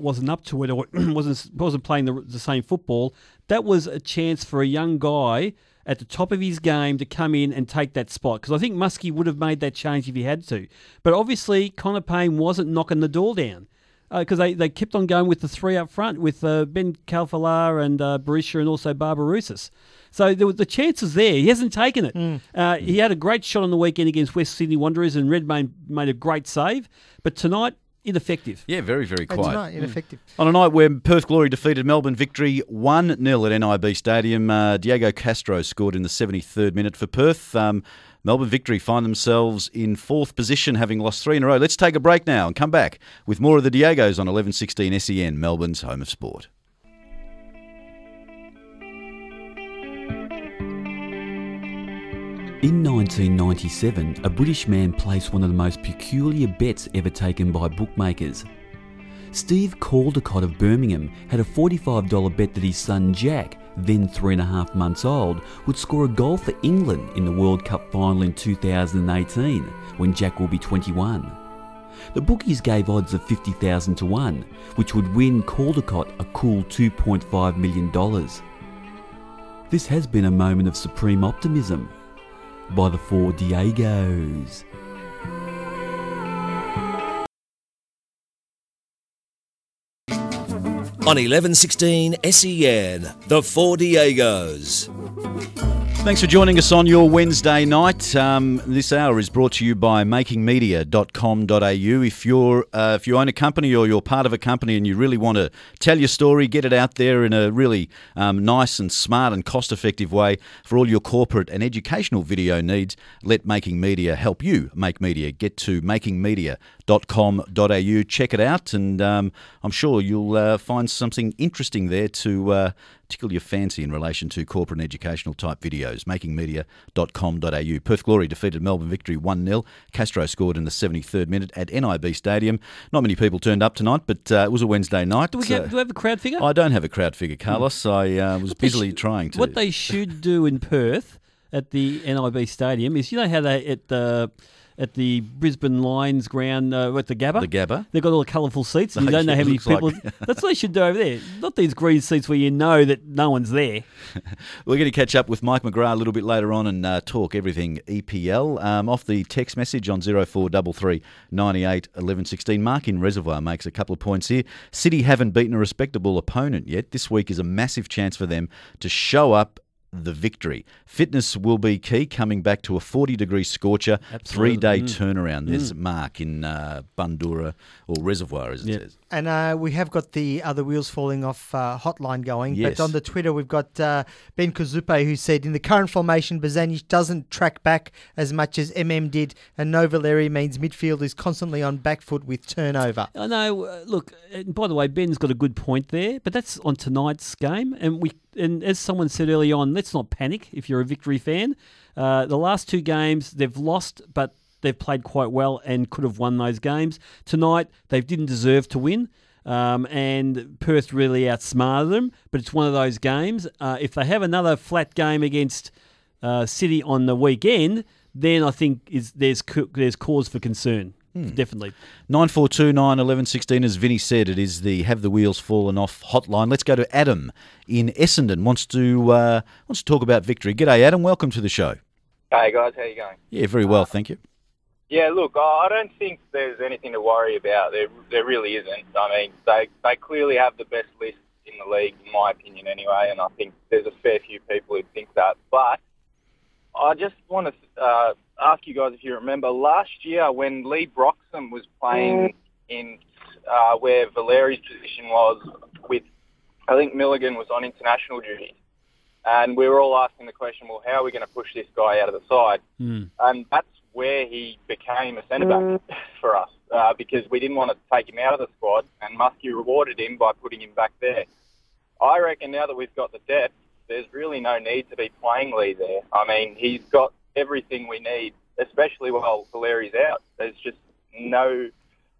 wasn't 0.00 0.30
up 0.30 0.44
to 0.46 0.64
it 0.64 0.70
or 0.70 0.86
wasn't 0.92 1.54
wasn't 1.54 1.84
playing 1.84 2.06
the, 2.06 2.20
the 2.26 2.38
same 2.38 2.62
football, 2.62 3.14
that 3.48 3.64
was 3.64 3.86
a 3.86 4.00
chance 4.00 4.44
for 4.44 4.62
a 4.62 4.66
young 4.66 4.98
guy 4.98 5.52
at 5.86 5.98
the 5.98 6.04
top 6.04 6.32
of 6.32 6.40
his 6.40 6.58
game 6.58 6.96
to 6.96 7.04
come 7.04 7.34
in 7.34 7.52
and 7.52 7.68
take 7.68 7.92
that 7.92 8.10
spot. 8.10 8.40
Because 8.40 8.52
I 8.52 8.58
think 8.58 8.74
Muskie 8.74 9.12
would 9.12 9.26
have 9.26 9.38
made 9.38 9.60
that 9.60 9.74
change 9.74 10.08
if 10.08 10.14
he 10.14 10.22
had 10.22 10.46
to. 10.48 10.66
But 11.02 11.12
obviously, 11.12 11.70
Connor 11.70 12.00
Pain 12.00 12.38
wasn't 12.38 12.70
knocking 12.70 13.00
the 13.00 13.08
door 13.08 13.34
down 13.34 13.68
because 14.10 14.38
they, 14.38 14.54
they 14.54 14.68
kept 14.68 14.94
on 14.94 15.06
going 15.06 15.26
with 15.26 15.40
the 15.40 15.48
three 15.48 15.76
up 15.76 15.90
front 15.90 16.20
with 16.20 16.44
uh, 16.44 16.64
Ben 16.64 16.96
Khalfallah 17.06 17.84
and 17.84 18.00
uh, 18.00 18.18
Berisha 18.22 18.60
and 18.60 18.68
also 18.68 18.94
Barbarouses. 18.94 19.70
So 20.14 20.32
there 20.32 20.46
was 20.46 20.54
the 20.54 20.64
chances 20.64 21.14
there. 21.14 21.32
He 21.32 21.48
hasn't 21.48 21.72
taken 21.72 22.04
it. 22.04 22.40
Uh, 22.54 22.76
he 22.76 22.98
had 22.98 23.10
a 23.10 23.16
great 23.16 23.44
shot 23.44 23.64
on 23.64 23.72
the 23.72 23.76
weekend 23.76 24.08
against 24.08 24.36
West 24.36 24.54
Sydney 24.54 24.76
Wanderers, 24.76 25.16
and 25.16 25.28
Redmayne 25.28 25.74
made 25.88 26.08
a 26.08 26.12
great 26.12 26.46
save. 26.46 26.88
But 27.24 27.34
tonight, 27.34 27.74
ineffective. 28.04 28.62
Yeah, 28.68 28.80
very, 28.80 29.06
very 29.06 29.26
I 29.28 29.34
quiet. 29.34 29.52
don't 29.52 29.72
know, 29.72 29.76
ineffective. 29.76 30.20
On 30.38 30.46
a 30.46 30.52
night 30.52 30.68
where 30.68 30.88
Perth 31.00 31.26
Glory 31.26 31.48
defeated 31.48 31.84
Melbourne 31.84 32.14
Victory 32.14 32.62
1 32.68 33.24
0 33.24 33.44
at 33.46 33.60
NIB 33.60 33.96
Stadium, 33.96 34.50
uh, 34.50 34.76
Diego 34.76 35.10
Castro 35.10 35.62
scored 35.62 35.96
in 35.96 36.02
the 36.02 36.08
73rd 36.08 36.76
minute 36.76 36.96
for 36.96 37.08
Perth. 37.08 37.56
Um, 37.56 37.82
Melbourne 38.22 38.48
Victory 38.48 38.78
find 38.78 39.04
themselves 39.04 39.68
in 39.74 39.96
fourth 39.96 40.36
position, 40.36 40.76
having 40.76 41.00
lost 41.00 41.24
three 41.24 41.38
in 41.38 41.42
a 41.42 41.46
row. 41.48 41.56
Let's 41.56 41.76
take 41.76 41.96
a 41.96 42.00
break 42.00 42.24
now 42.24 42.46
and 42.46 42.54
come 42.54 42.70
back 42.70 43.00
with 43.26 43.40
more 43.40 43.56
of 43.56 43.64
the 43.64 43.70
Diegos 43.70 44.20
on 44.20 44.28
1116 44.28 45.00
SEN, 45.00 45.40
Melbourne's 45.40 45.80
home 45.80 46.02
of 46.02 46.08
sport. 46.08 46.46
In 52.64 52.82
1997, 52.82 54.20
a 54.24 54.30
British 54.30 54.66
man 54.66 54.90
placed 54.90 55.34
one 55.34 55.42
of 55.42 55.50
the 55.50 55.54
most 55.54 55.82
peculiar 55.82 56.48
bets 56.48 56.88
ever 56.94 57.10
taken 57.10 57.52
by 57.52 57.68
bookmakers. 57.68 58.46
Steve 59.32 59.78
Caldecott 59.80 60.44
of 60.44 60.56
Birmingham 60.56 61.12
had 61.28 61.40
a 61.40 61.44
$45 61.44 62.34
bet 62.34 62.54
that 62.54 62.64
his 62.64 62.78
son 62.78 63.12
Jack, 63.12 63.58
then 63.76 64.08
three 64.08 64.32
and 64.32 64.40
a 64.40 64.46
half 64.46 64.74
months 64.74 65.04
old, 65.04 65.42
would 65.66 65.76
score 65.76 66.06
a 66.06 66.08
goal 66.08 66.38
for 66.38 66.54
England 66.62 67.06
in 67.18 67.26
the 67.26 67.32
World 67.32 67.66
Cup 67.66 67.92
final 67.92 68.22
in 68.22 68.32
2018, 68.32 69.62
when 69.98 70.14
Jack 70.14 70.40
will 70.40 70.48
be 70.48 70.56
21. 70.56 71.30
The 72.14 72.22
bookies 72.22 72.62
gave 72.62 72.88
odds 72.88 73.12
of 73.12 73.22
50,000 73.24 73.94
to 73.96 74.06
1, 74.06 74.42
which 74.76 74.94
would 74.94 75.14
win 75.14 75.42
Caldecott 75.42 76.18
a 76.18 76.24
cool 76.32 76.62
$2.5 76.64 77.58
million. 77.58 77.90
This 79.68 79.86
has 79.86 80.06
been 80.06 80.24
a 80.24 80.30
moment 80.30 80.66
of 80.66 80.78
supreme 80.78 81.24
optimism 81.24 81.90
by 82.70 82.88
the 82.88 82.98
four 82.98 83.32
Diegos. 83.32 84.64
On 91.06 91.16
1116 91.16 92.16
SEN, 92.30 93.12
the 93.28 93.42
Four 93.42 93.76
Diegos. 93.76 94.88
Thanks 96.04 96.20
for 96.20 96.26
joining 96.26 96.58
us 96.58 96.70
on 96.70 96.86
your 96.86 97.08
Wednesday 97.08 97.64
night. 97.64 98.14
Um, 98.14 98.60
this 98.66 98.92
hour 98.92 99.18
is 99.18 99.30
brought 99.30 99.52
to 99.52 99.64
you 99.64 99.74
by 99.74 100.04
makingmedia.com.au. 100.04 102.02
If 102.02 102.26
you're 102.26 102.66
uh, 102.74 102.98
if 103.00 103.06
you 103.06 103.16
own 103.16 103.28
a 103.28 103.32
company 103.32 103.74
or 103.74 103.86
you're 103.86 104.02
part 104.02 104.26
of 104.26 104.34
a 104.34 104.38
company 104.38 104.76
and 104.76 104.86
you 104.86 104.96
really 104.96 105.16
want 105.16 105.38
to 105.38 105.50
tell 105.80 105.98
your 105.98 106.08
story, 106.08 106.46
get 106.46 106.66
it 106.66 106.74
out 106.74 106.96
there 106.96 107.24
in 107.24 107.32
a 107.32 107.50
really 107.50 107.88
um, 108.16 108.44
nice 108.44 108.78
and 108.78 108.92
smart 108.92 109.32
and 109.32 109.46
cost-effective 109.46 110.12
way 110.12 110.36
for 110.62 110.76
all 110.76 110.86
your 110.86 111.00
corporate 111.00 111.48
and 111.48 111.62
educational 111.62 112.22
video 112.22 112.60
needs, 112.60 112.98
let 113.22 113.46
Making 113.46 113.80
Media 113.80 114.14
help 114.14 114.42
you 114.42 114.70
make 114.74 115.00
media. 115.00 115.32
Get 115.32 115.56
to 115.56 115.80
makingmedia.com.au, 115.80 118.02
check 118.02 118.34
it 118.34 118.40
out, 118.40 118.74
and 118.74 119.00
um, 119.00 119.32
I'm 119.62 119.70
sure 119.70 120.02
you'll 120.02 120.36
uh, 120.36 120.58
find 120.58 120.90
something 120.90 121.32
interesting 121.38 121.88
there 121.88 122.08
to 122.08 122.52
uh, 122.52 122.72
tickle 123.08 123.32
your 123.32 123.40
fancy 123.40 123.82
in 123.82 123.92
relation 123.92 124.28
to 124.30 124.44
corporate 124.44 124.78
and 124.78 124.84
educational 124.84 125.34
type 125.34 125.60
videos. 125.60 126.04
Makingmedia.com.au. 126.04 127.80
Perth 127.80 128.04
Glory 128.04 128.28
defeated 128.28 128.62
Melbourne 128.62 128.88
Victory 128.88 129.16
1 129.16 129.46
0. 129.46 129.64
Castro 129.92 130.26
scored 130.26 130.56
in 130.56 130.64
the 130.64 130.70
73rd 130.70 131.28
minute 131.28 131.50
at 131.56 131.72
NIB 131.72 132.14
Stadium. 132.14 132.60
Not 132.92 133.02
many 133.02 133.16
people 133.16 133.38
turned 133.38 133.62
up 133.62 133.74
tonight, 133.74 134.02
but 134.06 134.30
uh, 134.30 134.44
it 134.44 134.52
was 134.52 134.62
a 134.62 134.66
Wednesday 134.66 135.04
night. 135.04 135.30
Do 135.30 135.38
we, 135.38 135.46
get, 135.46 135.68
do 135.68 135.76
we 135.76 135.78
have 135.78 135.90
a 135.90 135.94
crowd 135.94 136.20
figure? 136.20 136.42
I 136.42 136.52
don't 136.52 136.72
have 136.72 136.84
a 136.84 136.88
crowd 136.88 137.16
figure, 137.16 137.36
Carlos. 137.36 137.86
I 137.86 138.16
uh, 138.18 138.38
was 138.38 138.54
busily 138.54 138.90
sh- 138.90 138.94
trying 138.94 139.30
to. 139.30 139.38
What 139.38 139.54
they 139.54 139.70
should 139.70 140.20
do 140.20 140.46
in 140.46 140.58
Perth 140.58 141.18
at 141.52 141.70
the 141.70 142.00
NIB 142.04 142.48
Stadium 142.48 142.96
is, 142.96 143.12
you 143.12 143.18
know 143.18 143.28
how 143.28 143.40
they 143.40 143.64
at 143.66 143.88
the 143.88 144.30
at 144.76 144.94
the 144.94 145.20
Brisbane 145.20 145.82
Lions 145.82 146.28
ground 146.28 146.74
uh, 146.74 146.96
at 146.96 147.06
the 147.06 147.14
Gabba. 147.14 147.40
The 147.40 147.48
Gabba. 147.48 147.86
They've 147.92 148.02
got 148.02 148.12
all 148.12 148.18
the 148.24 148.30
colourful 148.30 148.64
seats, 148.64 148.96
and 148.96 149.06
you 149.06 149.12
don't 149.12 149.26
know 149.26 149.34
how 149.34 149.38
many 149.38 149.52
looks 149.52 149.66
like- 149.66 149.76
people. 149.80 149.92
That's 150.26 150.42
what 150.42 150.48
they 150.50 150.54
should 150.54 150.72
do 150.72 150.82
over 150.82 150.98
there. 150.98 151.20
Not 151.40 151.56
these 151.56 151.74
green 151.74 152.00
seats 152.00 152.28
where 152.28 152.38
you 152.38 152.50
know 152.50 152.84
that 152.84 153.04
no 153.06 153.30
one's 153.30 153.50
there. 153.50 153.84
We're 154.66 154.76
going 154.76 154.90
to 154.90 154.90
catch 154.90 155.14
up 155.14 155.28
with 155.28 155.42
Mike 155.42 155.62
McGrath 155.62 155.92
a 155.92 155.96
little 155.96 156.12
bit 156.12 156.24
later 156.24 156.52
on 156.52 156.66
and 156.66 156.84
uh, 156.84 157.00
talk 157.04 157.34
everything 157.34 157.80
EPL. 157.86 158.62
Um, 158.62 158.88
off 158.88 159.04
the 159.04 159.24
text 159.24 159.56
message 159.56 159.88
on 159.88 160.00
0433 160.00 161.02
98 161.30 161.88
11 161.96 162.24
16, 162.24 162.62
Mark 162.62 162.88
in 162.88 163.00
Reservoir 163.00 163.40
makes 163.40 163.66
a 163.66 163.70
couple 163.70 163.92
of 163.92 163.98
points 163.98 164.28
here. 164.28 164.42
City 164.72 165.02
haven't 165.02 165.30
beaten 165.30 165.54
a 165.54 165.58
respectable 165.58 166.18
opponent 166.18 166.68
yet. 166.68 166.90
This 166.90 167.10
week 167.10 167.30
is 167.30 167.38
a 167.38 167.44
massive 167.44 167.88
chance 167.88 168.16
for 168.16 168.26
them 168.26 168.48
to 168.80 168.88
show 168.88 169.32
up 169.32 169.60
the 170.02 170.12
victory. 170.12 170.64
Fitness 170.86 171.36
will 171.36 171.58
be 171.58 171.78
key, 171.78 172.06
coming 172.06 172.42
back 172.42 172.62
to 172.62 172.76
a 172.76 172.80
40 172.80 173.16
degree 173.16 173.44
scorcher, 173.44 173.98
three 174.24 174.56
day 174.56 174.80
Mm. 174.80 174.84
turnaround. 174.98 175.46
There's 175.48 175.72
Mark 175.74 176.20
in 176.20 176.44
uh, 176.44 176.82
Bundoora, 176.98 177.54
or 177.86 177.96
Reservoir 178.02 178.50
as 178.52 178.66
it 178.66 178.72
Yeah. 178.72 178.78
says. 178.78 178.98
And 179.10 179.28
uh, 179.28 179.56
we 179.58 179.70
have 179.72 179.90
got 179.90 180.12
the 180.12 180.42
other 180.42 180.64
wheels 180.64 180.90
falling 180.90 181.24
off 181.24 181.54
uh, 181.54 181.78
hotline 181.80 182.24
going. 182.24 182.56
Yes. 182.56 182.76
But 182.78 182.82
on 182.84 182.92
the 182.92 183.00
Twitter, 183.00 183.32
we've 183.32 183.46
got 183.46 183.78
uh, 183.78 184.02
Ben 184.34 184.50
Kazupe 184.50 185.04
who 185.04 185.14
said, 185.14 185.46
in 185.46 185.52
the 185.52 185.60
current 185.60 185.88
formation, 185.90 186.40
Bozanic 186.40 186.88
doesn't 186.88 187.30
track 187.30 187.62
back 187.62 187.92
as 188.16 188.32
much 188.32 188.58
as 188.58 188.72
MM 188.72 189.10
did, 189.10 189.34
and 189.56 189.70
no 189.70 189.86
Valeri 189.86 190.28
means 190.28 190.58
midfield 190.58 191.00
is 191.02 191.14
constantly 191.14 191.62
on 191.62 191.76
back 191.76 192.00
foot 192.02 192.24
with 192.24 192.46
turnover. 192.46 193.06
I 193.14 193.26
know. 193.28 193.64
Uh, 193.66 193.84
look, 193.86 194.12
by 194.48 194.66
the 194.66 194.74
way, 194.74 194.88
Ben's 194.88 195.18
got 195.18 195.30
a 195.30 195.34
good 195.34 195.54
point 195.54 195.88
there, 195.88 196.18
but 196.20 196.32
that's 196.32 196.58
on 196.60 196.74
tonight's 196.74 197.34
game, 197.36 197.74
and 197.78 198.02
we 198.02 198.10
and 198.36 198.62
as 198.62 198.78
someone 198.78 199.08
said 199.08 199.28
early 199.28 199.52
on, 199.52 199.74
let's 199.74 199.94
not 199.94 200.10
panic 200.10 200.48
if 200.52 200.68
you're 200.68 200.80
a 200.80 200.84
victory 200.84 201.18
fan. 201.18 201.56
Uh, 201.96 202.26
the 202.26 202.38
last 202.38 202.68
two 202.68 202.80
games 202.80 203.32
they've 203.32 203.56
lost, 203.56 204.02
but 204.12 204.34
they've 204.60 204.78
played 204.78 205.04
quite 205.04 205.30
well 205.30 205.60
and 205.64 205.90
could 205.90 206.04
have 206.04 206.18
won 206.18 206.38
those 206.38 206.58
games. 206.58 206.98
Tonight 207.24 207.68
they 207.88 208.00
didn't 208.00 208.26
deserve 208.26 208.68
to 208.68 208.78
win. 208.78 209.08
Um, 209.46 209.86
and 209.90 210.58
Perth 210.58 210.92
really 210.94 211.28
outsmarted 211.28 211.90
them, 211.90 212.12
but 212.30 212.40
it's 212.40 212.54
one 212.54 212.66
of 212.66 212.72
those 212.72 212.96
games. 212.96 213.46
Uh, 213.60 213.76
if 213.78 213.92
they 213.92 214.06
have 214.06 214.22
another 214.22 214.56
flat 214.56 214.94
game 214.94 215.22
against 215.22 215.70
uh, 216.22 216.46
City 216.46 216.82
on 216.82 217.04
the 217.04 217.14
weekend, 217.14 217.84
then 218.14 218.42
I 218.42 218.50
think 218.50 218.88
is 218.90 219.12
there's 219.12 219.42
there's 219.74 219.96
cause 219.96 220.28
for 220.28 220.38
concern. 220.38 220.94
Definitely. 221.14 221.72
9429 222.08 222.98
11 222.98 223.26
16, 223.26 223.62
as 223.62 223.76
Vinny 223.76 223.98
said, 223.98 224.28
it 224.28 224.36
is 224.36 224.62
the 224.62 224.82
Have 224.82 225.00
the 225.00 225.10
Wheels 225.10 225.38
Fallen 225.38 225.78
Off 225.78 226.02
hotline. 226.02 226.50
Let's 226.50 226.64
go 226.64 226.74
to 226.74 226.92
Adam 226.94 227.30
in 227.68 227.90
Essendon. 227.90 228.42
Wants 228.42 228.66
to 228.66 229.12
uh, 229.12 229.40
wants 229.68 229.82
to 229.82 229.84
talk 229.84 230.02
about 230.02 230.24
victory. 230.24 230.54
G'day, 230.54 230.80
Adam. 230.80 231.04
Welcome 231.04 231.30
to 231.30 231.40
the 231.40 231.48
show. 231.48 231.76
Hey 232.32 232.50
guys, 232.50 232.72
how 232.76 232.82
you 232.82 232.96
going? 232.96 233.16
Yeah, 233.30 233.46
very 233.46 233.64
well, 233.64 233.84
thank 233.84 234.10
you. 234.10 234.18
Yeah, 234.88 235.10
look, 235.10 235.34
I 235.36 235.66
I 235.66 235.68
don't 235.68 235.92
think 236.00 236.18
there's 236.32 236.60
anything 236.60 236.92
to 236.92 237.00
worry 237.00 237.36
about. 237.36 237.70
There, 237.70 237.86
there 238.10 238.24
really 238.24 238.56
isn't. 238.56 238.84
I 238.96 239.08
mean, 239.16 239.32
they 239.46 239.68
they 239.84 239.94
clearly 239.94 240.34
have 240.34 240.56
the 240.56 240.64
best 240.64 240.88
list 241.00 241.18
in 241.46 241.52
the 241.64 241.70
league, 241.72 241.94
in 242.04 242.10
my 242.10 242.32
opinion, 242.32 242.66
anyway. 242.66 243.08
And 243.12 243.20
I 243.20 243.28
think 243.36 243.54
there's 243.70 243.86
a 243.86 243.92
fair 244.02 244.18
few 244.26 244.40
people 244.40 244.76
who 244.76 244.82
think 244.94 245.14
that. 245.14 245.36
But 245.52 245.78
I 246.74 246.94
just 246.94 247.14
want 247.28 247.54
to 247.54 247.80
uh, 247.80 248.14
ask 248.40 248.66
you 248.66 248.74
guys 248.74 248.92
if 248.94 249.04
you 249.04 249.14
remember 249.14 249.50
last 249.50 250.04
year 250.04 250.30
when 250.32 250.64
Leigh 250.64 250.86
Broxham 250.86 251.50
was 251.50 251.62
playing 251.80 252.34
in 252.68 252.98
uh, 253.50 253.76
where 253.76 254.08
Valeri's 254.10 254.60
position 254.60 255.08
was 255.08 255.46
with, 255.88 256.02
I 256.68 256.76
think 256.76 256.94
Milligan 256.94 257.34
was 257.34 257.46
on 257.54 257.64
international 257.64 258.20
duty. 258.20 258.54
And 259.26 259.56
we 259.56 259.68
were 259.68 259.80
all 259.80 259.96
asking 259.96 260.26
the 260.26 260.32
question, 260.32 260.68
well, 260.68 260.82
how 260.84 261.00
are 261.00 261.04
we 261.04 261.10
going 261.10 261.26
to 261.26 261.32
push 261.32 261.48
this 261.54 261.66
guy 261.74 262.00
out 262.00 262.08
of 262.08 262.14
the 262.14 262.26
side? 262.28 262.60
And 263.20 263.46
that's 263.50 263.66
where 263.92 264.26
he 264.26 264.58
became 264.66 265.16
a 265.18 265.26
centre 265.28 265.46
back 265.48 265.98
for 266.20 266.36
us 266.36 266.50
uh, 266.72 266.92
because 266.98 267.24
we 267.30 267.40
didn't 267.40 267.56
want 267.56 267.70
to 267.70 267.76
take 267.92 268.08
him 268.08 268.18
out 268.18 268.34
of 268.34 268.40
the 268.40 268.48
squad, 268.56 268.84
and 269.00 269.18
Muskie 269.18 269.54
rewarded 269.54 269.98
him 269.98 270.16
by 270.18 270.32
putting 270.42 270.60
him 270.60 270.72
back 270.74 270.92
there. 271.00 271.24
I 272.02 272.18
reckon 272.18 272.50
now 272.50 272.66
that 272.66 272.74
we've 272.76 272.94
got 272.96 273.12
the 273.12 273.20
depth, 273.26 273.54
there's 273.88 274.06
really 274.12 274.40
no 274.40 274.58
need 274.58 274.90
to 274.90 274.96
be 274.96 275.10
playing 275.22 275.56
Leigh 275.56 275.74
there. 275.74 276.00
I 276.12 276.26
mean, 276.26 276.56
he's 276.56 276.82
got 276.90 277.12
everything 277.36 277.88
we 277.88 278.00
need, 278.00 278.34
especially 278.58 279.10
while 279.10 279.46
Valeri's 279.52 279.94
out. 279.94 280.22
There's 280.38 280.56
just 280.62 280.78
no. 281.18 281.68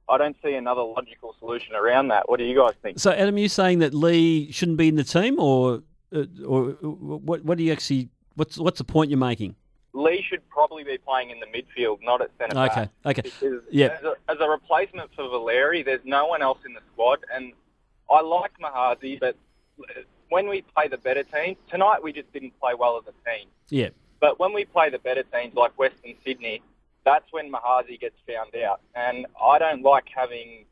I 0.06 0.18
don't 0.18 0.36
see 0.44 0.52
another 0.54 0.82
logical 0.82 1.34
solution 1.38 1.74
around 1.74 2.08
that. 2.08 2.28
What 2.28 2.38
do 2.38 2.44
you 2.44 2.56
guys 2.56 2.74
think? 2.82 2.98
So, 2.98 3.10
Adam, 3.10 3.38
you 3.38 3.48
saying 3.48 3.78
that 3.78 3.94
Leigh 3.94 4.50
shouldn't 4.52 4.76
be 4.76 4.88
in 4.88 4.96
the 4.96 5.04
team, 5.04 5.40
or 5.40 5.82
uh, 6.14 6.24
or 6.46 6.70
uh, 6.70 6.88
what? 6.88 7.44
What 7.44 7.58
do 7.58 7.64
you 7.64 7.72
actually? 7.72 8.10
What's 8.34 8.58
what's 8.58 8.78
the 8.78 8.84
point 8.84 9.10
you're 9.10 9.18
making? 9.18 9.54
Leigh 9.94 10.22
should 10.28 10.46
probably 10.48 10.82
be 10.82 10.98
playing 10.98 11.30
in 11.30 11.38
the 11.38 11.46
midfield, 11.46 11.98
not 12.02 12.20
at 12.20 12.28
centre 12.36 12.54
back. 12.56 12.72
Okay, 12.72 12.90
okay, 13.06 13.22
Because 13.22 13.62
yeah. 13.70 13.96
as, 13.96 14.02
a, 14.02 14.14
as 14.28 14.36
a 14.40 14.48
replacement 14.48 15.08
for 15.14 15.28
Valeri, 15.28 15.84
there's 15.84 16.04
no 16.04 16.26
one 16.26 16.42
else 16.42 16.58
in 16.66 16.74
the 16.74 16.80
squad. 16.92 17.20
And 17.32 17.52
I 18.10 18.20
like 18.20 18.50
Mahazi, 18.60 19.20
but 19.20 19.36
when 20.30 20.48
we 20.48 20.62
play 20.62 20.88
the 20.88 20.98
better 20.98 21.22
teams, 21.22 21.58
tonight 21.70 22.02
we 22.02 22.12
just 22.12 22.32
didn't 22.32 22.58
play 22.60 22.72
well 22.76 22.96
as 22.98 23.04
a 23.06 23.30
team. 23.30 23.48
yeah. 23.68 23.90
But 24.24 24.40
when 24.40 24.54
we 24.54 24.64
play 24.64 24.88
the 24.88 24.98
better 24.98 25.22
teams 25.22 25.54
like 25.54 25.78
Western 25.78 26.14
Sydney, 26.24 26.62
that's 27.04 27.30
when 27.30 27.52
Mahazi 27.52 28.00
gets 28.00 28.16
found 28.26 28.56
out. 28.64 28.80
And 28.94 29.26
I 29.38 29.58
don't 29.58 29.82
like 29.82 30.04
having 30.16 30.64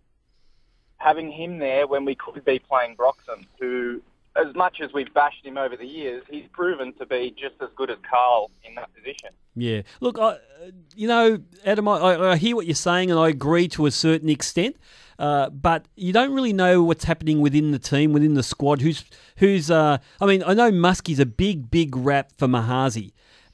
having 0.96 1.30
him 1.30 1.58
there 1.58 1.86
when 1.86 2.06
we 2.06 2.14
could 2.14 2.42
be 2.46 2.58
playing 2.58 2.96
Broxham, 2.96 3.44
who, 3.60 4.00
as 4.42 4.54
much 4.54 4.80
as 4.80 4.94
we've 4.94 5.12
bashed 5.12 5.44
him 5.44 5.58
over 5.58 5.76
the 5.76 5.84
years, 5.84 6.22
he's 6.30 6.46
proven 6.50 6.94
to 6.94 7.04
be 7.04 7.34
just 7.38 7.56
as 7.60 7.68
good 7.76 7.90
as 7.90 7.98
Carl 8.10 8.50
in 8.64 8.74
that 8.76 8.88
position. 8.94 9.28
Yeah. 9.54 9.82
Look, 10.00 10.18
I, 10.18 10.38
you 10.96 11.06
know, 11.06 11.38
Adam, 11.66 11.88
I, 11.88 12.30
I 12.30 12.36
hear 12.38 12.56
what 12.56 12.64
you're 12.64 12.74
saying, 12.74 13.10
and 13.10 13.20
I 13.20 13.28
agree 13.28 13.68
to 13.68 13.84
a 13.84 13.90
certain 13.90 14.30
extent. 14.30 14.76
Uh, 15.18 15.50
but 15.50 15.84
you 15.94 16.14
don't 16.14 16.32
really 16.32 16.54
know 16.54 16.82
what's 16.82 17.04
happening 17.04 17.42
within 17.42 17.70
the 17.70 17.78
team, 17.78 18.14
within 18.14 18.32
the 18.32 18.42
squad. 18.42 18.80
Who's 18.80 19.04
who's? 19.36 19.70
Uh, 19.70 19.98
I 20.22 20.24
mean, 20.26 20.42
I 20.46 20.54
know 20.54 20.70
Muskie's 20.72 21.20
a 21.20 21.26
big, 21.26 21.70
big 21.70 21.94
rap 21.94 22.32
for 22.38 22.48
Mahazi, 22.48 23.12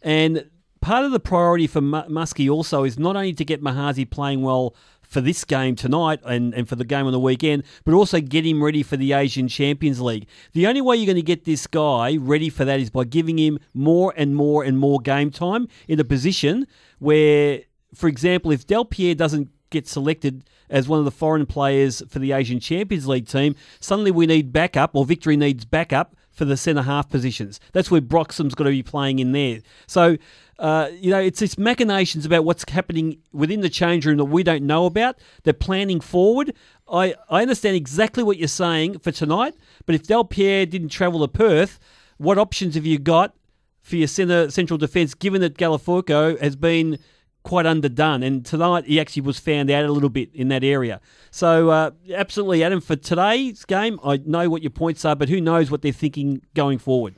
and 0.09 0.49
part 0.81 1.05
of 1.05 1.13
the 1.13 1.21
priority 1.21 1.67
for 1.67 1.83
Muskie 1.83 2.51
also 2.51 2.85
is 2.85 2.99
not 2.99 3.15
only 3.15 3.35
to 3.35 3.45
get 3.45 3.63
Mahazi 3.63 4.09
playing 4.09 4.41
well 4.41 4.75
for 5.03 5.21
this 5.21 5.45
game 5.45 5.77
tonight 5.77 6.19
and, 6.25 6.55
and 6.55 6.67
for 6.67 6.77
the 6.77 6.85
game 6.85 7.05
on 7.05 7.13
the 7.13 7.21
weekend, 7.21 7.63
but 7.85 7.93
also 7.93 8.19
get 8.19 8.47
him 8.47 8.65
ready 8.65 8.83
for 8.83 8.97
the 8.97 9.13
Asian 9.13 9.49
Champions 9.49 10.01
League. 10.01 10.27
The 10.55 10.67
only 10.67 10.81
way 10.81 10.97
you're 10.97 11.05
going 11.05 11.17
to 11.17 11.23
get 11.23 11.45
this 11.45 11.67
guy 11.67 12.17
ready 12.17 12.49
for 12.49 12.65
that 12.65 12.81
is 12.81 12.89
by 12.89 13.05
giving 13.05 13.39
him 13.39 13.59
more 13.75 14.15
and 14.17 14.35
more 14.35 14.65
and 14.65 14.79
more 14.79 14.99
game 14.99 15.31
time 15.31 15.69
in 15.89 16.01
a 16.01 16.05
position 16.05 16.67
where, 17.01 17.65
for 17.95 18.09
example, 18.09 18.51
if 18.51 18.67
Delpierre 18.67 19.15
doesn't 19.15 19.51
get 19.69 19.87
selected 19.87 20.43
as 20.71 20.89
one 20.89 20.99
of 20.99 21.05
the 21.05 21.11
foreign 21.11 21.45
players 21.45 22.03
for 22.09 22.19
the 22.19 22.33
Asian 22.33 22.61
Champions 22.61 23.07
League 23.07 23.29
team, 23.29 23.55
suddenly 23.79 24.11
we 24.11 24.25
need 24.25 24.55
backup, 24.55 24.93
or 24.95 25.05
Victory 25.05 25.37
needs 25.37 25.67
backup 25.67 26.17
for 26.39 26.45
the 26.45 26.57
centre 26.57 26.83
half 26.83 27.11
positions. 27.11 27.59
That's 27.73 27.91
where 27.91 28.01
Broxham's 28.01 28.55
got 28.55 28.65
to 28.65 28.71
be 28.71 28.85
playing 28.85 29.19
in 29.19 29.33
there. 29.33 29.59
So, 29.89 30.17
uh, 30.61 30.89
you 30.95 31.11
know, 31.11 31.19
it's 31.19 31.41
this 31.41 31.59
machinations 31.59 32.25
about 32.25 32.45
what's 32.45 32.65
happening 32.71 33.19
within 33.33 33.61
the 33.61 33.69
change 33.69 34.07
room 34.07 34.19
that 34.19 34.27
we 34.27 34.45
don't 34.45 34.63
know 34.63 34.87
about. 34.87 35.19
They're 35.43 35.53
planning 35.53 36.01
forward. 36.01 36.55
I, 36.91 37.17
I 37.29 37.43
understand 37.43 37.75
exactly 37.75 38.23
what 38.23 38.39
you're 38.39 38.47
saying 38.47 39.01
for 39.01 39.11
tonight, 39.11 39.55
but 39.85 39.97
if 39.97 40.05
Delpierre 40.05 40.71
didn't 40.71 40.91
travel 40.91 41.21
to 41.21 41.29
Perth, 41.29 41.81
what 42.19 42.39
options 42.39 42.77
have 42.77 42.87
you 42.87 43.01
got 43.01 43.35
for 43.83 43.97
your 43.97 44.09
centre 44.09 44.51
central 44.51 44.79
defence, 44.79 45.15
given 45.15 45.41
that 45.41 45.59
Gallifuoco 45.59 46.41
has 46.41 46.55
been 46.55 46.99
quite 47.43 47.67
underdone. 47.67 48.23
And 48.23 48.45
tonight 48.45 48.85
he 48.85 49.01
actually 49.01 49.23
was 49.23 49.39
found 49.39 49.71
out 49.71 49.85
a 49.85 49.93
little 49.93 50.09
bit 50.09 50.31
in 50.35 50.49
that 50.49 50.65
area. 50.65 51.01
So, 51.31 51.71
uh, 51.71 51.91
absolutely, 52.13 52.63
Adam, 52.65 52.81
for 52.81 52.97
today's 52.97 53.65
game, 53.65 53.99
I 54.05 54.21
know 54.25 54.51
what 54.51 54.63
your 54.63 54.71
points 54.71 55.05
are, 55.05 55.17
but 55.17 55.29
who 55.29 55.41
knows 55.41 55.71
what 55.71 55.83
they're 55.83 55.93
thinking 55.93 56.43
going 56.55 56.79
forward. 56.79 57.15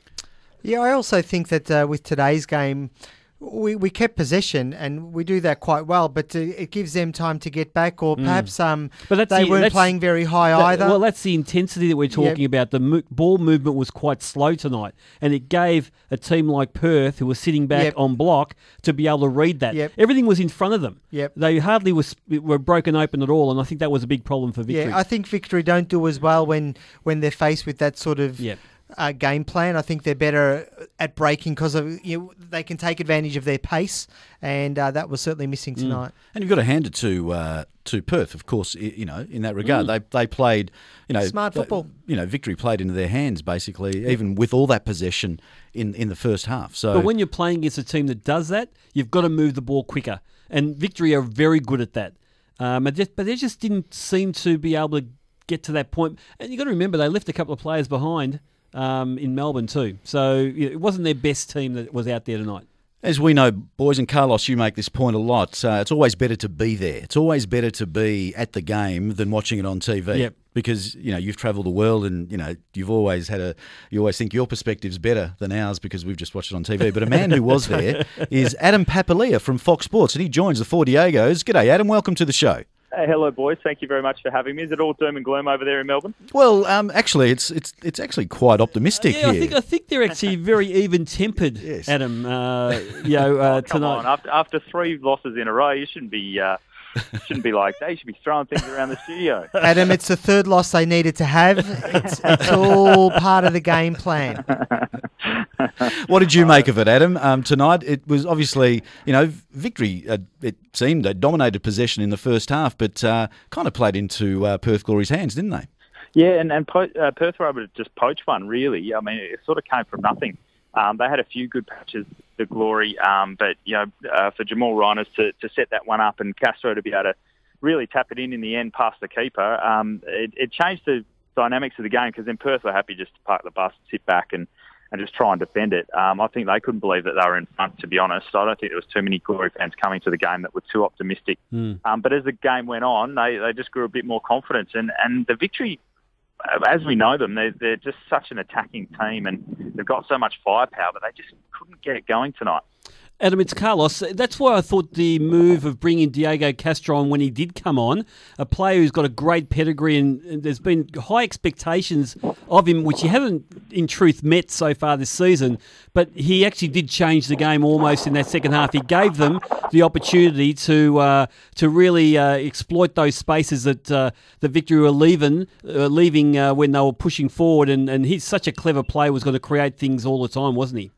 Yeah, 0.63 0.79
I 0.79 0.91
also 0.91 1.21
think 1.21 1.49
that 1.49 1.71
uh, 1.71 1.87
with 1.89 2.03
today's 2.03 2.45
game, 2.45 2.91
we, 3.43 3.75
we 3.75 3.89
kept 3.89 4.15
possession 4.15 4.71
and 4.71 5.13
we 5.13 5.23
do 5.23 5.39
that 5.41 5.59
quite 5.59 5.87
well, 5.87 6.07
but 6.07 6.35
it 6.35 6.69
gives 6.69 6.93
them 6.93 7.11
time 7.11 7.39
to 7.39 7.49
get 7.49 7.73
back, 7.73 8.03
or 8.03 8.15
perhaps 8.15 8.59
um, 8.59 8.91
But 9.09 9.15
that's 9.15 9.29
they 9.31 9.43
the- 9.45 9.49
weren't 9.49 9.61
that's- 9.63 9.73
playing 9.73 9.99
very 9.99 10.25
high 10.25 10.51
That- 10.51 10.61
either. 10.61 10.85
Well, 10.87 10.99
that's 10.99 11.23
the 11.23 11.33
intensity 11.33 11.87
that 11.89 11.97
we're 11.97 12.07
talking 12.07 12.45
about. 12.45 12.69
The 12.69 12.79
mo- 12.79 13.01
ball 13.09 13.39
movement 13.39 13.75
was 13.75 13.89
quite 13.89 14.21
slow 14.21 14.53
tonight, 14.53 14.93
and 15.19 15.33
it 15.33 15.49
gave 15.49 15.91
a 16.11 16.17
team 16.17 16.47
like 16.47 16.73
Perth, 16.73 17.17
who 17.17 17.25
was 17.25 17.39
sitting 17.39 17.65
back 17.65 17.85
Yep. 17.85 17.93
on 17.97 18.15
block, 18.15 18.55
to 18.83 18.93
be 18.93 19.07
able 19.07 19.21
to 19.21 19.29
read 19.29 19.59
that. 19.61 19.73
Yep. 19.73 19.93
Everything 19.97 20.27
was 20.27 20.39
in 20.39 20.47
front 20.49 20.75
of 20.75 20.81
them. 20.81 21.01
Yep. 21.09 21.33
They 21.35 21.57
hardly 21.57 21.91
was 21.91 22.15
were 22.29 22.59
broken 22.59 22.95
open 22.95 23.23
at 23.23 23.29
all, 23.29 23.49
and 23.49 23.59
I 23.59 23.63
think 23.63 23.79
that 23.79 23.91
was 23.91 24.03
a 24.03 24.07
big 24.07 24.23
problem 24.23 24.51
for 24.51 24.61
Victory. 24.61 24.91
Yeah, 24.91 24.97
I 24.97 25.01
think 25.03 25.27
Victory 25.27 25.63
don't 25.63 25.87
do 25.87 26.07
as 26.07 26.19
well 26.19 26.45
when 26.45 26.75
when 27.03 27.21
they're 27.21 27.31
faced 27.31 27.65
with 27.65 27.79
that 27.79 27.97
sort 27.97 28.19
of 28.19 28.39
Yep. 28.39 28.59
Uh, 28.97 29.11
game 29.11 29.43
plan. 29.43 29.75
I 29.77 29.81
think 29.81 30.03
they're 30.03 30.15
better 30.15 30.67
at 30.99 31.15
breaking 31.15 31.53
because 31.55 31.75
of 31.75 32.03
you 32.05 32.19
know, 32.19 32.33
they 32.37 32.63
can 32.63 32.77
take 32.77 32.99
advantage 32.99 33.37
of 33.37 33.45
their 33.45 33.57
pace, 33.59 34.07
and 34.41 34.77
uh, 34.77 34.91
that 34.91 35.09
was 35.09 35.21
certainly 35.21 35.47
missing 35.47 35.75
Mm. 35.75 35.79
tonight. 35.79 36.11
And 36.33 36.43
you've 36.43 36.49
got 36.49 36.55
to 36.55 36.63
hand 36.63 36.87
it 36.87 36.93
to 36.95 37.31
uh, 37.33 37.63
to 37.85 38.01
Perth, 38.01 38.33
of 38.35 38.45
course. 38.45 38.75
You 38.75 39.05
know, 39.05 39.25
in 39.29 39.41
that 39.43 39.55
regard, 39.55 39.87
they 39.87 39.99
they 40.11 40.27
played, 40.27 40.71
you 41.07 41.13
know, 41.13 41.25
Smart 41.25 41.53
they- 41.53 41.61
football. 41.61 41.87
You 42.07 42.15
know, 42.15 42.25
victory 42.25 42.55
played 42.55 42.81
into 42.81 42.93
their 42.93 43.07
hands 43.09 43.41
basically, 43.41 44.07
even 44.11 44.35
with 44.35 44.53
all 44.53 44.67
that 44.67 44.85
possession 44.85 45.39
in 45.73 45.93
in 45.95 46.09
the 46.09 46.15
first 46.15 46.45
half. 46.47 46.75
So, 46.75 46.93
But 46.95 47.03
when 47.05 47.17
you're 47.17 47.27
playing 47.27 47.59
against 47.59 47.77
a 47.77 47.83
team 47.83 48.07
that 48.07 48.23
does 48.23 48.49
that, 48.49 48.69
you've 48.93 49.11
got 49.11 49.21
to 49.21 49.29
move 49.29 49.53
the 49.55 49.61
ball 49.61 49.83
quicker. 49.83 50.19
And 50.49 50.75
Victory 50.75 51.15
are 51.15 51.21
very 51.21 51.59
good 51.61 51.79
at 51.81 51.93
that. 51.93 52.13
Um, 52.59 52.85
and 52.85 52.95
just, 52.95 53.15
but 53.15 53.25
they 53.25 53.35
just 53.35 53.59
didn't 53.61 53.93
seem 53.93 54.33
to 54.33 54.57
be 54.57 54.75
able 54.75 54.99
to 55.01 55.05
get 55.47 55.63
to 55.63 55.71
that 55.71 55.89
point. 55.91 56.19
And 56.39 56.51
you've 56.51 56.57
got 56.59 56.65
to 56.65 56.69
remember, 56.69 56.97
they 56.97 57.07
left 57.07 57.27
a 57.29 57.33
couple 57.33 57.53
of 57.53 57.59
players 57.59 57.87
behind 57.87 58.39
um, 58.73 59.17
in 59.17 59.35
Melbourne 59.35 59.67
too. 59.67 59.97
So 60.03 60.51
it 60.55 60.79
wasn't 60.79 61.05
their 61.05 61.15
best 61.15 61.51
team 61.51 61.73
that 61.73 61.93
was 61.93 62.07
out 62.07 62.25
there 62.25 62.37
tonight. 62.37 62.67
As 63.03 63.19
we 63.19 63.33
know, 63.33 63.49
boys 63.49 63.97
and 63.97 64.07
Carlos, 64.07 64.47
you 64.47 64.55
make 64.55 64.75
this 64.75 64.87
point 64.87 65.15
a 65.15 65.19
lot. 65.19 65.65
Uh, 65.65 65.79
it's 65.81 65.91
always 65.91 66.13
better 66.13 66.35
to 66.35 66.47
be 66.47 66.75
there. 66.75 66.97
It's 66.97 67.17
always 67.17 67.47
better 67.47 67.71
to 67.71 67.87
be 67.87 68.35
at 68.35 68.53
the 68.53 68.61
game 68.61 69.15
than 69.15 69.31
watching 69.31 69.57
it 69.57 69.65
on 69.65 69.79
TV. 69.79 70.19
Yep. 70.19 70.35
Because 70.53 70.93
you 70.95 71.11
know 71.11 71.17
you've 71.17 71.37
travelled 71.37 71.65
the 71.65 71.71
world, 71.71 72.05
and 72.05 72.29
you 72.29 72.37
know 72.37 72.55
you've 72.73 72.89
always 72.89 73.29
had 73.29 73.39
a. 73.39 73.55
You 73.89 73.99
always 73.99 74.17
think 74.17 74.33
your 74.33 74.45
perspective's 74.45 74.97
better 74.97 75.33
than 75.39 75.51
ours 75.51 75.79
because 75.79 76.05
we've 76.05 76.17
just 76.17 76.35
watched 76.35 76.51
it 76.51 76.55
on 76.55 76.65
TV. 76.65 76.93
But 76.93 77.03
a 77.03 77.05
man 77.05 77.31
who 77.31 77.41
was 77.41 77.69
there 77.69 78.05
is 78.29 78.55
Adam 78.59 78.83
Papalia 78.83 79.39
from 79.39 79.57
Fox 79.57 79.85
Sports, 79.85 80.13
and 80.13 80.21
he 80.21 80.27
joins 80.27 80.59
the 80.59 80.65
Four 80.65 80.83
Diegos. 80.83 81.43
G'day, 81.45 81.67
Adam. 81.69 81.87
Welcome 81.87 82.15
to 82.15 82.25
the 82.25 82.33
show. 82.33 82.63
Hey, 82.93 83.07
hello, 83.07 83.31
boys. 83.31 83.57
Thank 83.63 83.81
you 83.81 83.87
very 83.87 84.01
much 84.01 84.21
for 84.21 84.29
having 84.31 84.57
me. 84.57 84.63
Is 84.63 84.71
it 84.73 84.81
all 84.81 84.91
doom 84.93 85.15
and 85.15 85.23
gloom 85.23 85.47
over 85.47 85.63
there 85.63 85.79
in 85.79 85.87
Melbourne? 85.87 86.13
Well, 86.33 86.65
um, 86.65 86.91
actually, 86.93 87.31
it's 87.31 87.49
it's 87.49 87.73
it's 87.83 87.99
actually 88.01 88.25
quite 88.25 88.59
optimistic 88.59 89.15
Yeah, 89.15 89.29
I 89.29 89.39
think 89.39 89.53
I 89.53 89.61
think 89.61 89.87
they're 89.87 90.03
actually 90.03 90.35
very 90.35 90.67
even 90.67 91.05
tempered, 91.05 91.57
yes. 91.61 91.87
Adam. 91.87 92.25
Uh, 92.25 92.71
you 93.05 93.15
know, 93.17 93.37
uh, 93.37 93.43
Oh, 93.57 93.61
Come 93.61 93.81
tonight. 93.81 93.95
on, 93.99 94.05
after 94.05 94.29
after 94.29 94.59
three 94.59 94.97
losses 94.97 95.37
in 95.37 95.47
a 95.47 95.53
row, 95.53 95.71
you 95.71 95.85
shouldn't 95.85 96.11
be 96.11 96.37
uh, 96.39 96.57
shouldn't 97.25 97.43
be 97.43 97.51
like 97.51 97.75
that. 97.79 97.91
You 97.91 97.97
should 97.97 98.07
be 98.07 98.17
throwing 98.23 98.47
things 98.47 98.63
around 98.67 98.89
the 98.89 98.97
studio. 99.03 99.47
Adam, 99.53 99.91
it's 99.91 100.07
the 100.07 100.17
third 100.17 100.47
loss 100.47 100.71
they 100.71 100.85
needed 100.85 101.15
to 101.17 101.25
have. 101.25 101.59
It's, 101.59 102.21
it's 102.23 102.49
all 102.51 103.11
part 103.11 103.45
of 103.45 103.53
the 103.53 103.59
game 103.59 103.95
plan. 103.95 104.43
What 106.07 106.19
did 106.19 106.33
you 106.33 106.45
make 106.45 106.67
of 106.67 106.77
it, 106.79 106.87
Adam? 106.87 107.17
Um, 107.17 107.43
tonight, 107.43 107.83
it 107.83 108.07
was 108.07 108.25
obviously, 108.25 108.83
you 109.05 109.13
know, 109.13 109.31
victory. 109.51 110.03
Uh, 110.09 110.17
it 110.41 110.55
seemed 110.73 111.05
they 111.05 111.13
dominated 111.13 111.61
possession 111.61 112.01
in 112.01 112.09
the 112.09 112.17
first 112.17 112.49
half, 112.49 112.77
but 112.77 113.03
uh, 113.03 113.27
kind 113.51 113.67
of 113.67 113.73
played 113.73 113.95
into 113.95 114.45
uh, 114.45 114.57
Perth 114.57 114.83
Glory's 114.83 115.09
hands, 115.09 115.35
didn't 115.35 115.51
they? 115.51 115.67
Yeah, 116.13 116.39
and 116.39 116.51
and 116.51 116.67
po- 116.67 116.89
uh, 116.99 117.11
Perth 117.11 117.39
were 117.39 117.47
able 117.47 117.61
to 117.61 117.69
just 117.75 117.93
poach 117.95 118.21
one. 118.25 118.47
Really, 118.47 118.93
I 118.93 119.01
mean, 119.01 119.17
it 119.17 119.39
sort 119.45 119.57
of 119.57 119.63
came 119.65 119.85
from 119.85 120.01
nothing. 120.01 120.37
Um, 120.73 120.97
they 120.97 121.05
had 121.05 121.19
a 121.19 121.25
few 121.25 121.47
good 121.47 121.67
patches, 121.67 122.05
the 122.37 122.45
glory, 122.45 122.97
um, 122.99 123.35
but 123.37 123.57
you 123.65 123.75
know, 123.75 123.85
uh, 124.11 124.31
for 124.31 124.43
Jamal 124.43 124.73
Reiners 124.73 125.07
to, 125.15 125.31
to 125.33 125.49
set 125.53 125.69
that 125.71 125.85
one 125.85 125.99
up 126.01 126.19
and 126.19 126.35
Castro 126.35 126.73
to 126.73 126.81
be 126.81 126.91
able 126.91 127.03
to 127.03 127.13
really 127.59 127.87
tap 127.87 128.07
it 128.11 128.19
in 128.19 128.33
in 128.33 128.41
the 128.41 128.55
end 128.55 128.73
past 128.73 128.99
the 129.01 129.07
keeper, 129.07 129.61
um, 129.63 130.01
it, 130.07 130.33
it 130.35 130.51
changed 130.51 130.83
the 130.85 131.03
dynamics 131.35 131.75
of 131.77 131.83
the 131.83 131.89
game 131.89 132.07
because 132.07 132.25
then 132.25 132.37
Perth 132.37 132.63
were 132.63 132.71
happy 132.71 132.95
just 132.95 133.13
to 133.13 133.19
park 133.25 133.43
the 133.43 133.51
bus, 133.51 133.73
sit 133.89 134.05
back, 134.05 134.29
and 134.31 134.47
and 134.91 134.99
just 134.99 135.13
try 135.13 135.31
and 135.31 135.39
defend 135.39 135.73
it. 135.73 135.89
Um, 135.93 136.19
I 136.19 136.27
think 136.27 136.47
they 136.47 136.59
couldn't 136.59 136.81
believe 136.81 137.05
that 137.05 137.13
they 137.13 137.27
were 137.27 137.37
in 137.37 137.47
front, 137.55 137.79
to 137.79 137.87
be 137.87 137.97
honest. 137.97 138.27
I 138.33 138.43
don't 138.45 138.59
think 138.59 138.71
there 138.71 138.77
was 138.77 138.85
too 138.93 139.01
many 139.01 139.19
Glory 139.19 139.49
fans 139.49 139.73
coming 139.81 140.01
to 140.01 140.09
the 140.09 140.17
game 140.17 140.41
that 140.41 140.53
were 140.53 140.63
too 140.69 140.83
optimistic. 140.83 141.39
Um, 141.85 142.01
but 142.01 142.11
as 142.11 142.25
the 142.25 142.33
game 142.33 142.65
went 142.65 142.83
on, 142.83 143.15
they, 143.15 143.37
they 143.37 143.53
just 143.53 143.71
grew 143.71 143.85
a 143.85 143.89
bit 143.89 144.03
more 144.03 144.19
confidence. 144.19 144.71
And, 144.73 144.91
and 145.01 145.25
the 145.27 145.35
victory, 145.35 145.79
as 146.67 146.83
we 146.83 146.95
know 146.95 147.17
them, 147.17 147.35
they're, 147.35 147.53
they're 147.59 147.77
just 147.77 147.97
such 148.09 148.31
an 148.31 148.39
attacking 148.39 148.87
team 148.99 149.25
and 149.25 149.73
they've 149.75 149.85
got 149.85 150.07
so 150.07 150.17
much 150.17 150.39
firepower, 150.43 150.91
but 150.93 151.01
they 151.01 151.11
just 151.15 151.33
couldn't 151.51 151.81
get 151.81 151.95
it 151.95 152.07
going 152.07 152.33
tonight. 152.33 152.63
Adam, 153.21 153.39
it's 153.39 153.53
Carlos. 153.53 153.99
That's 154.13 154.39
why 154.39 154.55
I 154.55 154.61
thought 154.61 154.95
the 154.95 155.19
move 155.19 155.63
of 155.63 155.79
bringing 155.79 156.09
Diego 156.09 156.51
Castro 156.51 156.97
on 156.97 157.11
when 157.11 157.21
he 157.21 157.29
did 157.29 157.53
come 157.53 157.77
on, 157.77 158.03
a 158.39 158.47
player 158.47 158.79
who's 158.79 158.89
got 158.89 159.05
a 159.05 159.09
great 159.09 159.49
pedigree 159.49 159.95
and, 159.95 160.23
and 160.23 160.41
there's 160.41 160.57
been 160.57 160.89
high 160.95 161.21
expectations 161.21 162.17
of 162.49 162.67
him, 162.67 162.83
which 162.83 163.01
he 163.01 163.07
hasn't 163.07 163.45
in 163.69 163.85
truth 163.85 164.23
met 164.23 164.49
so 164.49 164.73
far 164.73 164.97
this 164.97 165.11
season. 165.11 165.59
But 165.93 166.09
he 166.15 166.43
actually 166.43 166.69
did 166.69 166.89
change 166.89 167.27
the 167.27 167.35
game 167.35 167.63
almost 167.63 168.07
in 168.07 168.13
that 168.13 168.25
second 168.25 168.53
half. 168.53 168.73
He 168.73 168.79
gave 168.79 169.17
them 169.17 169.39
the 169.69 169.83
opportunity 169.83 170.55
to 170.55 170.97
uh, 170.97 171.25
to 171.55 171.69
really 171.69 172.17
uh, 172.17 172.37
exploit 172.37 172.95
those 172.95 173.13
spaces 173.13 173.65
that 173.65 173.91
uh, 173.91 174.09
the 174.39 174.47
Victory 174.47 174.79
were 174.79 174.89
leaving 174.89 175.47
uh, 175.63 175.85
leaving 175.85 176.39
uh, 176.39 176.55
when 176.55 176.71
they 176.71 176.79
were 176.79 176.91
pushing 176.91 177.29
forward. 177.29 177.69
And, 177.69 177.87
and 177.87 178.03
he's 178.03 178.23
such 178.23 178.47
a 178.47 178.51
clever 178.51 178.81
player, 178.81 179.11
was 179.11 179.23
going 179.23 179.35
to 179.35 179.39
create 179.39 179.77
things 179.77 180.07
all 180.07 180.23
the 180.23 180.27
time, 180.27 180.55
wasn't 180.55 180.79
he? 180.79 180.91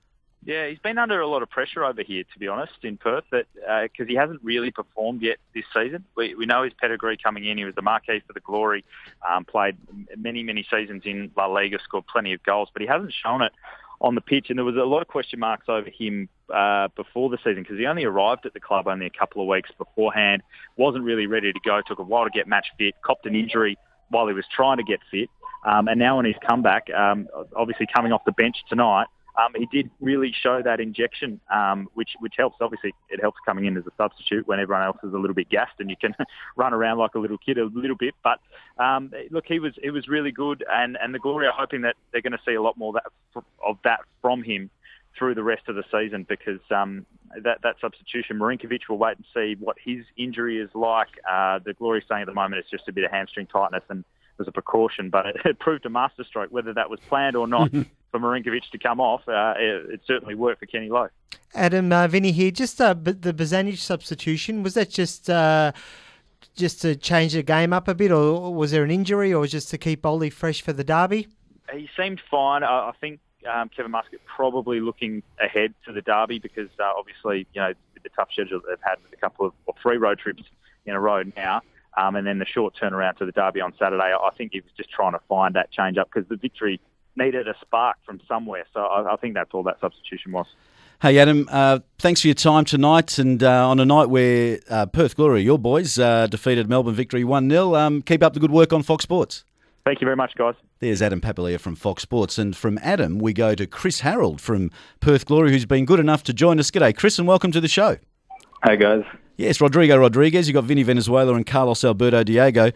Yeah, 0.45 0.67
he's 0.67 0.79
been 0.79 0.97
under 0.97 1.21
a 1.21 1.27
lot 1.27 1.41
of 1.41 1.49
pressure 1.49 1.85
over 1.85 2.03
here, 2.03 2.23
to 2.33 2.39
be 2.39 2.47
honest, 2.47 2.73
in 2.83 2.97
Perth, 2.97 3.23
because 3.31 4.07
he 4.07 4.15
hasn't 4.15 4.41
really 4.43 4.71
performed 4.71 5.21
yet 5.21 5.37
this 5.55 5.63
season. 5.73 6.03
We, 6.17 6.35
we 6.35 6.45
know 6.45 6.63
his 6.63 6.73
pedigree 6.73 7.17
coming 7.17 7.45
in. 7.45 7.57
He 7.57 7.63
was 7.65 7.75
the 7.75 7.81
marquee 7.81 8.21
for 8.27 8.33
the 8.33 8.41
Glory, 8.41 8.83
um, 9.29 9.45
played 9.45 9.77
many, 10.17 10.43
many 10.43 10.65
seasons 10.69 11.03
in 11.05 11.31
La 11.37 11.45
Liga, 11.45 11.79
scored 11.83 12.07
plenty 12.07 12.33
of 12.33 12.43
goals, 12.43 12.69
but 12.73 12.81
he 12.81 12.87
hasn't 12.87 13.13
shown 13.13 13.41
it 13.41 13.53
on 14.01 14.15
the 14.15 14.21
pitch. 14.21 14.47
And 14.49 14.57
there 14.57 14.65
was 14.65 14.75
a 14.75 14.79
lot 14.79 15.01
of 15.01 15.07
question 15.07 15.39
marks 15.39 15.69
over 15.69 15.89
him 15.89 16.27
uh, 16.53 16.89
before 16.95 17.29
the 17.29 17.37
season 17.37 17.63
because 17.63 17.77
he 17.77 17.85
only 17.85 18.03
arrived 18.03 18.45
at 18.45 18.53
the 18.53 18.59
club 18.59 18.87
only 18.87 19.05
a 19.05 19.09
couple 19.09 19.41
of 19.41 19.47
weeks 19.47 19.71
beforehand, 19.77 20.43
wasn't 20.75 21.05
really 21.05 21.25
ready 21.25 21.53
to 21.53 21.59
go, 21.63 21.81
took 21.87 21.99
a 21.99 22.03
while 22.03 22.25
to 22.25 22.29
get 22.29 22.47
match 22.47 22.67
fit, 22.77 22.95
copped 23.01 23.25
an 23.25 23.35
injury 23.35 23.77
while 24.09 24.27
he 24.27 24.33
was 24.33 24.45
trying 24.53 24.77
to 24.77 24.83
get 24.83 24.99
fit. 25.09 25.29
Um, 25.65 25.87
and 25.87 25.97
now 25.97 26.17
on 26.17 26.25
his 26.25 26.35
comeback, 26.45 26.89
um, 26.89 27.29
obviously 27.55 27.87
coming 27.95 28.11
off 28.11 28.25
the 28.25 28.33
bench 28.33 28.57
tonight, 28.67 29.07
um, 29.35 29.53
he 29.55 29.65
did 29.65 29.89
really 29.99 30.31
show 30.31 30.61
that 30.61 30.79
injection, 30.79 31.39
um, 31.51 31.87
which 31.93 32.11
which 32.19 32.35
helps. 32.37 32.57
Obviously, 32.61 32.93
it 33.09 33.19
helps 33.19 33.37
coming 33.45 33.65
in 33.65 33.77
as 33.77 33.85
a 33.87 33.91
substitute 33.97 34.47
when 34.47 34.59
everyone 34.59 34.83
else 34.83 34.97
is 35.03 35.13
a 35.13 35.17
little 35.17 35.33
bit 35.33 35.49
gassed 35.49 35.79
and 35.79 35.89
you 35.89 35.95
can 35.99 36.15
run 36.55 36.73
around 36.73 36.99
like 36.99 37.15
a 37.15 37.19
little 37.19 37.37
kid 37.37 37.57
a 37.57 37.65
little 37.65 37.95
bit. 37.95 38.13
But 38.23 38.39
um, 38.83 39.11
look, 39.31 39.45
he 39.47 39.59
was 39.59 39.73
he 39.81 39.89
was 39.89 40.07
really 40.07 40.31
good, 40.31 40.63
and, 40.69 40.97
and 41.01 41.13
the 41.13 41.19
Glory 41.19 41.47
are 41.47 41.53
hoping 41.55 41.81
that 41.81 41.95
they're 42.11 42.21
going 42.21 42.33
to 42.33 42.41
see 42.45 42.53
a 42.53 42.61
lot 42.61 42.77
more 42.77 42.93
that, 42.93 43.43
of 43.65 43.77
that 43.83 44.01
from 44.21 44.43
him 44.43 44.69
through 45.17 45.35
the 45.35 45.43
rest 45.43 45.63
of 45.67 45.75
the 45.75 45.83
season 45.91 46.25
because 46.27 46.59
um, 46.71 47.05
that 47.43 47.59
that 47.63 47.75
substitution, 47.81 48.37
Marinkovic 48.37 48.81
will 48.89 48.97
wait 48.97 49.17
and 49.17 49.25
see 49.33 49.55
what 49.59 49.77
his 49.83 50.05
injury 50.17 50.59
is 50.59 50.69
like. 50.73 51.09
Uh, 51.29 51.59
the 51.63 51.73
Glory 51.73 52.03
saying 52.07 52.21
at 52.21 52.27
the 52.27 52.33
moment 52.33 52.59
it's 52.59 52.69
just 52.69 52.87
a 52.87 52.91
bit 52.91 53.03
of 53.03 53.11
hamstring 53.11 53.47
tightness 53.47 53.83
and 53.89 54.03
was 54.37 54.47
a 54.47 54.51
precaution, 54.51 55.09
but 55.09 55.25
it, 55.25 55.35
it 55.45 55.59
proved 55.59 55.85
a 55.85 55.89
masterstroke. 55.89 56.51
Whether 56.51 56.73
that 56.73 56.89
was 56.89 56.99
planned 57.07 57.35
or 57.35 57.47
not, 57.47 57.71
for 58.13 58.19
Marinkovic 58.19 58.69
to 58.71 58.77
come 58.77 59.01
off, 59.01 59.27
uh, 59.27 59.55
it, 59.57 59.93
it 59.95 60.01
certainly 60.05 60.35
worked 60.35 60.59
for 60.59 60.67
Kenny 60.67 60.87
Lowe. 60.87 61.09
Adam, 61.55 61.91
uh, 61.91 62.07
Vinny 62.07 62.31
here. 62.31 62.51
Just 62.51 62.79
uh, 62.79 62.93
b- 62.93 63.11
the 63.11 63.33
Bozanic 63.33 63.77
substitution 63.77 64.61
was 64.61 64.75
that 64.75 64.91
just 64.91 65.31
uh, 65.31 65.71
just 66.55 66.79
to 66.83 66.95
change 66.95 67.33
the 67.33 67.41
game 67.41 67.73
up 67.73 67.87
a 67.87 67.95
bit, 67.95 68.11
or 68.11 68.53
was 68.53 68.71
there 68.71 68.83
an 68.83 68.91
injury, 68.91 69.33
or 69.33 69.39
was 69.39 69.51
just 69.51 69.69
to 69.71 69.79
keep 69.79 70.05
Ollie 70.05 70.29
fresh 70.29 70.61
for 70.61 70.73
the 70.73 70.83
derby? 70.83 71.27
He 71.73 71.89
seemed 71.97 72.21
fine. 72.29 72.63
I, 72.63 72.89
I 72.89 72.91
think 73.01 73.19
um, 73.51 73.69
Kevin 73.69 73.91
Muscat 73.91 74.19
probably 74.25 74.79
looking 74.79 75.23
ahead 75.41 75.73
to 75.85 75.91
the 75.91 76.01
derby 76.01 76.37
because 76.37 76.69
uh, 76.79 76.91
obviously 76.95 77.47
you 77.53 77.61
know 77.61 77.73
the 78.03 78.09
tough 78.09 78.29
schedule 78.31 78.59
that 78.59 78.67
they've 78.69 78.85
had 78.87 78.97
with 79.03 79.11
a 79.13 79.17
couple 79.17 79.47
of 79.47 79.53
or 79.65 79.73
three 79.81 79.97
road 79.97 80.19
trips 80.19 80.43
in 80.85 80.93
a 80.93 80.99
row 80.99 81.23
now. 81.35 81.61
Um, 81.95 82.15
and 82.15 82.25
then 82.25 82.39
the 82.39 82.45
short 82.45 82.75
turnaround 82.79 83.17
to 83.17 83.25
the 83.25 83.31
derby 83.31 83.61
on 83.61 83.73
Saturday, 83.77 84.13
I 84.13 84.29
think 84.35 84.51
he 84.53 84.61
was 84.61 84.71
just 84.75 84.89
trying 84.89 85.11
to 85.13 85.19
find 85.29 85.53
that 85.55 85.71
change 85.71 85.97
up 85.97 86.09
because 86.11 86.27
the 86.27 86.37
victory 86.37 86.81
needed 87.15 87.47
a 87.47 87.55
spark 87.61 87.97
from 88.05 88.21
somewhere. 88.27 88.65
So 88.73 88.81
I, 88.81 89.13
I 89.13 89.15
think 89.17 89.33
that's 89.33 89.51
all 89.53 89.63
that 89.63 89.79
substitution 89.79 90.31
was. 90.31 90.47
Hey, 91.01 91.17
Adam, 91.19 91.49
uh, 91.51 91.79
thanks 91.99 92.21
for 92.21 92.27
your 92.27 92.35
time 92.35 92.63
tonight. 92.63 93.17
And 93.17 93.43
uh, 93.43 93.69
on 93.69 93.79
a 93.79 93.85
night 93.85 94.09
where 94.09 94.59
uh, 94.69 94.85
Perth 94.85 95.17
Glory, 95.17 95.41
your 95.41 95.59
boys, 95.59 95.99
uh, 95.99 96.27
defeated 96.27 96.69
Melbourne 96.69 96.95
Victory 96.95 97.23
1 97.25 97.49
0, 97.49 97.75
um, 97.75 98.01
keep 98.01 98.23
up 98.23 98.33
the 98.33 98.39
good 98.39 98.51
work 98.51 98.71
on 98.71 98.83
Fox 98.83 99.03
Sports. 99.03 99.43
Thank 99.85 99.99
you 99.99 100.05
very 100.05 100.15
much, 100.15 100.33
guys. 100.37 100.55
There's 100.79 101.01
Adam 101.01 101.19
Papalia 101.19 101.59
from 101.59 101.75
Fox 101.75 102.03
Sports. 102.03 102.37
And 102.37 102.55
from 102.55 102.79
Adam, 102.81 103.19
we 103.19 103.33
go 103.33 103.53
to 103.53 103.67
Chris 103.67 103.99
Harold 103.99 104.39
from 104.39 104.71
Perth 105.01 105.25
Glory, 105.25 105.51
who's 105.51 105.65
been 105.65 105.85
good 105.85 105.99
enough 105.99 106.23
to 106.23 106.33
join 106.33 106.57
us. 106.57 106.71
G'day, 106.71 106.95
Chris, 106.95 107.19
and 107.19 107.27
welcome 107.27 107.51
to 107.51 107.59
the 107.59 107.67
show. 107.67 107.97
Hey, 108.65 108.77
guys. 108.77 109.03
Yes, 109.35 109.59
Rodrigo 109.59 109.97
Rodriguez. 109.97 110.47
You've 110.47 110.53
got 110.53 110.63
Vinny 110.63 110.83
Venezuela 110.83 111.33
and 111.33 111.45
Carlos 111.45 111.83
Alberto 111.83 112.23
Diego. 112.23 112.71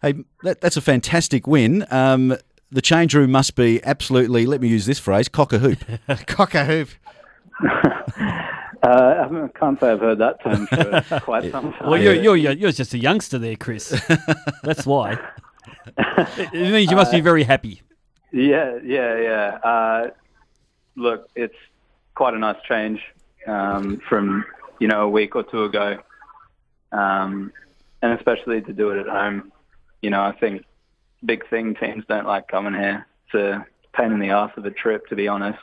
Hey, 0.00 0.14
that, 0.42 0.62
that's 0.62 0.78
a 0.78 0.80
fantastic 0.80 1.46
win. 1.46 1.84
Um, 1.90 2.34
the 2.70 2.82
change 2.82 3.14
room 3.14 3.30
must 3.30 3.54
be 3.54 3.82
absolutely, 3.84 4.46
let 4.46 4.60
me 4.60 4.68
use 4.68 4.86
this 4.86 4.98
phrase, 4.98 5.28
cock 5.28 5.52
a 5.52 5.58
hoop. 5.58 5.78
cock 6.26 6.54
a 6.54 6.64
hoop. 6.64 6.88
Uh, 8.80 9.28
I 9.28 9.58
can't 9.58 9.78
say 9.80 9.90
I've 9.90 9.98
heard 9.98 10.18
that 10.18 10.40
term 10.40 10.68
for 10.68 11.20
quite 11.24 11.50
some 11.50 11.72
time. 11.72 11.90
Well, 11.90 12.00
you're, 12.00 12.14
you're, 12.14 12.36
you're 12.36 12.70
just 12.70 12.94
a 12.94 12.98
youngster 12.98 13.36
there, 13.36 13.56
Chris. 13.56 13.88
That's 14.62 14.86
why. 14.86 15.18
It 15.96 16.52
means 16.52 16.88
you 16.88 16.96
must 16.96 17.10
be 17.10 17.20
very 17.20 17.42
happy. 17.42 17.82
Yeah, 18.32 18.78
yeah, 18.84 19.18
yeah. 19.18 19.58
Uh, 19.64 20.10
look, 20.94 21.28
it's 21.34 21.56
quite 22.14 22.34
a 22.34 22.38
nice 22.38 22.60
change 22.68 23.00
um, 23.46 24.00
from 24.08 24.44
you 24.78 24.88
know 24.88 25.02
a 25.02 25.08
week 25.08 25.34
or 25.34 25.42
two 25.42 25.64
ago, 25.64 25.98
um, 26.92 27.52
and 28.02 28.12
especially 28.12 28.60
to 28.62 28.72
do 28.72 28.90
it 28.90 28.98
at 28.98 29.08
home. 29.08 29.52
You 30.02 30.10
know, 30.10 30.22
I 30.22 30.32
think 30.32 30.64
big 31.24 31.48
thing 31.48 31.74
teams 31.74 32.04
don't 32.08 32.26
like 32.26 32.48
coming 32.48 32.74
here. 32.74 33.06
It's 33.26 33.34
a 33.34 33.66
pain 33.92 34.12
in 34.12 34.20
the 34.20 34.30
ass 34.30 34.52
of 34.56 34.64
a 34.64 34.70
trip, 34.70 35.06
to 35.08 35.16
be 35.16 35.28
honest. 35.28 35.58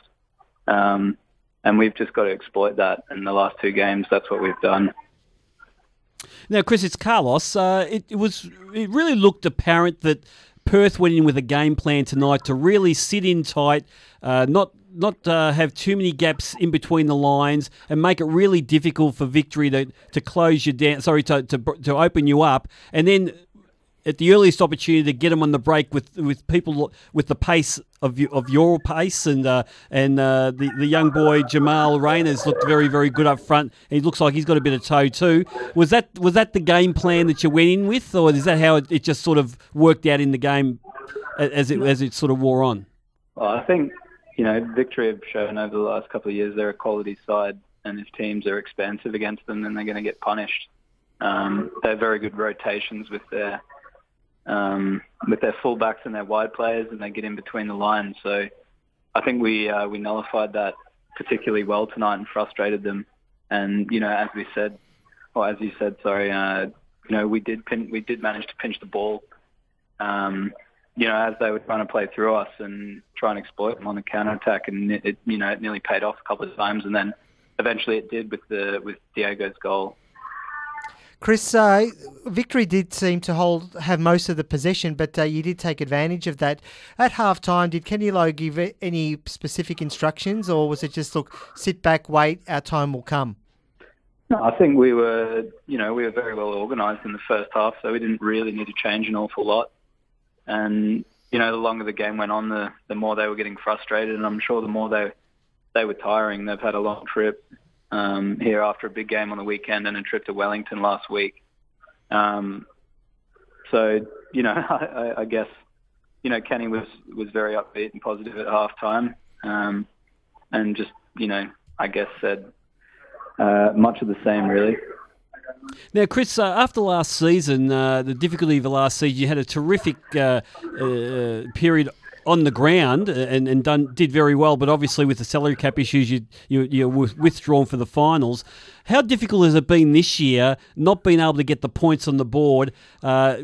Um, 0.66 1.16
and 1.64 1.78
we've 1.78 1.94
just 1.94 2.12
got 2.12 2.24
to 2.24 2.30
exploit 2.30 2.76
that. 2.76 3.04
In 3.10 3.24
the 3.24 3.32
last 3.32 3.56
two 3.60 3.72
games, 3.72 4.06
that's 4.10 4.30
what 4.30 4.40
we've 4.40 4.60
done. 4.62 4.92
Now, 6.48 6.62
Chris, 6.62 6.84
it's 6.84 6.96
Carlos. 6.96 7.56
Uh, 7.56 7.86
it, 7.90 8.04
it 8.08 8.16
was. 8.16 8.48
It 8.72 8.90
really 8.90 9.14
looked 9.14 9.44
apparent 9.46 10.02
that 10.02 10.24
Perth 10.64 10.98
went 10.98 11.14
in 11.14 11.24
with 11.24 11.36
a 11.36 11.42
game 11.42 11.76
plan 11.76 12.04
tonight 12.04 12.44
to 12.44 12.54
really 12.54 12.94
sit 12.94 13.24
in 13.24 13.42
tight, 13.42 13.84
uh, 14.22 14.46
not 14.48 14.72
not 14.92 15.26
uh, 15.28 15.52
have 15.52 15.74
too 15.74 15.96
many 15.96 16.10
gaps 16.10 16.54
in 16.58 16.70
between 16.70 17.06
the 17.06 17.14
lines, 17.14 17.70
and 17.88 18.00
make 18.00 18.20
it 18.20 18.24
really 18.24 18.60
difficult 18.60 19.14
for 19.14 19.26
Victory 19.26 19.70
to, 19.70 19.86
to 20.12 20.20
close 20.20 20.66
you 20.66 20.72
down. 20.72 21.00
Sorry, 21.00 21.22
to, 21.24 21.42
to 21.42 21.58
to 21.58 21.96
open 21.96 22.26
you 22.26 22.42
up, 22.42 22.68
and 22.92 23.06
then 23.06 23.32
at 24.06 24.18
the 24.18 24.32
earliest 24.32 24.62
opportunity 24.62 25.02
to 25.02 25.12
get 25.12 25.30
them 25.30 25.42
on 25.42 25.50
the 25.50 25.58
break 25.58 25.92
with 25.92 26.16
with 26.16 26.46
people 26.46 26.92
with 27.12 27.26
the 27.26 27.34
pace 27.34 27.78
of 28.00 28.18
of 28.32 28.48
your 28.48 28.78
pace 28.78 29.26
and 29.26 29.44
uh, 29.44 29.64
and 29.90 30.18
uh, 30.18 30.52
the 30.52 30.70
the 30.78 30.86
young 30.86 31.10
boy 31.10 31.42
Jamal 31.42 31.98
Reiners 31.98 32.46
looked 32.46 32.64
very 32.66 32.88
very 32.88 33.10
good 33.10 33.26
up 33.26 33.40
front. 33.40 33.72
He 33.90 34.00
looks 34.00 34.20
like 34.20 34.32
he's 34.32 34.44
got 34.44 34.56
a 34.56 34.60
bit 34.60 34.72
of 34.72 34.84
toe 34.84 35.08
too. 35.08 35.44
Was 35.74 35.90
that 35.90 36.16
was 36.18 36.34
that 36.34 36.52
the 36.52 36.60
game 36.60 36.94
plan 36.94 37.26
that 37.26 37.42
you 37.42 37.50
went 37.50 37.68
in 37.68 37.86
with, 37.88 38.14
or 38.14 38.30
is 38.30 38.44
that 38.44 38.58
how 38.58 38.76
it, 38.76 38.86
it 38.90 39.02
just 39.02 39.22
sort 39.22 39.38
of 39.38 39.58
worked 39.74 40.06
out 40.06 40.20
in 40.20 40.30
the 40.30 40.38
game 40.38 40.78
as 41.38 41.70
it 41.70 41.82
as 41.82 42.00
it 42.00 42.14
sort 42.14 42.30
of 42.30 42.40
wore 42.40 42.62
on? 42.62 42.86
Well, 43.34 43.50
I 43.50 43.62
think 43.64 43.92
you 44.36 44.44
know 44.44 44.64
Victory 44.74 45.08
have 45.08 45.20
shown 45.30 45.58
over 45.58 45.76
the 45.76 45.82
last 45.82 46.08
couple 46.10 46.30
of 46.30 46.36
years 46.36 46.54
they're 46.54 46.70
a 46.70 46.74
quality 46.74 47.18
side, 47.26 47.58
and 47.84 47.98
if 47.98 48.10
teams 48.12 48.46
are 48.46 48.58
expansive 48.58 49.14
against 49.14 49.44
them, 49.46 49.62
then 49.62 49.74
they're 49.74 49.84
going 49.84 49.96
to 49.96 50.02
get 50.02 50.20
punished. 50.20 50.68
Um, 51.20 51.70
they 51.82 51.90
have 51.90 51.98
very 51.98 52.18
good 52.18 52.36
rotations 52.36 53.10
with 53.10 53.22
their 53.30 53.62
um, 54.46 55.02
with 55.28 55.40
their 55.40 55.54
fullbacks 55.62 56.04
and 56.04 56.14
their 56.14 56.24
wide 56.24 56.52
players, 56.52 56.88
and 56.90 57.00
they 57.00 57.10
get 57.10 57.24
in 57.24 57.36
between 57.36 57.68
the 57.68 57.74
lines. 57.74 58.16
So 58.22 58.48
I 59.14 59.20
think 59.22 59.42
we 59.42 59.68
uh, 59.68 59.88
we 59.88 59.98
nullified 59.98 60.52
that 60.54 60.74
particularly 61.16 61.64
well 61.64 61.86
tonight 61.86 62.16
and 62.16 62.26
frustrated 62.28 62.82
them. 62.82 63.06
And 63.50 63.88
you 63.90 64.00
know, 64.00 64.10
as 64.10 64.28
we 64.34 64.46
said, 64.54 64.78
or 65.34 65.48
as 65.48 65.56
you 65.60 65.72
said, 65.78 65.96
sorry, 66.02 66.30
uh, 66.30 66.66
you 67.08 67.16
know, 67.16 67.26
we 67.26 67.40
did 67.40 67.64
pin, 67.66 67.88
we 67.90 68.00
did 68.00 68.22
manage 68.22 68.46
to 68.46 68.54
pinch 68.56 68.78
the 68.80 68.86
ball. 68.86 69.22
Um, 70.00 70.52
you 70.96 71.06
know, 71.06 71.14
as 71.14 71.34
they 71.40 71.50
were 71.50 71.58
trying 71.58 71.86
to 71.86 71.90
play 71.90 72.08
through 72.14 72.34
us 72.34 72.48
and 72.58 73.02
try 73.16 73.30
and 73.30 73.38
exploit 73.38 73.76
them 73.76 73.86
on 73.86 73.96
the 73.96 74.02
counter 74.02 74.32
attack, 74.32 74.68
and 74.68 74.92
it, 74.92 75.18
you 75.26 75.38
know 75.38 75.48
it 75.48 75.60
nearly 75.60 75.80
paid 75.80 76.02
off 76.02 76.16
a 76.20 76.28
couple 76.28 76.48
of 76.48 76.56
times, 76.56 76.84
and 76.84 76.94
then 76.94 77.12
eventually 77.58 77.98
it 77.98 78.10
did 78.10 78.30
with 78.30 78.40
the 78.48 78.80
with 78.82 78.96
Diego's 79.14 79.56
goal. 79.62 79.96
Chris, 81.20 81.54
uh, 81.54 81.86
Victory 82.26 82.66
did 82.66 82.92
seem 82.92 83.20
to 83.22 83.34
hold 83.34 83.74
have 83.80 83.98
most 83.98 84.28
of 84.28 84.36
the 84.36 84.44
possession, 84.44 84.94
but 84.94 85.18
uh, 85.18 85.22
you 85.22 85.42
did 85.42 85.58
take 85.58 85.80
advantage 85.80 86.26
of 86.26 86.36
that. 86.38 86.60
At 86.98 87.12
half 87.12 87.40
time, 87.40 87.70
did 87.70 87.84
Kenny 87.84 88.10
Lowe 88.10 88.32
give 88.32 88.58
any 88.82 89.18
specific 89.26 89.80
instructions, 89.80 90.50
or 90.50 90.68
was 90.68 90.82
it 90.82 90.92
just 90.92 91.16
look, 91.16 91.34
sit 91.56 91.80
back, 91.82 92.08
wait, 92.08 92.40
our 92.48 92.60
time 92.60 92.92
will 92.92 93.02
come? 93.02 93.36
No, 94.28 94.42
I 94.42 94.56
think 94.58 94.76
we 94.76 94.92
were, 94.92 95.44
you 95.66 95.78
know, 95.78 95.94
we 95.94 96.02
were 96.02 96.10
very 96.10 96.34
well 96.34 96.48
organised 96.48 97.04
in 97.04 97.12
the 97.12 97.20
first 97.26 97.50
half, 97.54 97.74
so 97.80 97.92
we 97.92 97.98
didn't 97.98 98.20
really 98.20 98.52
need 98.52 98.66
to 98.66 98.74
change 98.76 99.08
an 99.08 99.16
awful 99.16 99.46
lot. 99.46 99.70
And 100.46 101.04
you 101.32 101.38
know, 101.38 101.50
the 101.50 101.58
longer 101.58 101.84
the 101.84 101.92
game 101.92 102.16
went 102.18 102.32
on, 102.32 102.48
the 102.48 102.72
the 102.88 102.94
more 102.94 103.16
they 103.16 103.26
were 103.26 103.36
getting 103.36 103.56
frustrated, 103.56 104.14
and 104.14 104.26
I'm 104.26 104.40
sure 104.40 104.60
the 104.60 104.68
more 104.68 104.88
they 104.88 105.12
they 105.74 105.84
were 105.84 105.94
tiring. 105.94 106.44
They've 106.44 106.60
had 106.60 106.74
a 106.74 106.80
long 106.80 107.04
trip 107.06 107.44
um, 107.90 108.38
here 108.40 108.62
after 108.62 108.86
a 108.86 108.90
big 108.90 109.08
game 109.08 109.32
on 109.32 109.38
the 109.38 109.44
weekend 109.44 109.86
and 109.86 109.96
a 109.96 110.02
trip 110.02 110.24
to 110.26 110.32
Wellington 110.32 110.82
last 110.82 111.10
week. 111.10 111.42
Um, 112.10 112.66
so 113.70 114.00
you 114.32 114.42
know, 114.42 114.52
I, 114.68 115.14
I 115.18 115.24
guess 115.24 115.48
you 116.22 116.30
know 116.30 116.40
Kenny 116.40 116.68
was 116.68 116.86
was 117.14 117.28
very 117.30 117.54
upbeat 117.54 117.92
and 117.92 118.00
positive 118.00 118.36
at 118.36 118.46
halftime, 118.46 119.14
um, 119.44 119.86
and 120.52 120.76
just 120.76 120.90
you 121.16 121.26
know, 121.26 121.50
I 121.78 121.88
guess 121.88 122.08
said 122.20 122.52
uh, 123.38 123.72
much 123.74 124.02
of 124.02 124.08
the 124.08 124.16
same 124.24 124.46
really. 124.46 124.76
Now, 125.92 126.06
Chris, 126.06 126.38
uh, 126.38 126.44
after 126.44 126.80
last 126.80 127.12
season, 127.12 127.72
uh, 127.72 128.02
the 128.02 128.14
difficulty 128.14 128.58
of 128.58 128.62
the 128.62 128.70
last 128.70 128.98
season, 128.98 129.18
you 129.18 129.26
had 129.26 129.38
a 129.38 129.44
terrific 129.44 129.96
uh, 130.14 130.40
uh 130.80 131.42
period 131.54 131.88
on 132.26 132.44
the 132.44 132.50
ground 132.50 133.08
and, 133.08 133.46
and 133.46 133.62
done 133.62 133.94
did 133.94 134.10
very 134.10 134.34
well, 134.34 134.56
but 134.56 134.68
obviously 134.68 135.04
with 135.04 135.18
the 135.18 135.24
salary 135.24 135.56
cap 135.56 135.78
issues, 135.78 136.10
you, 136.10 136.26
you 136.48 136.62
you 136.62 136.88
were 136.88 137.08
withdrawn 137.16 137.64
for 137.64 137.76
the 137.76 137.86
finals. 137.86 138.44
How 138.86 139.00
difficult 139.00 139.44
has 139.44 139.54
it 139.54 139.66
been 139.66 139.92
this 139.92 140.18
year 140.18 140.56
not 140.74 141.02
being 141.02 141.20
able 141.20 141.34
to 141.34 141.44
get 141.44 141.62
the 141.62 141.68
points 141.68 142.08
on 142.08 142.16
the 142.16 142.24
board? 142.24 142.72
Uh, 143.02 143.38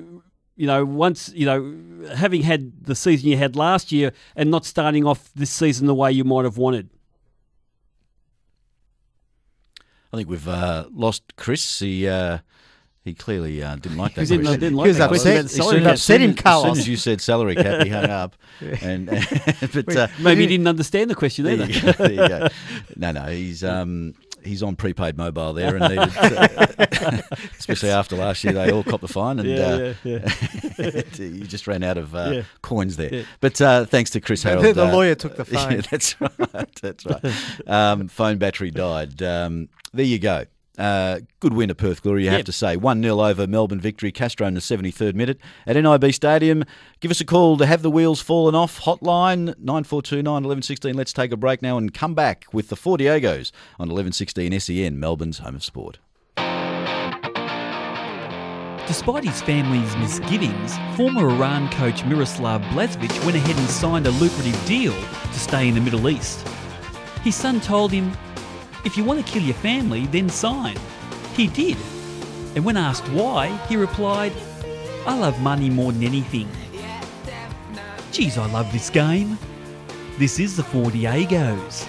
you 0.57 0.66
know, 0.66 0.85
once 0.85 1.33
you 1.35 1.47
know, 1.47 2.14
having 2.14 2.42
had 2.42 2.85
the 2.85 2.95
season 2.95 3.29
you 3.29 3.37
had 3.37 3.57
last 3.57 3.92
year 3.92 4.12
and 4.37 4.51
not 4.51 4.64
starting 4.64 5.07
off 5.07 5.33
this 5.35 5.51
season 5.51 5.87
the 5.87 5.95
way 5.95 6.12
you 6.12 6.25
might 6.25 6.45
have 6.45 6.59
wanted. 6.59 6.90
I 10.12 10.18
think 10.18 10.29
we've 10.29 10.49
uh, 10.49 10.87
lost 10.92 11.37
Chris. 11.37 11.79
He 11.79 12.07
uh, 12.07 12.38
he 13.05 13.15
clearly 13.15 13.62
uh, 13.62 13.77
didn't 13.77 13.99
like 13.99 14.15
that. 14.15 14.29
He 14.29 14.37
didn't, 14.37 14.61
didn't 14.61 14.75
like 14.77 14.85
he 14.85 14.88
was 14.88 14.99
that 14.99 15.11
upset. 15.11 15.41
question. 15.43 15.61
He 15.73 15.81
was 15.81 15.87
upset 15.87 16.21
him, 16.21 16.31
As 16.31 16.33
soon 16.33 16.35
Carlos. 16.35 16.79
as 16.79 16.88
you 16.88 16.97
said 16.97 17.21
salary 17.21 17.55
cap, 17.57 17.83
he 17.85 17.91
hung 17.91 18.05
up. 18.11 18.37
And, 18.81 19.07
but 19.75 19.97
uh, 19.97 20.09
Maybe 20.21 20.43
he 20.43 20.47
didn't 20.47 20.69
understand 20.69 21.11
the 21.11 21.15
question 21.17 21.45
there 21.45 21.55
either. 21.55 21.67
you 21.73 21.81
go, 21.83 21.93
there 21.93 22.12
you 22.12 22.29
go. 22.29 22.49
No, 22.97 23.11
no, 23.12 23.23
he's 23.27 23.65
um, 23.65 24.15
he's 24.45 24.62
on 24.62 24.77
prepaid 24.77 25.17
mobile 25.19 25.53
there, 25.53 25.75
and 25.77 25.88
needed, 25.95 26.17
uh, 26.17 27.21
especially 27.59 27.91
after 27.91 28.17
last 28.17 28.45
year, 28.45 28.53
they 28.53 28.71
all 28.71 28.85
copped 28.85 29.03
the 29.03 29.09
fine, 29.09 29.38
and 29.40 29.48
Yeah, 29.48 29.65
uh, 29.65 29.94
yeah, 30.05 31.03
you 31.19 31.44
just 31.44 31.67
ran 31.67 31.83
out 31.83 31.98
of 31.98 32.15
uh, 32.15 32.31
Yeah. 32.33 32.42
coins 32.63 32.96
there. 32.96 33.13
Yeah. 33.15 33.23
But 33.40 33.61
uh, 33.61 33.85
thanks 33.85 34.11
to 34.11 34.21
Chris 34.21 34.42
The- 34.42 34.50
Harold, 34.50 34.77
the 34.77 34.87
uh, 34.88 34.92
lawyer 34.92 35.15
took 35.17 35.37
the 35.37 35.46
Yeah, 35.50 35.69
phone. 35.69 35.83
that's 35.90 36.21
right. 36.21 36.75
That's 36.81 37.05
right. 37.07 37.25
Um, 37.67 38.09
phone 38.09 38.38
battery 38.38 38.71
died. 38.71 39.21
Um, 39.23 39.69
there 39.92 40.07
you 40.07 40.19
go. 40.19 40.44
Uh, 40.83 41.20
good 41.38 41.52
win 41.52 41.70
at 41.70 41.76
Perth 41.76 42.02
Glory, 42.02 42.24
you 42.24 42.30
have 42.30 42.44
to 42.44 42.50
say. 42.50 42.76
1 42.76 43.02
0 43.04 43.20
over 43.20 43.46
Melbourne 43.46 43.78
victory. 43.78 44.10
Castro 44.10 44.48
in 44.48 44.54
the 44.54 44.60
73rd 44.60 45.14
minute 45.14 45.38
at 45.64 45.76
NIB 45.76 46.12
Stadium. 46.12 46.64
Give 46.98 47.12
us 47.12 47.20
a 47.20 47.24
call 47.24 47.56
to 47.58 47.66
have 47.66 47.83
the 47.83 47.90
wheels 47.90 48.20
fallen 48.20 48.56
off. 48.56 48.80
Hotline 48.80 49.54
9429 49.60 50.24
1116. 50.24 50.96
Let's 50.96 51.12
take 51.12 51.30
a 51.30 51.37
break 51.37 51.62
now 51.62 51.78
and 51.78 51.94
come 51.94 52.16
back 52.16 52.46
with 52.52 52.68
the 52.68 52.74
Four 52.74 52.98
Diegos 52.98 53.52
on 53.78 53.90
1116 53.90 54.58
SEN, 54.58 54.98
Melbourne's 54.98 55.38
home 55.38 55.54
of 55.54 55.62
sport. 55.62 56.00
Despite 58.88 59.22
his 59.22 59.40
family's 59.40 59.96
misgivings, 59.98 60.76
former 60.96 61.30
Iran 61.30 61.70
coach 61.70 62.04
Miroslav 62.04 62.60
Blazevic 62.72 63.24
went 63.24 63.37
ahead 63.37 63.56
and 63.56 63.68
signed 63.68 64.08
a 64.08 64.10
lucrative 64.10 64.60
deal 64.66 64.94
to 64.94 65.38
stay 65.38 65.68
in 65.68 65.76
the 65.76 65.80
Middle 65.80 66.08
East. 66.08 66.44
His 67.22 67.37
son 67.37 67.60
told 67.60 67.92
him, 67.92 68.10
If 68.85 68.96
you 68.96 69.04
want 69.04 69.24
to 69.24 69.33
kill 69.33 69.42
your 69.42 69.54
family, 69.54 70.06
then 70.06 70.28
sign. 70.28 70.76
He 71.35 71.46
did. 71.46 71.76
And 72.56 72.64
when 72.64 72.76
asked 72.76 73.08
why, 73.10 73.56
he 73.68 73.76
replied, 73.76 74.33
I 75.06 75.16
love 75.16 75.40
money 75.40 75.70
more 75.70 75.92
than 75.92 76.02
anything. 76.02 76.48
Geez, 78.10 78.37
I 78.37 78.46
love 78.46 78.70
this 78.72 78.90
game. 78.90 79.38
This 80.18 80.38
is 80.38 80.56
the 80.56 80.62
Four 80.62 80.90
Diegos. 80.90 81.88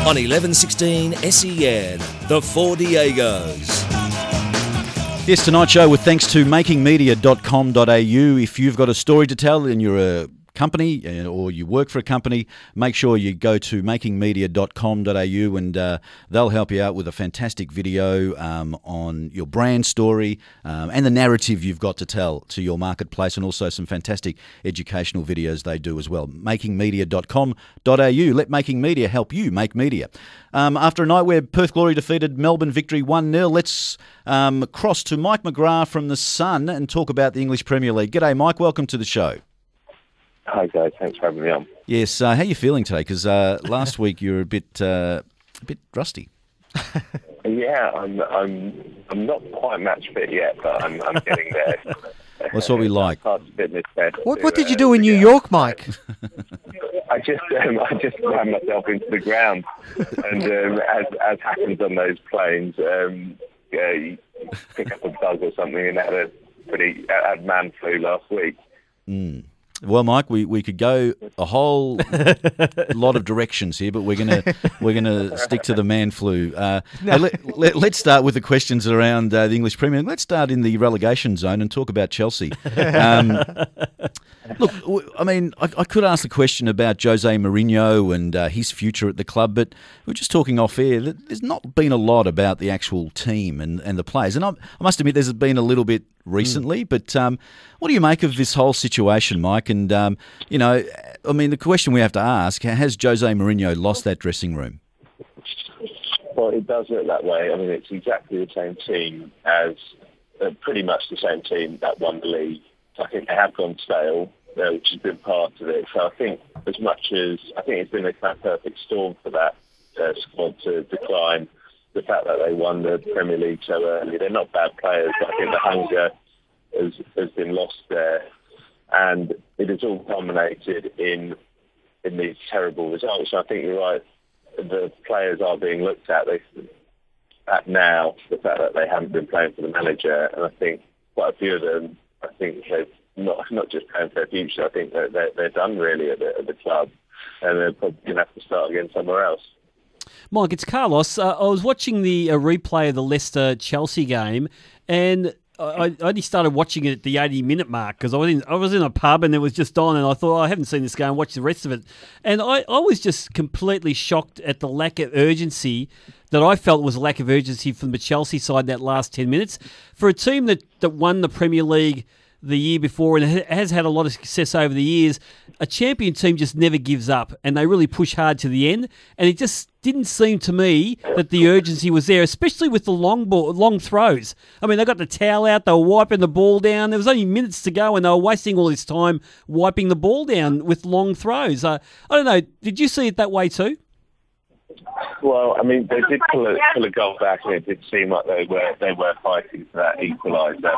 On 0.00 0.16
1116 0.16 1.12
SEN, 1.30 1.98
the 2.28 2.40
Four 2.42 2.76
Diegos. 2.76 3.86
Yes, 5.28 5.44
tonight's 5.44 5.70
show 5.70 5.88
with 5.88 6.00
thanks 6.00 6.26
to 6.32 6.44
makingmedia.com.au. 6.44 8.38
If 8.42 8.58
you've 8.58 8.76
got 8.76 8.88
a 8.88 8.94
story 8.94 9.26
to 9.28 9.36
tell 9.36 9.66
and 9.66 9.80
you're 9.80 9.98
a 9.98 10.28
company 10.60 11.02
uh, 11.06 11.24
or 11.24 11.50
you 11.50 11.64
work 11.64 11.88
for 11.88 11.98
a 11.98 12.02
company, 12.02 12.46
make 12.74 12.94
sure 12.94 13.16
you 13.16 13.32
go 13.32 13.56
to 13.56 13.82
makingmedia.com.au 13.82 15.56
and 15.56 15.74
uh, 15.74 15.98
they'll 16.28 16.50
help 16.50 16.70
you 16.70 16.82
out 16.82 16.94
with 16.94 17.08
a 17.08 17.12
fantastic 17.12 17.72
video 17.72 18.36
um, 18.36 18.76
on 18.84 19.30
your 19.32 19.46
brand 19.46 19.86
story 19.86 20.38
um, 20.66 20.90
and 20.90 21.06
the 21.06 21.10
narrative 21.10 21.64
you've 21.64 21.78
got 21.78 21.96
to 21.96 22.04
tell 22.04 22.40
to 22.40 22.60
your 22.60 22.76
marketplace 22.76 23.38
and 23.38 23.46
also 23.46 23.70
some 23.70 23.86
fantastic 23.86 24.36
educational 24.62 25.24
videos 25.24 25.62
they 25.62 25.78
do 25.78 25.98
as 25.98 26.10
well. 26.10 26.26
Makingmedia.com.au. 26.26 28.34
Let 28.34 28.50
Making 28.50 28.82
Media 28.82 29.08
help 29.08 29.32
you 29.32 29.50
make 29.50 29.74
media. 29.74 30.10
Um, 30.52 30.76
after 30.76 31.02
a 31.02 31.06
night 31.06 31.22
where 31.22 31.40
Perth 31.40 31.72
Glory 31.72 31.94
defeated 31.94 32.38
Melbourne 32.38 32.70
victory 32.70 33.00
1 33.00 33.32
0, 33.32 33.48
let's 33.48 33.96
um, 34.26 34.66
cross 34.72 35.02
to 35.04 35.16
Mike 35.16 35.42
McGrath 35.42 35.88
from 35.88 36.08
The 36.08 36.16
Sun 36.16 36.68
and 36.68 36.86
talk 36.86 37.08
about 37.08 37.32
the 37.32 37.40
English 37.40 37.64
Premier 37.64 37.94
League. 37.94 38.12
G'day, 38.12 38.36
Mike. 38.36 38.60
Welcome 38.60 38.86
to 38.88 38.98
the 38.98 39.06
show. 39.06 39.38
Hi 40.46 40.66
guys, 40.66 40.92
thanks 40.98 41.18
for 41.18 41.26
having 41.26 41.42
me 41.42 41.50
on. 41.50 41.66
Yes, 41.86 42.20
uh, 42.20 42.34
how 42.34 42.42
are 42.42 42.44
you 42.44 42.54
feeling 42.54 42.84
today? 42.84 43.00
Because 43.00 43.26
uh, 43.26 43.58
last 43.64 43.98
week 43.98 44.20
you 44.20 44.32
were 44.32 44.40
a 44.40 44.46
bit, 44.46 44.80
uh, 44.80 45.22
a 45.60 45.64
bit 45.64 45.78
rusty. 45.94 46.28
yeah, 47.44 47.90
I'm, 47.94 48.20
I'm, 48.22 48.84
I'm 49.10 49.26
not 49.26 49.42
quite 49.52 49.80
match 49.80 50.08
fit 50.14 50.32
yet, 50.32 50.56
but 50.62 50.82
I'm, 50.82 51.02
I'm 51.02 51.14
getting 51.24 51.52
there. 51.52 51.82
That's 52.52 52.68
what 52.68 52.78
we 52.78 52.88
like. 52.88 53.20
Hard 53.22 53.42
fitness 53.54 53.82
test 53.94 54.16
What, 54.24 54.42
what 54.42 54.54
did 54.54 54.68
you 54.68 54.74
uh, 54.74 54.78
do 54.78 54.92
in 54.94 55.02
New 55.02 55.14
York, 55.14 55.50
Mike? 55.50 55.88
I 57.10 57.18
just, 57.18 57.42
um, 57.60 57.78
I 57.80 57.94
just 57.94 58.16
ran 58.20 58.52
myself 58.52 58.88
into 58.88 59.06
the 59.10 59.18
ground, 59.18 59.64
and 60.24 60.42
um, 60.44 60.80
as, 60.80 61.04
as 61.28 61.38
happens 61.40 61.80
on 61.80 61.96
those 61.96 62.18
planes, 62.30 62.76
um, 62.78 63.36
yeah, 63.72 63.92
you 63.92 64.18
pick 64.74 64.92
up 64.92 65.04
a 65.04 65.10
bug 65.20 65.42
or 65.42 65.52
something, 65.54 65.86
and 65.86 65.98
had 65.98 66.14
a 66.14 66.30
pretty 66.68 67.04
had 67.08 67.44
man 67.44 67.72
flu 67.80 67.98
last 67.98 68.30
week. 68.30 68.56
Mm. 69.08 69.44
Well, 69.82 70.04
Mike, 70.04 70.28
we, 70.28 70.44
we 70.44 70.62
could 70.62 70.76
go 70.76 71.14
a 71.38 71.44
whole 71.46 71.96
lot 72.94 73.16
of 73.16 73.24
directions 73.24 73.78
here, 73.78 73.90
but 73.90 74.02
we're 74.02 74.16
gonna 74.16 74.42
we're 74.80 74.92
gonna 74.94 75.36
stick 75.38 75.62
to 75.62 75.74
the 75.74 75.84
man 75.84 76.10
flu. 76.10 76.52
Uh, 76.54 76.80
No. 77.02 77.16
let, 77.16 77.56
let, 77.58 77.76
let's 77.76 77.98
start 77.98 78.22
with 78.24 78.34
the 78.34 78.40
questions 78.42 78.86
around 78.86 79.32
uh, 79.32 79.48
the 79.48 79.54
English 79.54 79.78
Premier. 79.78 80.02
Let's 80.02 80.22
start 80.22 80.50
in 80.50 80.60
the 80.62 80.76
relegation 80.76 81.36
zone 81.38 81.62
and 81.62 81.70
talk 81.70 81.88
about 81.88 82.10
Chelsea. 82.10 82.52
Um, 82.76 83.38
look, 84.58 84.72
I 85.18 85.24
mean, 85.24 85.52
I, 85.60 85.68
I 85.78 85.84
could 85.84 86.04
ask 86.04 86.22
the 86.22 86.28
question 86.28 86.68
about 86.68 87.02
Jose 87.02 87.36
Mourinho 87.36 88.14
and 88.14 88.34
uh, 88.34 88.48
his 88.48 88.70
future 88.70 89.08
at 89.08 89.16
the 89.16 89.24
club, 89.24 89.54
but 89.54 89.74
we're 90.06 90.14
just 90.14 90.30
talking 90.30 90.58
off 90.58 90.78
air. 90.78 91.00
There's 91.00 91.42
not 91.42 91.74
been 91.74 91.92
a 91.92 91.96
lot 91.96 92.26
about 92.26 92.58
the 92.58 92.70
actual 92.70 93.10
team 93.10 93.60
and, 93.60 93.80
and 93.80 93.98
the 93.98 94.04
players, 94.04 94.36
and 94.36 94.44
I, 94.44 94.50
I 94.50 94.82
must 94.82 95.00
admit, 95.00 95.14
there's 95.14 95.32
been 95.32 95.56
a 95.56 95.62
little 95.62 95.84
bit 95.84 96.04
recently. 96.24 96.84
But 96.84 97.14
um, 97.16 97.38
what 97.78 97.88
do 97.88 97.94
you 97.94 98.00
make 98.00 98.22
of 98.22 98.36
this 98.36 98.54
whole 98.54 98.72
situation, 98.72 99.40
Mike? 99.40 99.68
And 99.68 99.92
um, 99.92 100.18
you 100.48 100.58
know, 100.58 100.84
I 101.24 101.32
mean, 101.32 101.50
the 101.50 101.56
question 101.56 101.92
we 101.92 102.00
have 102.00 102.12
to 102.12 102.20
ask: 102.20 102.62
Has 102.62 102.96
Jose 103.00 103.26
Mourinho 103.26 103.76
lost 103.76 104.04
that 104.04 104.18
dressing 104.18 104.54
room? 104.54 104.80
Well, 106.36 106.50
it 106.50 106.66
does 106.66 106.86
look 106.88 107.06
that 107.06 107.24
way. 107.24 107.52
I 107.52 107.56
mean, 107.56 107.70
it's 107.70 107.90
exactly 107.90 108.44
the 108.44 108.50
same 108.54 108.76
team 108.86 109.32
as 109.44 109.74
uh, 110.40 110.50
pretty 110.60 110.82
much 110.82 111.02
the 111.10 111.16
same 111.16 111.42
team 111.42 111.78
that 111.82 112.00
won 112.00 112.20
the 112.20 112.26
league. 112.26 112.62
I 112.98 113.08
think 113.08 113.28
they 113.28 113.34
have 113.34 113.54
gone 113.54 113.76
stale, 113.82 114.30
uh, 114.56 114.72
which 114.72 114.88
has 114.90 115.00
been 115.00 115.18
part 115.18 115.52
of 115.60 115.68
it. 115.68 115.86
So 115.94 116.06
I 116.06 116.10
think 116.16 116.40
as 116.66 116.78
much 116.80 117.12
as 117.12 117.38
I 117.56 117.62
think 117.62 117.78
it's 117.78 117.90
been 117.90 118.06
a 118.06 118.12
kind 118.12 118.36
of 118.36 118.42
perfect 118.42 118.78
storm 118.86 119.16
for 119.22 119.30
that 119.30 119.54
uh, 120.00 120.12
squad 120.20 120.56
to 120.64 120.82
decline. 120.84 121.48
The 121.92 122.02
fact 122.02 122.26
that 122.26 122.38
they 122.46 122.54
won 122.54 122.82
the 122.82 123.02
Premier 123.14 123.36
League 123.36 123.60
so 123.66 123.84
early, 123.84 124.16
they're 124.16 124.30
not 124.30 124.52
bad 124.52 124.70
players, 124.80 125.12
but 125.18 125.34
I 125.34 125.36
think 125.36 125.50
the 125.50 125.58
hunger 125.58 126.10
has, 126.78 126.92
has 127.16 127.30
been 127.30 127.52
lost 127.52 127.82
there, 127.88 128.22
and 128.92 129.34
it 129.58 129.68
has 129.68 129.82
all 129.82 130.04
culminated 130.04 130.92
in 130.98 131.34
in 132.04 132.16
these 132.16 132.36
terrible 132.50 132.92
results. 132.92 133.32
I 133.34 133.42
think 133.42 133.64
you're 133.64 133.80
right. 133.80 134.02
The 134.56 134.92
players 135.04 135.40
are 135.40 135.56
being 135.56 135.82
looked 135.82 136.08
at. 136.08 136.26
They 136.26 136.40
at 137.52 137.66
now 137.66 138.14
the 138.30 138.36
fact 138.36 138.60
that 138.60 138.74
they 138.74 138.86
haven't 138.88 139.12
been 139.12 139.26
playing 139.26 139.54
for 139.54 139.62
the 139.62 139.68
manager, 139.68 140.26
and 140.26 140.44
I 140.44 140.50
think 140.60 140.82
quite 141.14 141.34
a 141.34 141.38
few 141.38 141.56
of 141.56 141.62
them. 141.62 141.96
I 142.22 142.28
think 142.38 142.64
they've 142.70 142.86
not 143.24 143.50
not 143.50 143.70
just 143.70 143.88
playing 143.88 144.10
for 144.10 144.16
their 144.16 144.26
future. 144.26 144.66
I 144.66 144.70
think 144.70 144.92
that 144.92 145.12
they're, 145.12 145.30
they're 145.36 145.50
done 145.50 145.78
really 145.78 146.10
at 146.10 146.18
the, 146.18 146.32
at 146.38 146.46
the 146.46 146.54
club, 146.54 146.90
and 147.42 147.58
they're 147.58 147.72
probably 147.72 147.98
going 148.04 148.16
to 148.16 148.24
have 148.24 148.34
to 148.34 148.40
start 148.40 148.70
again 148.70 148.90
somewhere 148.94 149.24
else. 149.24 149.42
Mike, 150.30 150.52
it's 150.52 150.64
Carlos. 150.64 151.18
Uh, 151.18 151.36
I 151.38 151.46
was 151.46 151.62
watching 151.62 152.02
the 152.02 152.30
uh, 152.30 152.34
replay 152.34 152.88
of 152.88 152.94
the 152.94 153.02
Leicester 153.02 153.54
Chelsea 153.54 154.04
game, 154.04 154.48
and 154.88 155.34
I, 155.60 155.86
I 155.86 155.96
only 156.00 156.22
started 156.22 156.50
watching 156.50 156.84
it 156.84 156.92
at 156.92 157.02
the 157.02 157.18
80 157.18 157.42
minute 157.42 157.68
mark 157.68 157.98
because 157.98 158.14
I 158.14 158.16
was 158.16 158.30
in 158.30 158.42
I 158.48 158.54
was 158.54 158.72
in 158.72 158.82
a 158.82 158.90
pub 158.90 159.24
and 159.24 159.34
it 159.34 159.38
was 159.38 159.52
just 159.52 159.78
on, 159.78 159.96
and 159.96 160.06
I 160.06 160.14
thought 160.14 160.38
oh, 160.38 160.40
I 160.40 160.48
haven't 160.48 160.64
seen 160.66 160.82
this 160.82 160.94
game. 160.94 161.16
Watch 161.16 161.34
the 161.34 161.42
rest 161.42 161.66
of 161.66 161.72
it, 161.72 161.82
and 162.24 162.40
I, 162.40 162.64
I 162.68 162.78
was 162.78 163.00
just 163.00 163.34
completely 163.34 163.92
shocked 163.92 164.40
at 164.40 164.60
the 164.60 164.68
lack 164.68 164.98
of 164.98 165.10
urgency 165.14 165.88
that 166.30 166.42
I 166.42 166.56
felt 166.56 166.82
was 166.82 166.96
a 166.96 167.00
lack 167.00 167.20
of 167.20 167.28
urgency 167.28 167.72
from 167.72 167.90
the 167.90 167.98
Chelsea 167.98 168.38
side 168.38 168.66
that 168.68 168.80
last 168.80 169.12
10 169.12 169.28
minutes 169.28 169.58
for 169.94 170.08
a 170.08 170.14
team 170.14 170.46
that 170.46 170.62
that 170.80 170.90
won 170.90 171.20
the 171.20 171.28
Premier 171.28 171.62
League 171.62 172.06
the 172.42 172.58
year 172.58 172.78
before 172.78 173.16
and 173.18 173.30
ha- 173.30 173.54
has 173.54 173.70
had 173.70 173.84
a 173.84 173.88
lot 173.90 174.06
of 174.06 174.12
success 174.12 174.54
over 174.54 174.72
the 174.72 174.82
years. 174.82 175.20
A 175.60 175.66
champion 175.66 176.14
team 176.14 176.36
just 176.36 176.56
never 176.56 176.78
gives 176.78 177.08
up 177.08 177.34
and 177.44 177.56
they 177.56 177.66
really 177.66 177.86
push 177.86 178.14
hard 178.14 178.38
to 178.38 178.48
the 178.48 178.70
end. 178.70 178.88
And 179.18 179.28
it 179.28 179.36
just 179.36 179.70
didn't 179.82 180.04
seem 180.04 180.38
to 180.40 180.52
me 180.52 180.98
that 181.16 181.30
the 181.30 181.48
urgency 181.48 181.90
was 181.90 182.06
there, 182.06 182.22
especially 182.22 182.68
with 182.68 182.84
the 182.84 182.92
long 182.92 183.26
ball, 183.26 183.52
long 183.52 183.78
throws. 183.78 184.34
I 184.62 184.66
mean, 184.66 184.78
they 184.78 184.84
got 184.84 184.98
the 184.98 185.06
towel 185.06 185.46
out, 185.46 185.64
they 185.64 185.72
were 185.72 185.78
wiping 185.78 186.20
the 186.20 186.28
ball 186.28 186.60
down. 186.60 186.90
There 186.90 186.98
was 186.98 187.08
only 187.08 187.24
minutes 187.26 187.62
to 187.62 187.70
go 187.70 187.96
and 187.96 188.04
they 188.04 188.08
were 188.08 188.16
wasting 188.16 188.56
all 188.56 188.68
this 188.68 188.84
time 188.84 189.20
wiping 189.46 189.88
the 189.88 189.96
ball 189.96 190.24
down 190.24 190.64
with 190.64 190.86
long 190.86 191.14
throws. 191.14 191.64
Uh, 191.64 191.78
I 192.08 192.16
don't 192.16 192.24
know. 192.24 192.40
Did 192.62 192.80
you 192.80 192.88
see 192.88 193.06
it 193.08 193.16
that 193.18 193.30
way 193.30 193.48
too? 193.48 193.76
Well, 195.22 195.56
I 195.58 195.62
mean, 195.62 195.86
they 195.88 196.00
did 196.08 196.20
pull 196.32 196.46
a, 196.46 196.56
pull 196.74 196.84
a 196.84 196.90
goal 196.90 197.16
back, 197.20 197.40
and 197.44 197.54
it 197.54 197.66
did 197.66 197.80
seem 197.90 198.10
like 198.10 198.26
they 198.26 198.46
were 198.48 198.74
they 198.80 198.92
were 198.92 199.14
fighting 199.22 199.66
for 199.70 199.78
that 199.78 199.98
equaliser. 199.98 200.74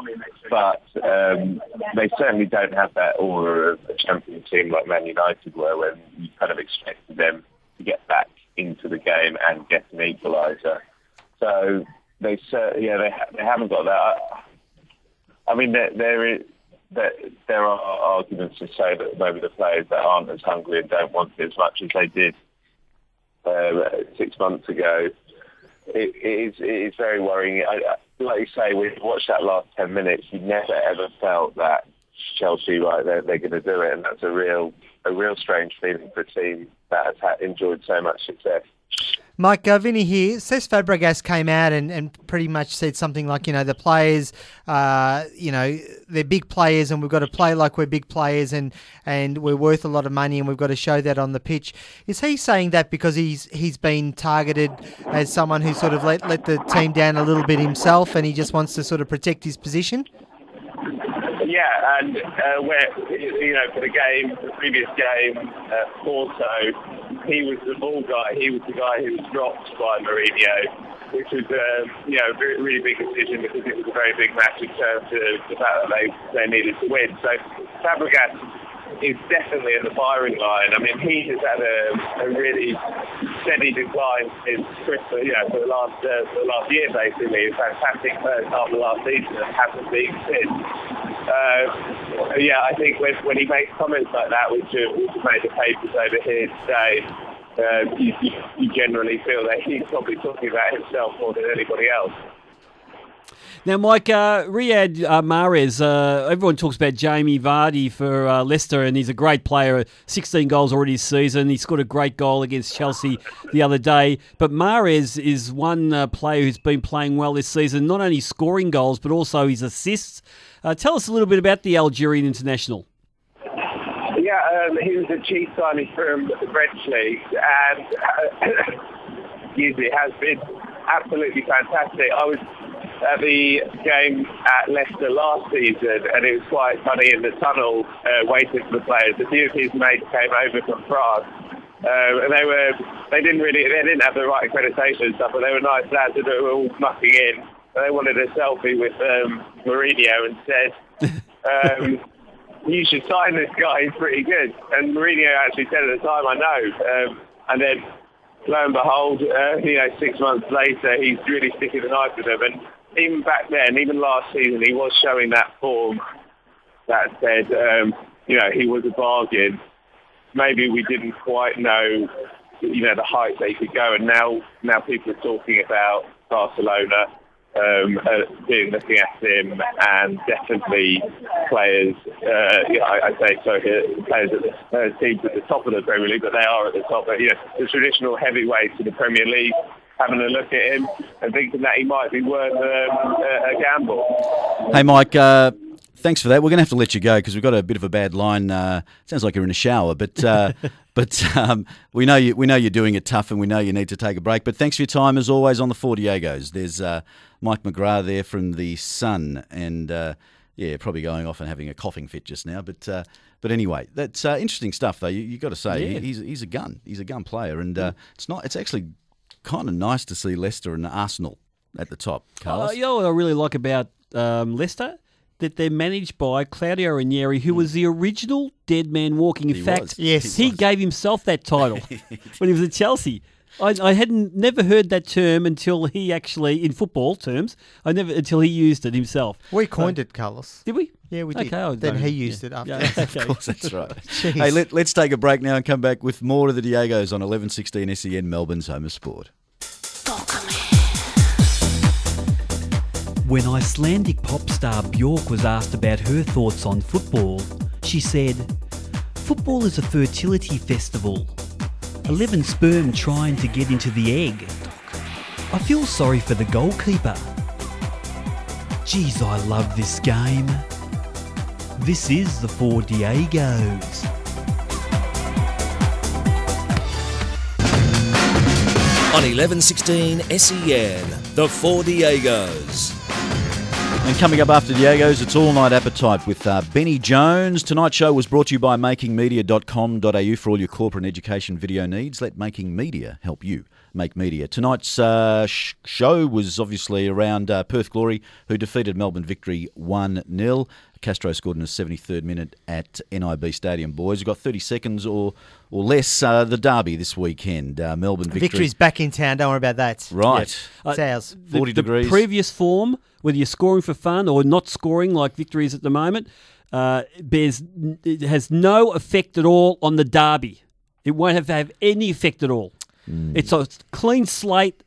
But 0.51 0.82
um, 1.03 1.62
they 1.95 2.09
certainly 2.18 2.47
don't 2.47 2.74
have 2.74 2.93
that 2.95 3.16
aura 3.18 3.74
of 3.74 3.80
a 3.88 3.95
champion 3.95 4.43
team 4.43 4.70
like 4.70 4.86
Man 4.86 5.07
United 5.07 5.55
were, 5.55 5.76
when 5.76 6.01
you 6.18 6.28
kind 6.38 6.51
of 6.51 6.59
expected 6.59 7.16
them 7.16 7.45
to 7.78 7.84
get 7.84 8.07
back 8.09 8.28
into 8.57 8.88
the 8.88 8.99
game 8.99 9.36
and 9.49 9.68
get 9.68 9.84
an 9.93 9.99
equaliser. 9.99 10.80
So 11.38 11.84
they 12.20 12.38
yeah 12.53 12.97
they 12.97 13.11
ha- 13.11 13.30
they 13.36 13.45
haven't 13.45 13.68
got 13.68 13.84
that. 13.84 13.90
I, 13.90 14.43
I 15.53 15.55
mean, 15.55 15.72
there 15.72 15.90
there 15.97 16.34
is. 16.34 16.43
There, 16.95 17.11
there 17.49 17.64
are 17.64 17.80
arguments 17.80 18.59
to 18.59 18.66
say 18.66 18.95
that 18.99 19.18
maybe 19.18 19.40
the 19.40 19.49
players 19.49 19.86
that 19.88 20.01
aren't 20.01 20.28
as 20.28 20.43
hungry 20.43 20.80
and 20.80 20.90
don't 20.90 21.11
want 21.11 21.32
it 21.38 21.45
as 21.45 21.57
much 21.57 21.80
as 21.80 21.88
they 21.95 22.07
did 22.07 22.34
uh, 23.45 24.05
six 24.16 24.38
months 24.38 24.68
ago. 24.68 25.09
It, 25.88 26.14
it 26.14 26.55
is 26.55 26.55
it 26.61 26.88
is 26.88 26.95
very 26.97 27.20
worrying. 27.20 27.64
I, 27.68 27.97
like 28.22 28.40
you 28.40 28.47
say, 28.55 28.72
we 28.72 28.97
watched 29.03 29.28
that 29.28 29.43
last 29.43 29.68
ten 29.76 29.93
minutes. 29.95 30.24
You 30.30 30.40
never 30.40 30.74
ever 30.74 31.09
felt 31.20 31.57
that 31.57 31.86
Chelsea 32.38 32.78
right 32.78 33.05
they're, 33.05 33.22
they're 33.22 33.38
going 33.38 33.51
to 33.51 33.61
do 33.61 33.80
it, 33.80 33.93
and 33.93 34.05
that's 34.05 34.22
a 34.22 34.30
real 34.30 34.72
a 35.05 35.12
real 35.12 35.34
strange 35.36 35.72
feeling 35.80 36.11
for 36.14 36.20
a 36.20 36.26
team 36.26 36.68
that 36.90 37.07
has 37.07 37.16
had, 37.20 37.40
enjoyed 37.40 37.82
so 37.86 38.01
much 38.01 38.24
success. 38.24 38.62
Mike 39.43 39.66
uh, 39.66 39.76
Vinny 39.76 40.05
here. 40.05 40.36
Cesc 40.36 40.68
Fabregas 40.68 41.20
came 41.20 41.49
out 41.49 41.72
and, 41.72 41.90
and 41.90 42.16
pretty 42.28 42.47
much 42.47 42.76
said 42.76 42.95
something 42.95 43.26
like, 43.26 43.49
you 43.49 43.53
know, 43.53 43.64
the 43.64 43.74
players, 43.74 44.32
uh, 44.68 45.24
you 45.34 45.51
know, 45.51 45.76
they're 46.09 46.22
big 46.22 46.49
players 46.49 46.93
and 46.93 47.03
we've 47.03 47.11
got 47.11 47.18
to 47.18 47.26
play 47.26 47.53
like 47.53 47.76
we're 47.76 47.86
big 47.86 48.07
players 48.07 48.53
and, 48.53 48.72
and 49.05 49.38
we're 49.38 49.57
worth 49.57 49.84
a 49.84 49.88
lot 49.88 50.07
of 50.07 50.12
money 50.12 50.38
and 50.38 50.47
we've 50.47 50.57
got 50.57 50.68
to 50.68 50.76
show 50.76 51.01
that 51.01 51.18
on 51.18 51.32
the 51.32 51.40
pitch. 51.40 51.74
Is 52.07 52.20
he 52.20 52.36
saying 52.36 52.70
that 52.70 52.88
because 52.88 53.16
he's 53.16 53.47
he's 53.47 53.76
been 53.76 54.12
targeted 54.12 54.70
as 55.07 55.32
someone 55.32 55.61
who 55.61 55.74
sort 55.74 55.93
of 55.93 56.05
let, 56.05 56.28
let 56.28 56.45
the 56.45 56.59
team 56.72 56.93
down 56.93 57.16
a 57.16 57.24
little 57.24 57.45
bit 57.45 57.59
himself 57.59 58.14
and 58.14 58.24
he 58.24 58.32
just 58.32 58.53
wants 58.53 58.74
to 58.74 58.84
sort 58.84 59.01
of 59.01 59.09
protect 59.09 59.43
his 59.43 59.57
position? 59.57 60.07
yeah, 61.53 61.99
and 62.01 62.16
uh, 62.16 62.62
where 62.62 62.88
you 63.11 63.53
know 63.53 63.66
for 63.74 63.80
the 63.80 63.88
game, 63.88 64.30
the 64.43 64.53
previous 64.57 64.88
game, 64.97 65.36
uh, 65.36 66.03
Porto, 66.03 67.12
he 67.27 67.43
was 67.43 67.59
the 67.66 67.79
ball 67.79 68.03
guy. 68.03 68.35
He 68.35 68.51
was 68.51 68.62
the 68.66 68.75
guy 68.75 69.03
who 69.03 69.16
was 69.16 69.27
dropped 69.33 69.70
by 69.79 70.03
Mourinho, 70.03 70.57
which 71.14 71.31
was 71.33 71.47
um, 71.51 71.85
you 72.07 72.18
know 72.18 72.31
a 72.31 72.37
very, 72.39 72.61
really 72.61 72.83
big 72.83 72.99
decision 72.99 73.43
because 73.43 73.62
it 73.66 73.77
was 73.77 73.87
a 73.89 73.95
very 73.95 74.14
big 74.18 74.35
match 74.35 74.59
in 74.61 74.70
terms 74.75 75.07
of 75.07 75.39
the 75.49 75.57
fact 75.57 75.77
that 75.85 75.91
they 75.91 76.07
they 76.35 76.47
needed 76.51 76.75
to 76.81 76.87
win. 76.89 77.14
So 77.23 77.31
Fabregas 77.85 78.35
is 79.01 79.16
definitely 79.32 79.74
in 79.78 79.84
the 79.88 79.95
firing 79.97 80.36
line. 80.36 80.70
I 80.74 80.78
mean, 80.82 80.99
he 81.01 81.24
has 81.32 81.40
had 81.40 81.61
a, 81.62 81.76
a 82.24 82.28
really 82.28 82.76
steady 83.43 83.72
decline 83.72 84.28
since 84.45 84.66
Christmas, 84.84 85.24
you 85.24 85.32
know, 85.32 85.49
for 85.49 85.61
the 85.61 85.70
last 85.70 85.97
uh, 86.05 86.28
for 86.34 86.45
the 86.45 86.49
last 86.51 86.68
year 86.70 86.90
basically. 86.93 87.49
A 87.49 87.57
fantastic 87.57 88.12
first 88.20 88.49
half 88.53 88.68
of 88.68 88.78
last 88.78 89.01
season 89.07 89.32
and 89.32 89.53
hasn't 89.55 89.88
been 89.88 90.12
since. 90.28 90.53
Uh, 91.22 92.34
yeah, 92.36 92.61
I 92.66 92.74
think 92.74 92.99
when, 92.99 93.14
when 93.24 93.38
he 93.38 93.47
makes 93.47 93.70
comments 93.78 94.11
like 94.12 94.30
that, 94.30 94.51
which, 94.51 94.66
uh, 94.74 94.90
which 94.99 95.11
have 95.14 95.22
made 95.22 95.43
the 95.47 95.55
papers 95.55 95.95
over 95.95 96.18
here 96.18 96.51
today, 96.66 96.95
uh, 97.59 97.95
you, 97.97 98.12
you 98.59 98.68
generally 98.74 99.22
feel 99.24 99.47
that 99.47 99.62
he's 99.62 99.82
probably 99.88 100.16
talking 100.16 100.51
about 100.51 100.72
himself 100.72 101.14
more 101.20 101.32
than 101.32 101.45
anybody 101.55 101.86
else. 101.88 102.12
Now, 103.65 103.77
Mike, 103.77 104.09
uh, 104.09 104.43
Riyad 104.47 105.05
uh, 105.05 105.23
Mahrez, 105.23 105.81
uh, 105.81 106.27
everyone 106.27 106.57
talks 106.57 106.75
about 106.75 106.95
Jamie 106.95 107.39
Vardy 107.39 107.93
for 107.93 108.27
uh, 108.27 108.43
Leicester, 108.43 108.83
and 108.83 108.97
he's 108.97 109.09
a 109.09 109.15
great 109.15 109.45
player. 109.45 109.85
16 110.07 110.49
goals 110.49 110.73
already 110.73 110.95
this 110.95 111.05
season. 111.05 111.49
He 111.49 111.57
scored 111.57 111.79
a 111.79 111.85
great 111.85 112.17
goal 112.17 112.43
against 112.43 112.75
Chelsea 112.75 113.21
the 113.53 113.63
other 113.63 113.79
day. 113.79 114.19
But 114.39 114.51
Mahrez 114.51 115.17
is 115.17 115.53
one 115.53 115.93
uh, 115.93 116.09
player 116.09 116.43
who's 116.43 116.59
been 116.59 116.81
playing 116.81 117.19
well 117.19 117.35
this 117.35 117.47
season, 117.47 117.87
not 117.87 118.01
only 118.01 118.19
scoring 118.19 118.73
goals, 118.73 118.99
but 118.99 119.13
also 119.13 119.47
his 119.47 119.63
assists. 119.63 120.23
Uh, 120.65 120.75
tell 120.75 120.97
us 120.97 121.07
a 121.07 121.13
little 121.13 121.27
bit 121.27 121.39
about 121.39 121.63
the 121.63 121.77
Algerian 121.77 122.27
international. 122.27 122.89
Yeah, 123.45 124.41
um, 124.67 124.77
he 124.83 124.97
was 124.97 125.07
a 125.09 125.23
chief 125.25 125.49
signing 125.57 125.89
from 125.95 126.27
the 126.27 126.49
French 126.51 126.81
league, 126.89 127.21
and 127.31 127.87
excuse 129.47 129.77
me, 129.77 129.89
has 129.97 130.11
been 130.21 130.41
absolutely 130.91 131.43
fantastic. 131.43 132.07
I 132.19 132.25
was 132.25 132.39
at 133.03 133.20
the 133.20 133.62
game 133.84 134.26
at 134.46 134.70
Leicester 134.70 135.11
last 135.11 135.50
season, 135.50 136.07
and 136.14 136.24
it 136.24 136.40
was 136.40 136.48
quite 136.48 136.82
funny 136.84 137.12
in 137.12 137.22
the 137.22 137.32
tunnel 137.42 137.84
uh, 137.84 138.24
waiting 138.24 138.62
for 138.70 138.78
the 138.78 138.84
players. 138.84 139.14
A 139.18 139.28
few 139.28 139.46
of 139.46 139.53
his 139.53 139.72
mates 139.74 140.07
came 140.11 140.30
over 140.30 140.62
from 140.62 140.84
France, 140.86 141.26
um, 141.82 142.14
and 142.22 142.30
they 142.30 142.44
were 142.44 142.72
they 143.11 143.20
didn't 143.20 143.40
really 143.40 143.64
they 143.64 143.82
didn't 143.82 144.03
have 144.03 144.14
the 144.14 144.26
right 144.26 144.48
accreditation 144.48 145.12
and 145.12 145.14
stuff, 145.16 145.30
but 145.32 145.42
they 145.42 145.53
were 145.53 145.61
nice 145.61 145.90
lads 145.90 146.14
that 146.14 146.24
were 146.24 146.50
all 146.50 146.70
mucking 146.78 147.14
in. 147.14 147.42
And 147.74 147.84
they 147.86 147.90
wanted 147.90 148.18
a 148.18 148.26
selfie 148.36 148.78
with 148.78 148.94
um, 149.00 149.44
Mourinho 149.66 150.26
and 150.26 150.36
said. 150.46 151.22
Um, 151.42 151.98
you 152.66 152.84
should 152.84 153.03
sign 153.11 153.34
this 153.34 153.50
guy, 153.61 153.82
he's 153.82 153.98
pretty 153.98 154.22
good. 154.22 154.55
And 154.72 154.96
Mourinho 154.96 155.28
actually 155.46 155.66
said 155.66 155.82
at 155.82 156.00
the 156.00 156.07
time, 156.07 156.26
I 156.26 156.34
know. 156.34 157.11
Um, 157.11 157.20
and 157.48 157.61
then, 157.61 157.84
lo 158.46 158.64
and 158.64 158.72
behold, 158.72 159.22
uh, 159.22 159.57
you 159.57 159.74
know, 159.74 159.88
six 159.98 160.20
months 160.20 160.46
later, 160.50 161.03
he's 161.03 161.18
really 161.28 161.53
sticking 161.57 161.82
the 161.82 161.88
knife 161.88 162.12
with 162.16 162.26
them. 162.26 162.42
And 162.42 162.61
even 162.99 163.22
back 163.22 163.51
then, 163.51 163.78
even 163.78 164.01
last 164.01 164.32
season, 164.32 164.62
he 164.64 164.72
was 164.72 164.93
showing 165.03 165.30
that 165.30 165.53
form 165.61 166.01
that 166.88 167.09
said, 167.20 167.53
um, 167.53 167.95
you 168.26 168.38
know, 168.38 168.51
he 168.53 168.66
was 168.66 168.84
a 168.84 168.90
bargain. 168.90 169.61
Maybe 170.34 170.68
we 170.68 170.82
didn't 170.84 171.12
quite 171.24 171.59
know, 171.59 172.09
you 172.61 172.82
know, 172.82 172.95
the 172.95 173.05
heights 173.05 173.38
that 173.40 173.49
he 173.49 173.55
could 173.55 173.74
go. 173.74 173.95
And 173.95 174.07
now, 174.07 174.40
now 174.62 174.80
people 174.80 175.12
are 175.12 175.22
talking 175.22 175.62
about 175.64 176.05
Barcelona 176.30 177.07
um, 177.55 177.99
uh, 177.99 178.24
being 178.49 178.70
looking 178.70 178.97
at 178.97 179.22
him, 179.22 179.61
and 179.78 180.18
definitely 180.26 181.03
players. 181.51 181.95
Uh, 182.24 182.64
I, 182.82 183.12
I 183.12 183.18
say 183.20 183.36
so 183.45 183.61
here, 183.61 183.84
players 184.07 184.30
at 184.32 184.43
the 184.43 184.78
uh, 184.78 184.99
teams 184.99 185.20
at 185.24 185.34
the 185.34 185.43
top 185.49 185.66
of 185.66 185.74
the 185.74 185.82
Premier 185.82 186.09
League, 186.09 186.22
but 186.22 186.32
they 186.32 186.45
are 186.45 186.68
at 186.68 186.72
the 186.72 186.82
top. 186.88 187.07
But 187.07 187.20
you 187.20 187.28
know, 187.28 187.36
the 187.59 187.66
traditional 187.66 188.16
heavyweights 188.16 188.78
of 188.78 188.86
the 188.86 188.93
Premier 188.93 189.26
League 189.26 189.53
having 190.09 190.20
a 190.20 190.28
look 190.28 190.53
at 190.53 190.72
him 190.74 190.88
and 191.22 191.32
thinking 191.32 191.61
that 191.62 191.74
he 191.76 191.84
might 191.84 192.11
be 192.11 192.20
worth 192.22 192.53
um, 192.53 192.61
a, 192.61 193.57
a 193.57 193.61
gamble. 193.61 194.70
Hey, 194.72 194.82
Mike. 194.82 195.14
Uh, 195.16 195.53
thanks 195.96 196.20
for 196.22 196.28
that. 196.28 196.42
We're 196.42 196.50
going 196.50 196.59
to 196.59 196.62
have 196.62 196.68
to 196.70 196.76
let 196.76 196.94
you 196.94 197.00
go 197.00 197.18
because 197.18 197.34
we've 197.34 197.42
got 197.42 197.55
a 197.55 197.62
bit 197.62 197.76
of 197.76 197.84
a 197.84 197.88
bad 197.88 198.14
line. 198.14 198.50
Uh, 198.50 198.82
sounds 199.07 199.24
like 199.24 199.34
you're 199.34 199.44
in 199.44 199.50
a 199.50 199.55
shower, 199.55 199.94
but 199.94 200.22
uh, 200.24 200.53
but 200.94 201.36
um, 201.36 201.64
we 201.92 202.05
know 202.07 202.16
you 202.16 202.34
we 202.36 202.46
know 202.46 202.57
you're 202.57 202.70
doing 202.70 202.94
it 202.94 203.05
tough, 203.05 203.30
and 203.30 203.38
we 203.40 203.46
know 203.46 203.59
you 203.59 203.72
need 203.72 203.88
to 203.88 203.96
take 203.96 204.16
a 204.16 204.20
break. 204.20 204.44
But 204.44 204.57
thanks 204.57 204.76
for 204.76 204.82
your 204.82 204.86
time 204.88 205.16
as 205.18 205.30
always 205.30 205.61
on 205.61 205.68
the 205.68 205.74
Four 205.74 205.96
Diegos. 205.96 206.50
There's 206.53 206.80
uh, 206.80 207.00
Mike 207.40 207.62
McGrath 207.62 208.07
there 208.07 208.24
from 208.24 208.53
the 208.53 208.76
Sun, 208.76 209.44
and 209.50 209.90
uh, 209.90 210.14
yeah, 210.57 210.76
probably 210.78 211.03
going 211.03 211.26
off 211.26 211.40
and 211.40 211.48
having 211.48 211.68
a 211.68 211.74
coughing 211.74 212.09
fit 212.09 212.24
just 212.24 212.46
now. 212.46 212.61
But 212.62 212.88
uh, 212.88 213.05
but 213.40 213.50
anyway, 213.50 213.88
that's 213.94 214.24
uh, 214.24 214.36
interesting 214.40 214.72
stuff 214.72 215.00
though. 215.00 215.07
You, 215.09 215.20
you 215.22 215.38
got 215.38 215.48
to 215.50 215.57
say 215.57 215.92
Yeah. 215.94 215.98
he's 216.00 216.18
he's 216.18 216.42
a 216.42 216.46
gun. 216.46 216.80
He's 216.84 217.00
a 217.00 217.05
gun 217.05 217.24
player, 217.24 217.61
and 217.61 217.78
uh, 217.78 217.92
it's 218.14 218.28
not. 218.28 218.44
It's 218.44 218.57
actually 218.57 218.86
kind 219.43 219.68
of 219.68 219.74
nice 219.74 220.05
to 220.07 220.14
see 220.14 220.34
Leicester 220.34 220.74
and 220.74 220.86
Arsenal 220.86 221.38
at 221.78 221.88
the 221.90 221.97
top. 221.97 222.26
Carlos. 222.40 222.70
Uh, 222.70 222.72
you 222.72 222.82
know 222.82 222.97
what 222.97 223.07
I 223.07 223.11
really 223.11 223.34
like 223.34 223.55
about 223.55 223.88
um, 224.14 224.57
Leicester? 224.57 224.97
That 225.38 225.57
they're 225.57 225.70
managed 225.70 226.18
by 226.18 226.45
Claudio 226.45 226.93
Ranieri, 226.93 227.40
who 227.40 227.55
was 227.55 227.72
the 227.72 227.84
original 227.86 228.53
dead 228.66 228.93
man 228.93 229.16
walking. 229.16 229.51
In 229.51 229.57
He 229.57 229.62
fact, 229.62 229.80
was. 229.82 229.99
Yes. 229.99 230.36
he 230.36 230.51
gave 230.53 230.78
himself 230.78 231.24
that 231.24 231.43
title 231.43 231.78
when 232.38 232.49
he 232.49 232.53
was 232.53 232.62
at 232.62 232.70
Chelsea. 232.72 233.22
I, 233.61 233.74
I 233.82 233.92
hadn't 233.92 234.34
never 234.34 234.62
heard 234.62 234.88
that 234.90 235.07
term 235.07 235.46
until 235.46 235.86
he 235.86 236.12
actually, 236.12 236.64
in 236.64 236.72
football 236.72 237.16
terms, 237.16 237.57
I 237.84 237.92
never 237.92 238.12
until 238.12 238.40
he 238.40 238.48
used 238.48 238.86
it 238.86 238.94
himself. 238.94 239.38
We 239.50 239.66
coined 239.66 239.98
it, 239.98 240.12
Carlos. 240.12 240.62
Did 240.64 240.76
we? 240.76 240.90
Yeah, 241.11 241.24
we 241.24 241.34
did. 241.34 241.48
Okay, 241.48 241.57
I 241.57 241.74
then 241.74 241.94
don't- 241.94 242.03
he 242.03 242.09
used 242.09 242.42
yeah. 242.42 242.46
it 242.46 242.53
after. 242.53 242.70
Yeah, 242.70 242.78
that. 242.78 243.11
okay. 243.11 243.20
Of 243.22 243.26
course, 243.26 243.46
that's 243.46 243.72
right. 243.72 243.92
Hey, 244.22 244.50
let, 244.50 244.72
let's 244.72 244.92
take 244.92 245.12
a 245.12 245.16
break 245.16 245.42
now 245.42 245.57
and 245.57 245.64
come 245.64 245.80
back 245.80 246.03
with 246.03 246.22
more 246.22 246.48
of 246.48 246.55
the 246.55 246.62
Diegos 246.62 247.12
on 247.12 247.20
1116 247.20 247.94
SEN 247.94 248.30
Melbourne's 248.30 248.66
Home 248.68 248.84
of 248.84 248.92
Sport. 248.92 249.30
When 253.28 253.46
Icelandic 253.46 254.20
pop 254.22 254.48
star 254.50 254.82
Bjork 254.82 255.30
was 255.30 255.44
asked 255.44 255.74
about 255.74 256.00
her 256.00 256.22
thoughts 256.22 256.66
on 256.66 256.80
football, 256.80 257.40
she 257.82 258.00
said, 258.00 258.34
Football 259.14 259.64
is 259.64 259.78
a 259.78 259.82
fertility 259.82 260.59
festival. 260.59 261.26
11 262.09 262.42
sperm 262.42 262.92
trying 262.92 263.36
to 263.36 263.46
get 263.46 263.70
into 263.70 263.90
the 263.92 264.26
egg. 264.26 264.42
I 265.53 265.59
feel 265.59 265.84
sorry 265.86 266.18
for 266.18 266.34
the 266.34 266.44
goalkeeper. 266.46 267.14
Geez, 268.84 269.22
I 269.22 269.38
love 269.46 269.76
this 269.76 270.00
game. 270.00 270.46
This 271.80 272.11
is 272.11 272.40
the 272.40 272.48
Four 272.48 272.82
Diegos. 272.82 274.05
On 279.14 279.22
1116 279.22 280.22
SEN, 280.38 281.09
the 281.34 281.48
Four 281.48 281.82
Diegos. 281.84 282.91
And 284.05 284.16
coming 284.18 284.40
up 284.40 284.48
after 284.48 284.74
Diego's, 284.74 285.22
it's 285.22 285.36
All 285.36 285.53
Night 285.53 285.72
Appetite 285.72 286.26
with 286.26 286.44
uh, 286.46 286.61
Benny 286.74 286.98
Jones. 286.98 287.62
Tonight's 287.62 287.96
show 287.96 288.12
was 288.12 288.26
brought 288.26 288.48
to 288.48 288.55
you 288.55 288.59
by 288.59 288.76
makingmedia.com.au 288.76 290.36
for 290.36 290.50
all 290.50 290.59
your 290.59 290.68
corporate 290.68 291.05
and 291.05 291.09
education 291.09 291.57
video 291.57 291.86
needs. 291.86 292.20
Let 292.20 292.36
Making 292.36 292.74
Media 292.74 293.20
help 293.22 293.44
you 293.44 293.64
make 293.94 294.16
media. 294.16 294.48
Tonight's 294.48 294.98
uh, 294.98 295.46
sh- 295.46 295.74
show 295.84 296.26
was 296.26 296.59
obviously 296.59 297.07
around 297.07 297.50
uh, 297.50 297.62
Perth 297.62 297.90
Glory, 297.90 298.20
who 298.48 298.59
defeated 298.59 298.96
Melbourne 298.96 299.24
Victory 299.24 299.68
1 299.74 300.24
0. 300.36 300.66
Castro 301.03 301.32
scored 301.32 301.57
in 301.57 301.61
the 301.61 301.66
73rd 301.66 302.22
minute 302.22 302.57
at 302.66 303.00
NIB 303.11 303.53
Stadium, 303.53 303.92
boys. 303.92 304.20
We've 304.20 304.26
got 304.26 304.38
30 304.38 304.59
seconds 304.61 305.05
or, 305.05 305.34
or 305.70 305.84
less. 305.84 306.22
Uh, 306.22 306.44
the 306.44 306.57
derby 306.57 306.96
this 306.96 307.16
weekend. 307.16 307.80
Uh, 307.80 307.96
Melbourne 307.96 308.26
Victory. 308.30 308.40
Victory's 308.40 308.74
back 308.74 309.00
in 309.00 309.11
town. 309.11 309.36
Don't 309.36 309.50
worry 309.50 309.59
about 309.59 309.76
that. 309.76 310.09
Right. 310.11 310.42
It's 310.86 310.98
ours. 310.98 311.36
40 311.50 311.72
the, 311.72 311.82
degrees. 311.82 312.09
previous 312.09 312.50
form, 312.50 312.96
whether 313.20 313.36
you're 313.36 313.46
scoring 313.46 313.82
for 313.82 313.94
fun 313.94 314.28
or 314.28 314.44
not 314.44 314.68
scoring 314.68 315.12
like 315.12 315.36
victory 315.36 315.66
is 315.66 315.74
at 315.74 315.82
the 315.82 315.90
moment, 315.90 316.28
uh, 316.72 317.03
bears 317.20 317.62
it 318.05 318.22
has 318.22 318.50
no 318.50 318.92
effect 318.92 319.36
at 319.36 319.44
all 319.44 319.78
on 319.82 319.96
the 319.96 320.05
derby. 320.05 320.62
It 321.05 321.12
won't 321.12 321.34
have 321.34 321.46
to 321.48 321.53
have 321.53 321.70
any 321.82 322.11
effect 322.11 322.42
at 322.42 322.50
all. 322.50 322.72
Hmm. 323.07 323.36
It's 323.36 323.53
a 323.53 323.66
clean 323.90 324.26
slate. 324.26 324.82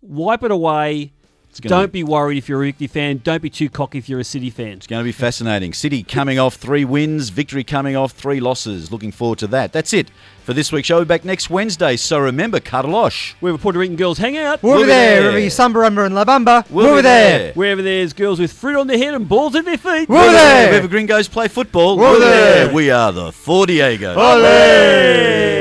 Wipe 0.00 0.42
it 0.42 0.50
away. 0.50 1.12
Gonna 1.60 1.74
Don't 1.82 1.92
be 1.92 2.02
worried 2.02 2.38
if 2.38 2.48
you're 2.48 2.62
a 2.62 2.66
Victory 2.66 2.86
fan. 2.86 3.20
Don't 3.24 3.42
be 3.42 3.50
too 3.50 3.68
cocky 3.68 3.98
if 3.98 4.08
you're 4.08 4.20
a 4.20 4.24
City 4.24 4.50
fan. 4.50 4.72
It's 4.78 4.86
going 4.86 5.00
to 5.00 5.04
be 5.04 5.12
fascinating. 5.12 5.72
City 5.72 6.02
coming 6.02 6.38
off 6.38 6.54
three 6.54 6.84
wins, 6.84 7.28
victory 7.30 7.64
coming 7.64 7.96
off 7.96 8.12
three 8.12 8.40
losses. 8.40 8.90
Looking 8.92 9.12
forward 9.12 9.38
to 9.40 9.46
that. 9.48 9.72
That's 9.72 9.92
it 9.92 10.10
for 10.44 10.52
this 10.52 10.70
week's 10.72 10.86
show. 10.88 10.98
We're 10.98 11.04
back 11.04 11.24
next 11.24 11.48
Wednesday. 11.50 11.96
So 11.96 12.18
remember, 12.18 12.60
Cuddalosh. 12.60 13.34
Wherever 13.40 13.58
Puerto 13.58 13.78
Rican 13.78 13.96
girls 13.96 14.18
hang 14.18 14.36
out. 14.36 14.62
We're 14.62 14.70
over 14.70 14.78
We'll 14.80 14.86
be 14.86 14.90
there. 14.92 15.22
there. 15.22 15.32
We'll 15.32 15.40
be 15.40 15.46
Sumbarumba 15.48 16.06
and 16.06 16.14
La 16.14 16.24
Bamba. 16.24 16.68
We'll 16.70 16.84
We're 16.84 16.88
be 16.88 16.92
over 16.92 17.02
there. 17.02 17.38
there. 17.38 17.52
Wherever 17.54 17.82
there's 17.82 18.12
girls 18.12 18.40
with 18.40 18.52
fruit 18.52 18.78
on 18.78 18.86
their 18.86 18.98
head 18.98 19.14
and 19.14 19.28
balls 19.28 19.54
at 19.54 19.64
their 19.64 19.78
feet. 19.78 20.08
We're 20.08 20.18
over 20.22 20.32
there. 20.32 20.68
Wherever 20.70 20.88
Gringos 20.88 21.28
play 21.28 21.48
football, 21.48 21.96
We're 21.98 22.18
there. 22.18 22.72
We 22.72 22.90
are 22.90 23.12
the 23.12 23.32
Four 23.32 23.66
Diegos. 23.66 24.16
Ole! 24.16 25.53